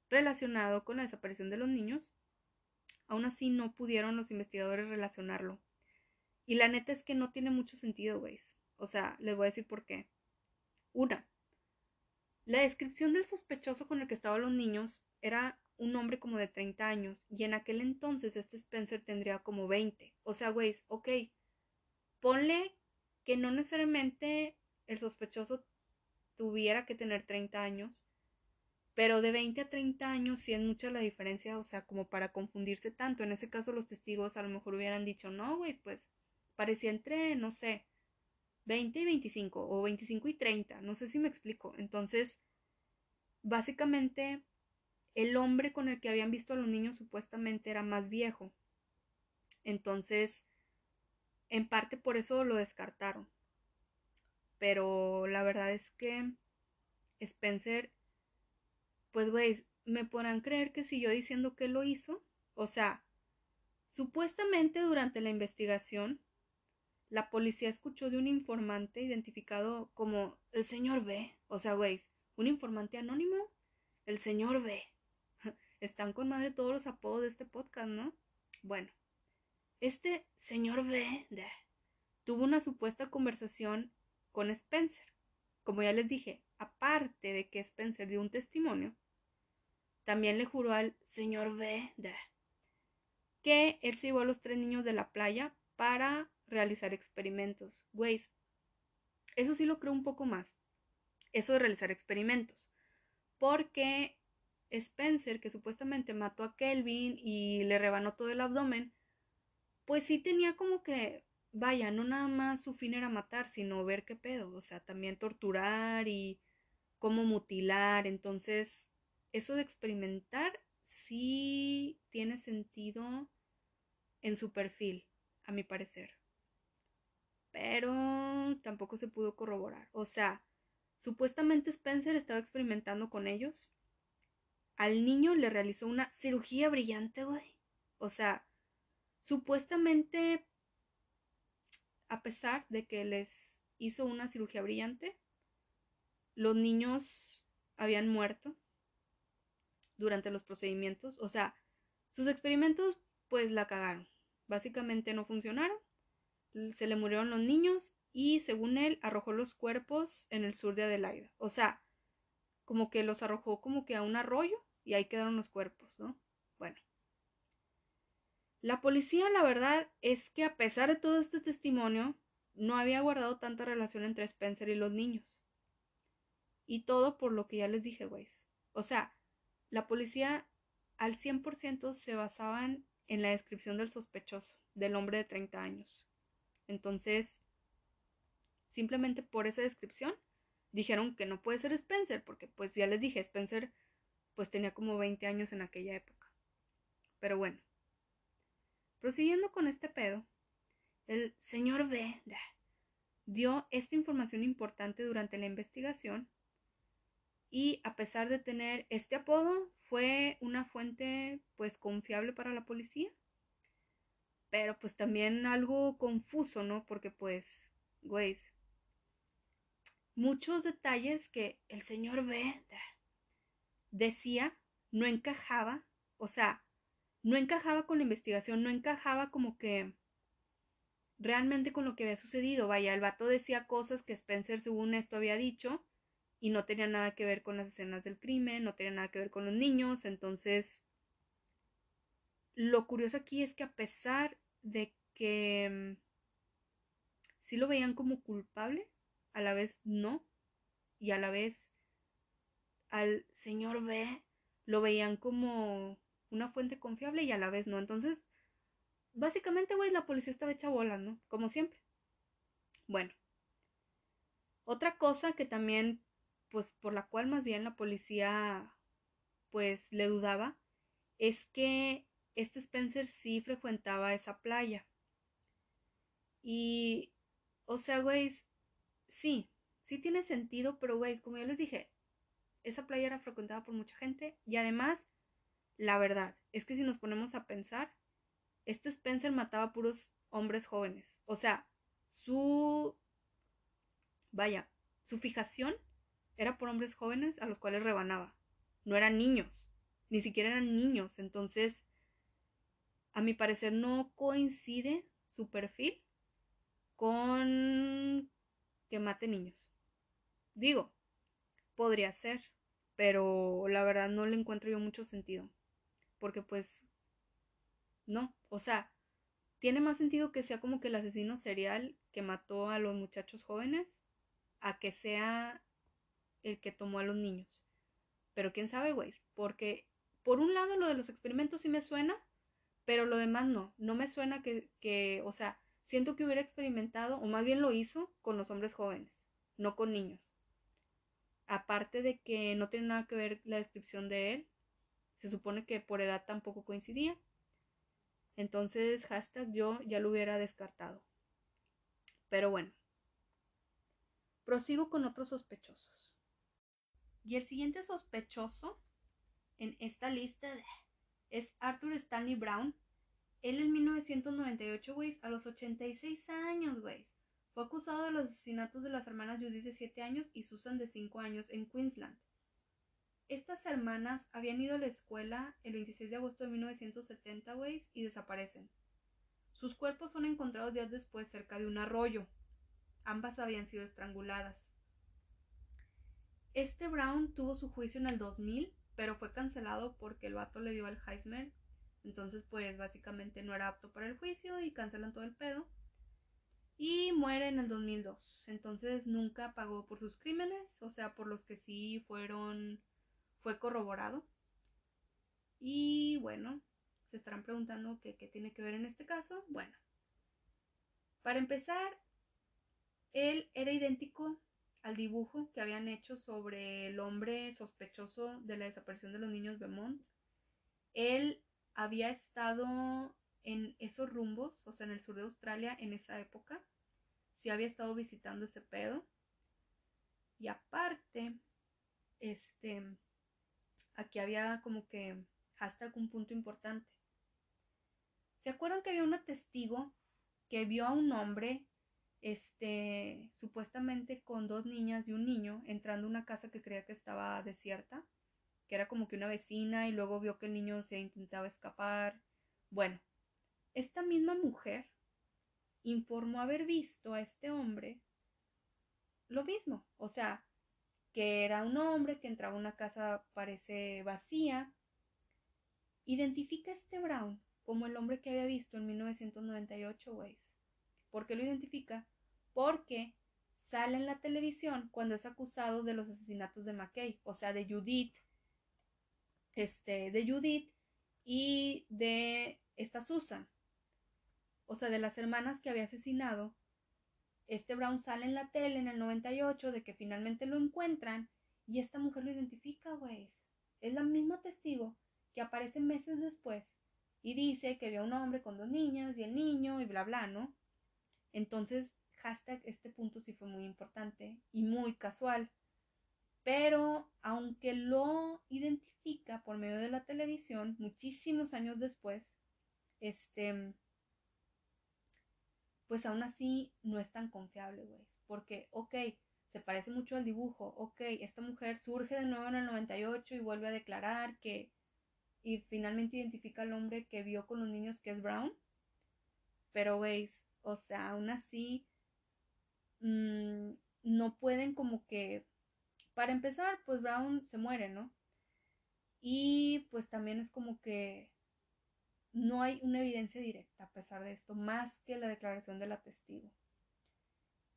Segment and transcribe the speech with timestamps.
[0.10, 2.14] relacionado con la desaparición de los niños,
[3.08, 5.60] aún así no pudieron los investigadores relacionarlo.
[6.46, 8.40] Y la neta es que no tiene mucho sentido, güey.
[8.78, 10.08] O sea, les voy a decir por qué.
[10.92, 11.26] Una,
[12.46, 16.48] la descripción del sospechoso con el que estaban los niños era un hombre como de
[16.50, 20.14] 30 años y en aquel entonces este Spencer tendría como 20.
[20.24, 21.08] O sea, güey, ok,
[22.20, 22.76] ponle
[23.24, 25.66] que no necesariamente el sospechoso
[26.36, 28.03] tuviera que tener 30 años,
[28.96, 32.32] pero de 20 a 30 años sí es mucha la diferencia, o sea, como para
[32.32, 33.24] confundirse tanto.
[33.24, 36.00] En ese caso los testigos a lo mejor hubieran dicho, no, güey, pues
[36.56, 37.86] parecía entre, no sé,
[38.66, 41.74] 20 y 25 o 25 y 30, no sé si me explico.
[41.78, 42.38] Entonces,
[43.44, 44.42] básicamente,
[45.16, 48.54] el hombre con el que habían visto a los niños supuestamente era más viejo.
[49.64, 50.46] Entonces,
[51.50, 53.28] en parte por eso lo descartaron
[54.64, 56.32] pero la verdad es que
[57.20, 57.92] Spencer,
[59.14, 62.22] pues güey, me podrán creer que si yo diciendo que lo hizo,
[62.56, 63.06] o sea,
[63.90, 66.20] supuestamente durante la investigación,
[67.10, 72.04] la policía escuchó de un informante identificado como el señor B, o sea, güey,
[72.36, 73.54] un informante anónimo,
[74.06, 74.82] el señor B.
[75.80, 78.16] Están con de todos los apodos de este podcast, ¿no?
[78.64, 78.90] Bueno,
[79.80, 81.28] este señor B
[82.24, 83.94] tuvo una supuesta conversación
[84.32, 85.06] con Spencer.
[85.64, 88.96] Como ya les dije, aparte de que Spencer dio un testimonio,
[90.06, 91.94] también le juró al señor B
[93.44, 97.86] que él se llevó a los tres niños de la playa para realizar experimentos.
[97.92, 98.22] Güey,
[99.36, 100.48] eso sí lo creo un poco más.
[101.34, 102.72] Eso de realizar experimentos.
[103.38, 104.16] Porque
[104.70, 108.94] Spencer, que supuestamente mató a Kelvin y le rebanó todo el abdomen,
[109.86, 114.06] pues sí tenía como que vaya, no nada más su fin era matar, sino ver
[114.06, 116.40] qué pedo, o sea, también torturar y
[116.98, 118.88] cómo mutilar, entonces
[119.34, 123.28] eso de experimentar sí tiene sentido
[124.22, 125.06] en su perfil,
[125.44, 126.12] a mi parecer.
[127.52, 129.90] Pero tampoco se pudo corroborar.
[129.92, 130.42] O sea,
[131.04, 133.68] supuestamente Spencer estaba experimentando con ellos.
[134.78, 137.56] Al niño le realizó una cirugía brillante, güey.
[137.98, 138.48] O sea,
[139.22, 140.48] supuestamente
[142.08, 145.18] a pesar de que les hizo una cirugía brillante,
[146.36, 147.42] los niños
[147.76, 148.56] habían muerto
[149.98, 151.56] durante los procedimientos, o sea,
[152.10, 154.08] sus experimentos pues la cagaron,
[154.48, 155.78] básicamente no funcionaron.
[156.78, 160.84] Se le murieron los niños y según él arrojó los cuerpos en el sur de
[160.84, 161.32] Adelaida.
[161.38, 161.82] O sea,
[162.64, 166.16] como que los arrojó como que a un arroyo y ahí quedaron los cuerpos, ¿no?
[166.60, 166.76] Bueno.
[168.62, 172.16] La policía, la verdad, es que a pesar de todo este testimonio,
[172.54, 175.40] no había guardado tanta relación entre Spencer y los niños.
[176.66, 178.32] Y todo por lo que ya les dije, güey.
[178.72, 179.16] O sea,
[179.74, 180.46] la policía
[180.98, 186.06] al 100% se basaban en la descripción del sospechoso, del hombre de 30 años.
[186.68, 187.42] Entonces,
[188.76, 190.14] simplemente por esa descripción,
[190.74, 193.74] dijeron que no puede ser Spencer, porque pues ya les dije, Spencer
[194.36, 196.32] pues tenía como 20 años en aquella época.
[197.20, 197.58] Pero bueno,
[199.00, 200.24] prosiguiendo con este pedo,
[201.08, 202.22] el señor B
[203.26, 206.30] dio esta información importante durante la investigación
[207.56, 213.12] y a pesar de tener este apodo, fue una fuente pues confiable para la policía.
[214.50, 216.84] Pero pues también algo confuso, ¿no?
[216.88, 217.70] Porque pues,
[218.02, 218.40] güey,
[220.16, 222.66] muchos detalles que el señor B
[223.92, 224.58] decía
[224.90, 225.84] no encajaba,
[226.18, 226.66] o sea,
[227.22, 229.94] no encajaba con la investigación, no encajaba como que
[231.20, 232.68] realmente con lo que había sucedido.
[232.68, 235.86] Vaya, el vato decía cosas que Spencer según esto había dicho
[236.44, 239.20] y no tenía nada que ver con las escenas del crimen, no tenía nada que
[239.20, 240.82] ver con los niños, entonces
[242.54, 246.02] lo curioso aquí es que a pesar de que mm,
[247.44, 248.90] sí lo veían como culpable,
[249.32, 250.22] a la vez no,
[251.00, 251.72] y a la vez
[252.90, 254.22] al señor B
[254.66, 255.98] lo veían como
[256.30, 257.80] una fuente confiable y a la vez no.
[257.80, 258.18] Entonces,
[259.14, 261.22] básicamente, güey, la policía estaba hecha bolas, ¿no?
[261.30, 261.80] Como siempre.
[262.88, 263.14] Bueno.
[264.66, 266.04] Otra cosa que también
[266.54, 268.72] pues por la cual más bien la policía
[269.50, 270.56] pues le dudaba,
[271.18, 274.86] es que este Spencer sí frecuentaba esa playa.
[276.44, 277.12] Y,
[277.66, 278.36] o sea, güey,
[279.08, 279.50] sí,
[279.88, 281.90] sí tiene sentido, pero, güey, como ya les dije,
[282.62, 285.10] esa playa era frecuentada por mucha gente y además,
[285.78, 287.96] la verdad, es que si nos ponemos a pensar,
[288.66, 291.16] este Spencer mataba a puros hombres jóvenes.
[291.26, 291.66] O sea,
[292.10, 292.96] su,
[294.32, 294.70] vaya,
[295.04, 295.74] su fijación
[296.38, 298.34] era por hombres jóvenes a los cuales rebanaba.
[298.86, 299.68] No eran niños,
[300.10, 301.20] ni siquiera eran niños.
[301.20, 301.84] Entonces,
[303.14, 306.02] a mi parecer no coincide su perfil
[306.96, 308.30] con
[308.90, 309.68] que mate niños.
[310.56, 310.92] Digo,
[311.76, 312.42] podría ser,
[312.96, 315.50] pero la verdad no le encuentro yo mucho sentido.
[316.20, 316.84] Porque pues,
[318.06, 318.92] no, o sea,
[319.60, 323.42] tiene más sentido que sea como que el asesino serial que mató a los muchachos
[323.44, 323.96] jóvenes
[324.60, 325.62] a que sea
[326.44, 327.48] el que tomó a los niños.
[328.34, 329.88] Pero quién sabe, güey, porque
[330.24, 332.16] por un lado lo de los experimentos sí me suena,
[332.86, 333.74] pero lo demás no.
[333.78, 337.72] No me suena que, que, o sea, siento que hubiera experimentado, o más bien lo
[337.72, 339.12] hizo, con los hombres jóvenes,
[339.58, 340.20] no con niños.
[341.48, 344.48] Aparte de que no tiene nada que ver la descripción de él,
[345.20, 347.18] se supone que por edad tampoco coincidía.
[348.36, 351.02] Entonces, hashtag yo ya lo hubiera descartado.
[352.30, 352.72] Pero bueno,
[354.44, 356.03] prosigo con otros sospechosos.
[357.24, 358.78] Y el siguiente sospechoso
[359.60, 360.54] en esta lista
[361.30, 362.76] es Arthur Stanley Brown.
[363.42, 367.06] Él en 1998, güey, a los 86 años, güey,
[367.54, 370.88] fue acusado de los asesinatos de las hermanas Judith de 7 años y Susan de
[370.88, 372.18] 5 años en Queensland.
[373.30, 378.04] Estas hermanas habían ido a la escuela el 26 de agosto de 1970, güey, y
[378.04, 378.70] desaparecen.
[379.54, 382.28] Sus cuerpos son encontrados días después cerca de un arroyo.
[383.06, 384.58] Ambas habían sido estranguladas.
[386.54, 390.72] Este Brown tuvo su juicio en el 2000, pero fue cancelado porque el vato le
[390.72, 391.52] dio Alzheimer.
[392.04, 395.68] Entonces, pues básicamente no era apto para el juicio y cancelan todo el pedo.
[396.78, 398.44] Y muere en el 2002.
[398.48, 402.80] Entonces nunca pagó por sus crímenes, o sea, por los que sí fueron,
[403.42, 404.24] fue corroborado.
[405.60, 406.62] Y bueno,
[407.10, 409.44] se estarán preguntando qué tiene que ver en este caso.
[409.50, 409.76] Bueno,
[411.24, 411.98] para empezar,
[413.14, 414.40] él era idéntico
[414.84, 419.58] al dibujo que habían hecho sobre el hombre sospechoso de la desaparición de los niños
[419.58, 420.02] Beaumont.
[420.94, 421.42] Él
[421.74, 426.62] había estado en esos rumbos, o sea, en el sur de Australia en esa época.
[427.38, 429.06] Sí había estado visitando ese pedo.
[430.38, 431.40] Y aparte,
[432.20, 432.84] este,
[433.96, 435.24] aquí había como que
[435.58, 436.90] hasta un punto importante.
[438.40, 439.94] ¿Se acuerdan que había una testigo
[440.50, 441.66] que vio a un hombre
[442.24, 446.94] este, supuestamente con dos niñas y un niño entrando a una casa que creía que
[446.94, 448.04] estaba desierta,
[448.68, 452.20] que era como que una vecina y luego vio que el niño se intentaba escapar.
[452.70, 453.00] Bueno,
[453.74, 454.88] esta misma mujer
[455.84, 458.00] informó haber visto a este hombre
[459.28, 460.46] lo mismo, o sea,
[461.12, 464.72] que era un hombre que entraba a una casa parece vacía.
[466.06, 470.38] Identifica a este Brown como el hombre que había visto en 1998, güey.
[471.12, 472.06] ¿Por qué lo identifica?
[472.54, 473.14] Porque
[473.60, 477.66] sale en la televisión cuando es acusado de los asesinatos de McKay, o sea, de
[477.66, 478.14] Judith,
[479.56, 480.72] este, de Judith
[481.26, 483.48] y de esta Susan,
[484.68, 486.54] o sea, de las hermanas que había asesinado.
[487.48, 491.30] Este Brown sale en la tele en el 98 de que finalmente lo encuentran
[491.68, 493.30] y esta mujer lo identifica, güey.
[493.82, 494.96] Es la misma testigo
[495.34, 496.64] que aparece meses después
[497.22, 500.04] y dice que vio a un hombre con dos niñas y el niño y bla
[500.04, 500.54] bla, ¿no?
[501.32, 501.92] Entonces
[502.24, 505.50] hashtag este punto sí fue muy importante y muy casual.
[506.44, 512.24] Pero aunque lo identifica por medio de la televisión, muchísimos años después,
[513.00, 513.74] este,
[515.88, 518.02] pues aún así no es tan confiable, güey.
[518.26, 518.96] Porque, ok,
[519.52, 523.40] se parece mucho al dibujo, ok, esta mujer surge de nuevo en el 98 y
[523.40, 524.72] vuelve a declarar que,
[525.44, 528.52] y finalmente identifica al hombre que vio con los niños que es Brown.
[529.74, 531.86] Pero, güey, o sea, aún así,
[533.04, 533.74] Mm,
[534.04, 535.46] no pueden como que,
[536.14, 538.10] para empezar, pues Brown se muere, ¿no?
[539.22, 541.30] Y pues también es como que
[542.32, 546.02] no hay una evidencia directa a pesar de esto, más que la declaración de la
[546.02, 546.50] testigo.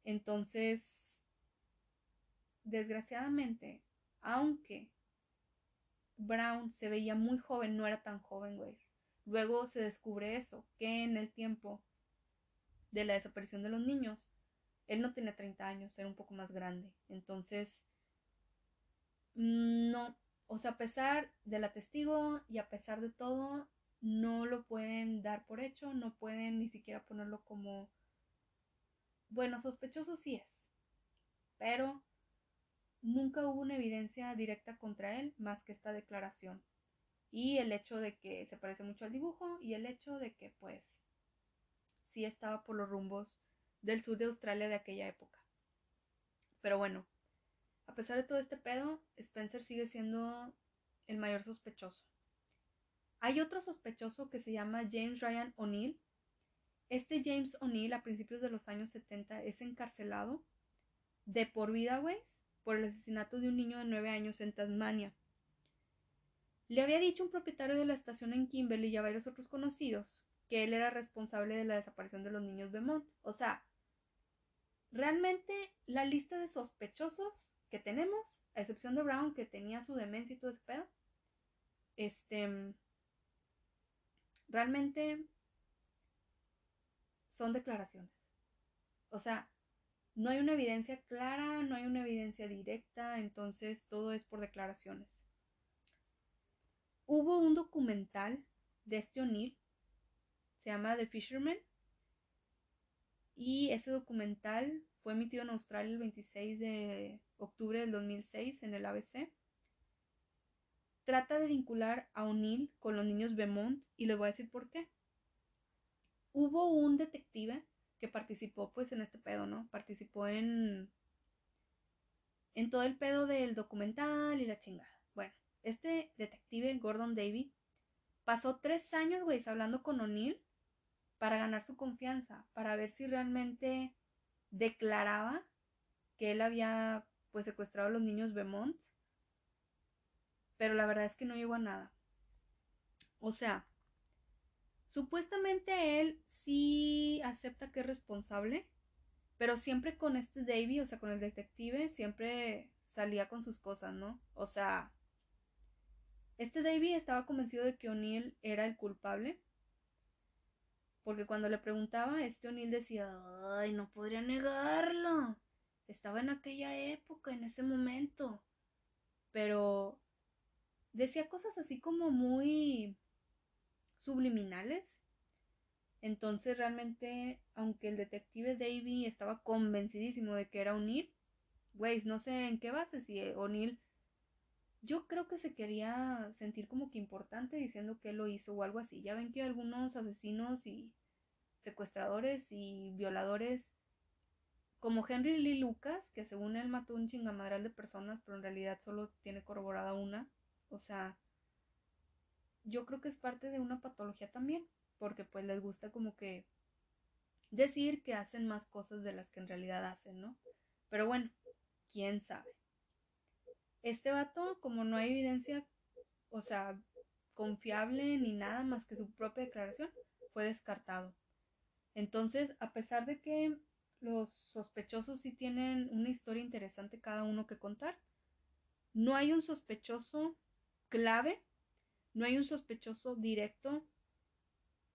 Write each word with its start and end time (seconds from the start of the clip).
Entonces, 0.04 0.80
desgraciadamente, 2.62 3.82
aunque 4.20 4.88
Brown 6.16 6.72
se 6.72 6.88
veía 6.88 7.16
muy 7.16 7.38
joven, 7.38 7.76
no 7.76 7.86
era 7.88 8.00
tan 8.00 8.20
joven, 8.20 8.56
güey. 8.56 8.78
Luego 9.24 9.66
se 9.66 9.80
descubre 9.80 10.36
eso, 10.36 10.64
que 10.78 11.02
en 11.02 11.16
el 11.16 11.32
tiempo 11.32 11.82
de 12.92 13.04
la 13.04 13.14
desaparición 13.14 13.64
de 13.64 13.70
los 13.70 13.80
niños, 13.80 14.28
él 14.88 15.00
no 15.00 15.12
tenía 15.14 15.36
30 15.36 15.66
años, 15.68 15.96
era 15.98 16.08
un 16.08 16.14
poco 16.16 16.34
más 16.34 16.50
grande. 16.52 16.92
Entonces, 17.08 17.84
mm, 19.34 19.90
no, 19.92 20.16
o 20.48 20.58
sea, 20.58 20.72
a 20.72 20.76
pesar 20.78 21.30
de 21.44 21.58
la 21.58 21.72
testigo 21.72 22.40
y 22.48 22.58
a 22.58 22.68
pesar 22.68 23.00
de 23.00 23.10
todo, 23.10 23.68
no 24.00 24.46
lo 24.46 24.64
pueden 24.64 25.22
dar 25.22 25.46
por 25.46 25.60
hecho, 25.60 25.94
no 25.94 26.14
pueden 26.16 26.58
ni 26.60 26.68
siquiera 26.68 27.02
ponerlo 27.04 27.42
como, 27.44 27.88
bueno, 29.30 29.60
sospechoso 29.62 30.16
sí 30.16 30.34
es, 30.36 30.42
pero 31.58 32.02
nunca 33.02 33.46
hubo 33.46 33.60
una 33.60 33.76
evidencia 33.76 34.34
directa 34.34 34.76
contra 34.76 35.18
él 35.20 35.34
más 35.38 35.62
que 35.62 35.72
esta 35.72 35.92
declaración. 35.92 36.62
Y 37.30 37.58
el 37.58 37.72
hecho 37.72 37.96
de 37.98 38.16
que 38.18 38.46
se 38.46 38.56
parece 38.56 38.84
mucho 38.84 39.04
al 39.04 39.12
dibujo 39.12 39.60
y 39.62 39.74
el 39.74 39.86
hecho 39.86 40.18
de 40.18 40.34
que 40.34 40.50
pues 40.60 40.82
sí 42.12 42.24
estaba 42.24 42.62
por 42.62 42.76
los 42.76 42.88
rumbos 42.88 43.28
del 43.82 44.02
sur 44.02 44.18
de 44.18 44.26
Australia 44.26 44.68
de 44.68 44.74
aquella 44.74 45.08
época. 45.08 45.38
Pero 46.60 46.78
bueno, 46.78 47.06
a 47.86 47.94
pesar 47.94 48.16
de 48.16 48.24
todo 48.24 48.38
este 48.38 48.56
pedo, 48.56 49.00
Spencer 49.16 49.62
sigue 49.62 49.86
siendo 49.86 50.52
el 51.06 51.18
mayor 51.18 51.44
sospechoso. 51.44 52.04
Hay 53.20 53.40
otro 53.40 53.62
sospechoso 53.62 54.28
que 54.28 54.40
se 54.40 54.52
llama 54.52 54.88
James 54.90 55.20
Ryan 55.20 55.52
O'Neill. 55.56 55.98
Este 56.88 57.22
James 57.24 57.56
O'Neill 57.60 57.92
a 57.92 58.02
principios 58.02 58.40
de 58.40 58.50
los 58.50 58.68
años 58.68 58.90
70 58.90 59.42
es 59.42 59.60
encarcelado 59.60 60.42
de 61.24 61.46
por 61.46 61.72
vida, 61.72 61.98
güey, 61.98 62.18
por 62.64 62.76
el 62.76 62.84
asesinato 62.84 63.40
de 63.40 63.48
un 63.48 63.56
niño 63.56 63.78
de 63.78 63.84
9 63.84 64.08
años 64.10 64.40
en 64.40 64.52
Tasmania. 64.52 65.12
Le 66.68 66.82
había 66.82 66.98
dicho 66.98 67.22
un 67.22 67.30
propietario 67.30 67.76
de 67.76 67.84
la 67.84 67.94
estación 67.94 68.32
en 68.32 68.48
Kimberley 68.48 68.90
y 68.90 68.96
a 68.96 69.02
varios 69.02 69.26
otros 69.26 69.46
conocidos 69.46 70.25
que 70.48 70.64
él 70.64 70.72
era 70.72 70.90
responsable 70.90 71.56
de 71.56 71.64
la 71.64 71.76
desaparición 71.76 72.22
de 72.24 72.30
los 72.30 72.42
niños 72.42 72.72
Mont. 72.72 73.04
O 73.22 73.32
sea, 73.32 73.64
Realmente 74.96 75.52
la 75.86 76.06
lista 76.06 76.38
de 76.38 76.48
sospechosos 76.48 77.52
que 77.70 77.78
tenemos, 77.78 78.42
a 78.54 78.62
excepción 78.62 78.94
de 78.94 79.02
Brown 79.02 79.34
que 79.34 79.44
tenía 79.44 79.84
su 79.84 79.94
demencia 79.94 80.34
y 80.34 80.38
todo 80.38 80.52
ese 80.52 80.62
pedo, 80.64 80.86
este, 81.96 82.74
realmente 84.48 85.22
son 87.36 87.52
declaraciones. 87.52 88.10
O 89.10 89.20
sea, 89.20 89.48
no 90.14 90.30
hay 90.30 90.38
una 90.38 90.54
evidencia 90.54 90.98
clara, 91.02 91.62
no 91.62 91.74
hay 91.74 91.84
una 91.84 92.00
evidencia 92.00 92.48
directa, 92.48 93.18
entonces 93.18 93.84
todo 93.88 94.12
es 94.12 94.24
por 94.24 94.40
declaraciones. 94.40 95.08
Hubo 97.04 97.38
un 97.38 97.54
documental 97.54 98.42
de 98.86 98.98
este 98.98 99.20
O'Neill, 99.20 99.56
se 100.66 100.72
llama 100.72 100.96
The 100.96 101.06
Fisherman, 101.06 101.56
y 103.36 103.70
ese 103.70 103.92
documental 103.92 104.82
fue 105.04 105.12
emitido 105.12 105.44
en 105.44 105.50
Australia 105.50 105.92
el 105.92 106.00
26 106.00 106.58
de 106.58 107.20
octubre 107.36 107.78
del 107.78 107.92
2006 107.92 108.60
en 108.64 108.74
el 108.74 108.84
ABC. 108.84 109.30
Trata 111.04 111.38
de 111.38 111.46
vincular 111.46 112.08
a 112.14 112.24
O'Neill 112.24 112.68
con 112.80 112.96
los 112.96 113.06
niños 113.06 113.36
Beaumont 113.36 113.80
y 113.96 114.06
les 114.06 114.18
voy 114.18 114.26
a 114.26 114.32
decir 114.32 114.50
por 114.50 114.68
qué. 114.68 114.88
Hubo 116.32 116.66
un 116.66 116.96
detective 116.96 117.62
que 118.00 118.08
participó 118.08 118.72
pues 118.72 118.90
en 118.90 119.02
este 119.02 119.18
pedo, 119.18 119.46
¿no? 119.46 119.68
Participó 119.70 120.26
en 120.26 120.90
en 122.56 122.70
todo 122.70 122.82
el 122.82 122.96
pedo 122.96 123.28
del 123.28 123.54
documental 123.54 124.40
y 124.40 124.46
la 124.46 124.58
chingada. 124.58 124.98
Bueno, 125.14 125.32
este 125.62 126.10
detective, 126.16 126.76
Gordon 126.78 127.14
Davy, 127.14 127.52
pasó 128.24 128.58
tres 128.58 128.92
años, 128.92 129.22
güey, 129.22 129.44
hablando 129.46 129.84
con 129.84 130.00
O'Neill 130.00 130.40
para 131.18 131.38
ganar 131.38 131.64
su 131.64 131.76
confianza, 131.76 132.46
para 132.52 132.76
ver 132.76 132.92
si 132.92 133.06
realmente 133.06 133.94
declaraba 134.50 135.42
que 136.18 136.32
él 136.32 136.40
había 136.40 137.04
pues 137.30 137.44
secuestrado 137.44 137.88
a 137.88 137.90
los 137.90 138.02
niños 138.02 138.34
Beaumont. 138.34 138.76
Pero 140.56 140.74
la 140.74 140.86
verdad 140.86 141.04
es 141.04 141.14
que 141.14 141.26
no 141.26 141.34
llegó 141.34 141.54
a 141.54 141.58
nada. 141.58 141.92
O 143.20 143.32
sea, 143.32 143.66
supuestamente 144.92 146.00
él 146.00 146.22
sí 146.26 147.20
acepta 147.24 147.70
que 147.70 147.80
es 147.80 147.86
responsable, 147.86 148.66
pero 149.36 149.58
siempre 149.58 149.96
con 149.98 150.16
este 150.16 150.42
Davy, 150.42 150.80
o 150.80 150.86
sea, 150.86 150.98
con 150.98 151.10
el 151.10 151.20
detective, 151.20 151.90
siempre 151.90 152.70
salía 152.94 153.28
con 153.28 153.42
sus 153.42 153.58
cosas, 153.58 153.92
¿no? 153.92 154.18
O 154.34 154.46
sea, 154.46 154.90
este 156.38 156.62
Davy 156.62 156.94
estaba 156.94 157.26
convencido 157.26 157.64
de 157.64 157.76
que 157.76 157.90
O'Neill 157.90 158.36
era 158.42 158.66
el 158.66 158.76
culpable 158.76 159.38
porque 161.06 161.24
cuando 161.24 161.48
le 161.48 161.58
preguntaba, 161.58 162.24
este 162.24 162.48
O'Neill 162.48 162.72
decía, 162.72 163.08
ay, 163.60 163.72
no 163.72 163.88
podría 163.90 164.22
negarlo. 164.22 165.36
Estaba 165.86 166.18
en 166.18 166.30
aquella 166.30 166.76
época, 166.76 167.32
en 167.32 167.44
ese 167.44 167.62
momento. 167.62 168.42
Pero 169.30 170.00
decía 170.92 171.28
cosas 171.28 171.56
así 171.58 171.78
como 171.78 172.10
muy 172.10 172.96
subliminales. 174.00 174.84
Entonces 176.02 176.58
realmente, 176.58 177.38
aunque 177.54 177.86
el 177.86 177.96
detective 177.96 178.56
Davy 178.56 179.06
estaba 179.06 179.38
convencidísimo 179.44 180.34
de 180.34 180.48
que 180.48 180.60
era 180.60 180.74
O'Neill, 180.74 181.08
güey, 181.74 182.02
no 182.02 182.18
sé 182.18 182.48
en 182.48 182.58
qué 182.58 182.72
base, 182.72 183.00
si 183.02 183.20
O'Neill, 183.36 183.78
yo 184.86 185.06
creo 185.06 185.28
que 185.28 185.38
se 185.38 185.54
quería 185.54 186.32
sentir 186.38 186.68
como 186.68 186.90
que 186.90 186.98
importante 186.98 187.56
diciendo 187.56 187.98
que 188.00 188.10
él 188.10 188.16
lo 188.16 188.26
hizo 188.28 188.54
o 188.54 188.62
algo 188.62 188.78
así. 188.78 189.02
Ya 189.02 189.14
ven 189.14 189.32
que 189.32 189.42
algunos 189.42 189.96
asesinos 189.96 190.66
y 190.66 190.92
secuestradores 191.64 192.46
y 192.50 192.92
violadores 192.96 193.70
como 194.80 195.04
Henry 195.06 195.36
Lee 195.36 195.58
Lucas, 195.58 196.02
que 196.14 196.24
según 196.24 196.56
él 196.56 196.68
mató 196.68 196.94
un 196.94 197.08
chingamadral 197.08 197.62
de 197.62 197.68
personas, 197.70 198.20
pero 198.24 198.36
en 198.38 198.42
realidad 198.42 198.78
solo 198.84 199.10
tiene 199.22 199.42
corroborada 199.42 199.92
una. 199.92 200.28
O 200.70 200.78
sea, 200.78 201.18
yo 202.64 202.84
creo 202.84 203.00
que 203.00 203.08
es 203.08 203.16
parte 203.16 203.50
de 203.50 203.60
una 203.60 203.80
patología 203.80 204.30
también. 204.30 204.66
porque 204.98 205.24
pues 205.24 205.44
les 205.44 205.60
gusta 205.60 205.90
como 205.90 206.16
que 206.16 206.46
decir 207.50 208.02
que 208.04 208.14
hacen 208.14 208.46
más 208.46 208.66
cosas 208.68 209.02
de 209.02 209.12
las 209.12 209.28
que 209.30 209.40
en 209.40 209.48
realidad 209.48 209.84
hacen, 209.84 210.20
¿no? 210.20 210.36
Pero 210.88 211.06
bueno, 211.06 211.30
quién 211.92 212.22
sabe. 212.22 212.55
Este 213.86 214.10
vato, 214.10 214.58
como 214.58 214.82
no 214.82 214.96
hay 214.96 215.12
evidencia, 215.12 215.64
o 216.30 216.42
sea, 216.42 216.76
confiable 217.34 218.18
ni 218.18 218.32
nada 218.32 218.64
más 218.64 218.84
que 218.84 218.96
su 218.96 219.08
propia 219.12 219.44
declaración, 219.44 219.92
fue 220.32 220.42
descartado. 220.46 221.14
Entonces, 221.94 222.50
a 222.58 222.72
pesar 222.72 223.06
de 223.06 223.20
que 223.20 223.56
los 224.00 224.34
sospechosos 224.34 225.20
sí 225.20 225.30
tienen 225.30 225.88
una 225.92 226.08
historia 226.08 226.42
interesante 226.42 227.00
cada 227.00 227.22
uno 227.22 227.46
que 227.46 227.60
contar, 227.60 227.96
no 228.92 229.14
hay 229.14 229.32
un 229.32 229.44
sospechoso 229.44 230.36
clave, 230.88 231.40
no 232.12 232.26
hay 232.26 232.38
un 232.38 232.44
sospechoso 232.44 233.14
directo 233.14 233.86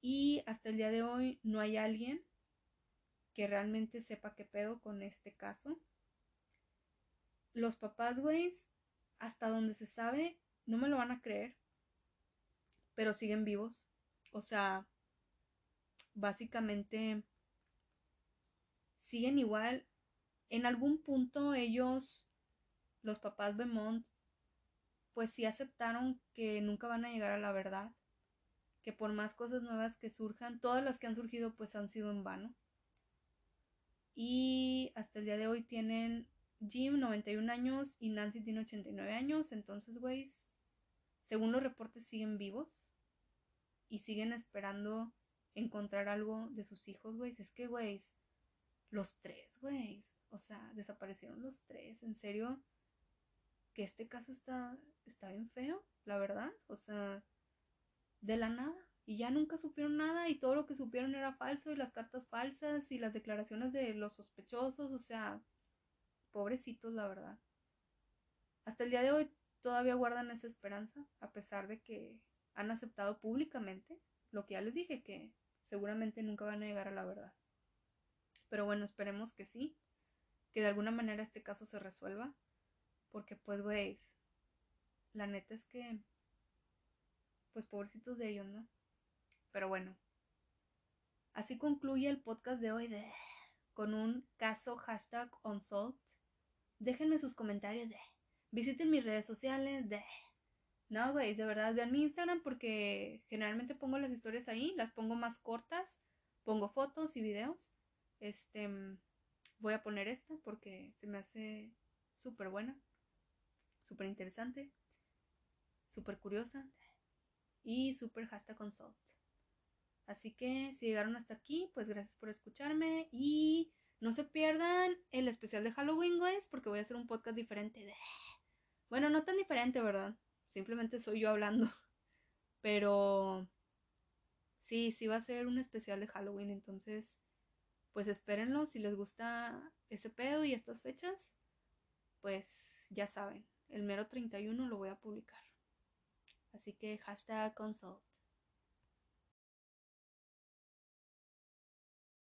y 0.01 0.43
hasta 0.47 0.67
el 0.67 0.75
día 0.75 0.91
de 0.91 1.03
hoy 1.03 1.39
no 1.43 1.61
hay 1.61 1.77
alguien 1.77 2.25
que 3.33 3.47
realmente 3.47 4.01
sepa 4.01 4.35
qué 4.35 4.43
pedo 4.43 4.81
con 4.81 5.01
este 5.01 5.33
caso. 5.33 5.79
Los 7.53 7.77
papás, 7.77 8.19
güey, 8.19 8.53
hasta 9.21 9.49
donde 9.49 9.75
se 9.75 9.85
sabe, 9.85 10.37
no 10.65 10.77
me 10.77 10.89
lo 10.89 10.97
van 10.97 11.11
a 11.11 11.21
creer, 11.21 11.55
pero 12.95 13.13
siguen 13.13 13.45
vivos. 13.45 13.85
O 14.31 14.41
sea, 14.41 14.87
básicamente 16.15 17.23
siguen 18.99 19.37
igual. 19.37 19.85
En 20.49 20.65
algún 20.65 21.03
punto 21.03 21.53
ellos, 21.53 22.27
los 23.03 23.19
papás 23.19 23.55
Beaumont, 23.55 24.05
pues 25.13 25.31
sí 25.33 25.45
aceptaron 25.45 26.19
que 26.33 26.59
nunca 26.61 26.87
van 26.87 27.05
a 27.05 27.11
llegar 27.11 27.31
a 27.31 27.39
la 27.39 27.51
verdad, 27.51 27.91
que 28.81 28.91
por 28.91 29.13
más 29.13 29.35
cosas 29.35 29.61
nuevas 29.61 29.95
que 29.97 30.09
surjan, 30.09 30.59
todas 30.59 30.83
las 30.83 30.97
que 30.97 31.05
han 31.05 31.15
surgido 31.15 31.53
pues 31.53 31.75
han 31.75 31.89
sido 31.89 32.09
en 32.09 32.23
vano. 32.23 32.55
Y 34.15 34.91
hasta 34.95 35.19
el 35.19 35.25
día 35.25 35.37
de 35.37 35.47
hoy 35.47 35.61
tienen 35.61 36.27
Jim 36.69 36.99
91 36.99 37.51
años 37.51 37.95
y 37.99 38.09
Nancy 38.09 38.41
tiene 38.41 38.61
89 38.61 39.13
años. 39.13 39.51
Entonces, 39.51 39.97
güey, 39.97 40.33
según 41.23 41.51
los 41.51 41.63
reportes 41.63 42.05
siguen 42.05 42.37
vivos 42.37 42.69
y 43.89 43.99
siguen 43.99 44.33
esperando 44.33 45.11
encontrar 45.55 46.07
algo 46.07 46.49
de 46.51 46.63
sus 46.63 46.87
hijos, 46.87 47.15
güey. 47.17 47.35
Es 47.37 47.51
que, 47.51 47.67
güey, 47.67 48.03
los 48.89 49.17
tres, 49.21 49.57
güey. 49.59 50.03
O 50.29 50.39
sea, 50.39 50.71
desaparecieron 50.75 51.41
los 51.41 51.61
tres. 51.65 52.01
En 52.03 52.15
serio, 52.15 52.61
que 53.73 53.83
este 53.83 54.07
caso 54.07 54.31
está, 54.31 54.77
está 55.05 55.29
bien 55.29 55.49
feo, 55.49 55.83
la 56.05 56.17
verdad. 56.17 56.51
O 56.67 56.77
sea, 56.77 57.23
de 58.21 58.37
la 58.37 58.49
nada 58.49 58.75
y 59.05 59.17
ya 59.17 59.31
nunca 59.31 59.57
supieron 59.57 59.97
nada 59.97 60.29
y 60.29 60.35
todo 60.35 60.55
lo 60.55 60.65
que 60.65 60.75
supieron 60.75 61.15
era 61.15 61.33
falso 61.33 61.71
y 61.71 61.75
las 61.75 61.91
cartas 61.91 62.27
falsas 62.27 62.91
y 62.91 62.99
las 62.99 63.13
declaraciones 63.13 63.73
de 63.73 63.93
los 63.93 64.13
sospechosos, 64.13 64.91
o 64.91 64.99
sea, 64.99 65.41
pobrecitos 66.31 66.93
la 66.93 67.07
verdad. 67.07 67.37
Hasta 68.65 68.83
el 68.83 68.91
día 68.91 69.01
de 69.01 69.11
hoy 69.11 69.31
todavía 69.61 69.95
guardan 69.95 70.31
esa 70.31 70.47
esperanza, 70.47 71.05
a 71.19 71.31
pesar 71.31 71.67
de 71.67 71.81
que 71.81 72.19
han 72.53 72.71
aceptado 72.71 73.19
públicamente 73.19 73.99
lo 74.31 74.45
que 74.45 74.53
ya 74.53 74.61
les 74.61 74.73
dije, 74.73 75.03
que 75.03 75.31
seguramente 75.69 76.23
nunca 76.23 76.45
van 76.45 76.63
a 76.63 76.65
llegar 76.65 76.87
a 76.87 76.91
la 76.91 77.05
verdad. 77.05 77.33
Pero 78.49 78.65
bueno, 78.65 78.85
esperemos 78.85 79.33
que 79.33 79.45
sí, 79.45 79.77
que 80.51 80.61
de 80.61 80.67
alguna 80.67 80.91
manera 80.91 81.23
este 81.23 81.43
caso 81.43 81.65
se 81.65 81.79
resuelva, 81.79 82.33
porque 83.11 83.35
pues, 83.35 83.63
veis, 83.63 83.99
la 85.13 85.27
neta 85.27 85.53
es 85.53 85.65
que, 85.65 85.99
pues 87.53 87.65
pobrecitos 87.65 88.17
de 88.17 88.29
ellos, 88.29 88.47
¿no? 88.47 88.67
Pero 89.51 89.67
bueno, 89.67 89.95
así 91.33 91.57
concluye 91.57 92.09
el 92.09 92.21
podcast 92.21 92.61
de 92.61 92.71
hoy 92.71 92.89
con 93.73 93.93
un 93.93 94.27
caso 94.37 94.77
hashtag 94.77 95.29
unsolved. 95.43 95.99
Déjenme 96.81 97.19
sus 97.19 97.35
comentarios 97.35 97.89
de, 97.89 97.99
visiten 98.49 98.89
mis 98.89 99.05
redes 99.05 99.27
sociales. 99.27 99.85
No, 100.89 101.11
güey, 101.11 101.35
de 101.35 101.45
verdad, 101.45 101.75
vean 101.75 101.91
mi 101.91 102.01
Instagram 102.01 102.41
porque 102.41 103.21
generalmente 103.29 103.75
pongo 103.75 103.99
las 103.99 104.11
historias 104.11 104.47
ahí, 104.47 104.73
las 104.75 104.91
pongo 104.91 105.13
más 105.13 105.37
cortas, 105.37 105.87
pongo 106.43 106.69
fotos 106.69 107.15
y 107.15 107.21
videos. 107.21 107.71
Este, 108.19 108.67
voy 109.59 109.73
a 109.75 109.83
poner 109.83 110.07
esta 110.07 110.33
porque 110.43 110.91
se 110.99 111.05
me 111.05 111.19
hace 111.19 111.71
súper 112.23 112.49
buena, 112.49 112.75
súper 113.83 114.07
interesante, 114.07 114.71
súper 115.93 116.17
curiosa 116.17 116.67
y 117.63 117.93
súper 117.93 118.25
hashtag 118.25 118.59
unsolved. 118.59 118.97
Así 120.07 120.31
que 120.31 120.75
si 120.79 120.87
llegaron 120.87 121.15
hasta 121.15 121.35
aquí, 121.35 121.69
pues 121.75 121.87
gracias 121.87 122.15
por 122.15 122.29
escucharme 122.29 123.07
y 123.11 123.71
no 124.01 124.13
se 124.13 124.23
pierdan 124.23 124.97
el 125.11 125.27
especial 125.27 125.63
de 125.63 125.71
Halloween, 125.71 126.19
guys, 126.19 126.45
porque 126.47 126.69
voy 126.69 126.79
a 126.79 126.81
hacer 126.81 126.97
un 126.97 127.07
podcast 127.07 127.35
diferente 127.35 127.85
de... 127.85 127.93
Bueno, 128.89 129.09
no 129.09 129.23
tan 129.23 129.37
diferente, 129.37 129.79
¿verdad? 129.79 130.15
Simplemente 130.53 130.99
soy 130.99 131.21
yo 131.21 131.29
hablando. 131.29 131.71
Pero 132.61 133.47
sí, 134.63 134.91
sí 134.91 135.07
va 135.07 135.15
a 135.15 135.23
ser 135.23 135.47
un 135.47 135.59
especial 135.59 135.99
de 135.99 136.07
Halloween, 136.07 136.51
entonces 136.51 137.15
pues 137.93 138.07
espérenlo 138.07 138.65
si 138.67 138.79
les 138.79 138.95
gusta 138.95 139.71
ese 139.89 140.09
pedo 140.09 140.45
y 140.45 140.53
estas 140.53 140.81
fechas, 140.81 141.29
pues 142.21 142.47
ya 142.89 143.07
saben, 143.07 143.45
el 143.69 143.83
mero 143.83 144.07
31 144.07 144.67
lo 144.67 144.77
voy 144.77 144.89
a 144.89 144.95
publicar. 144.95 145.43
Así 146.53 146.73
que 146.73 146.97
hashtag 146.99 147.53
consult. 147.53 148.01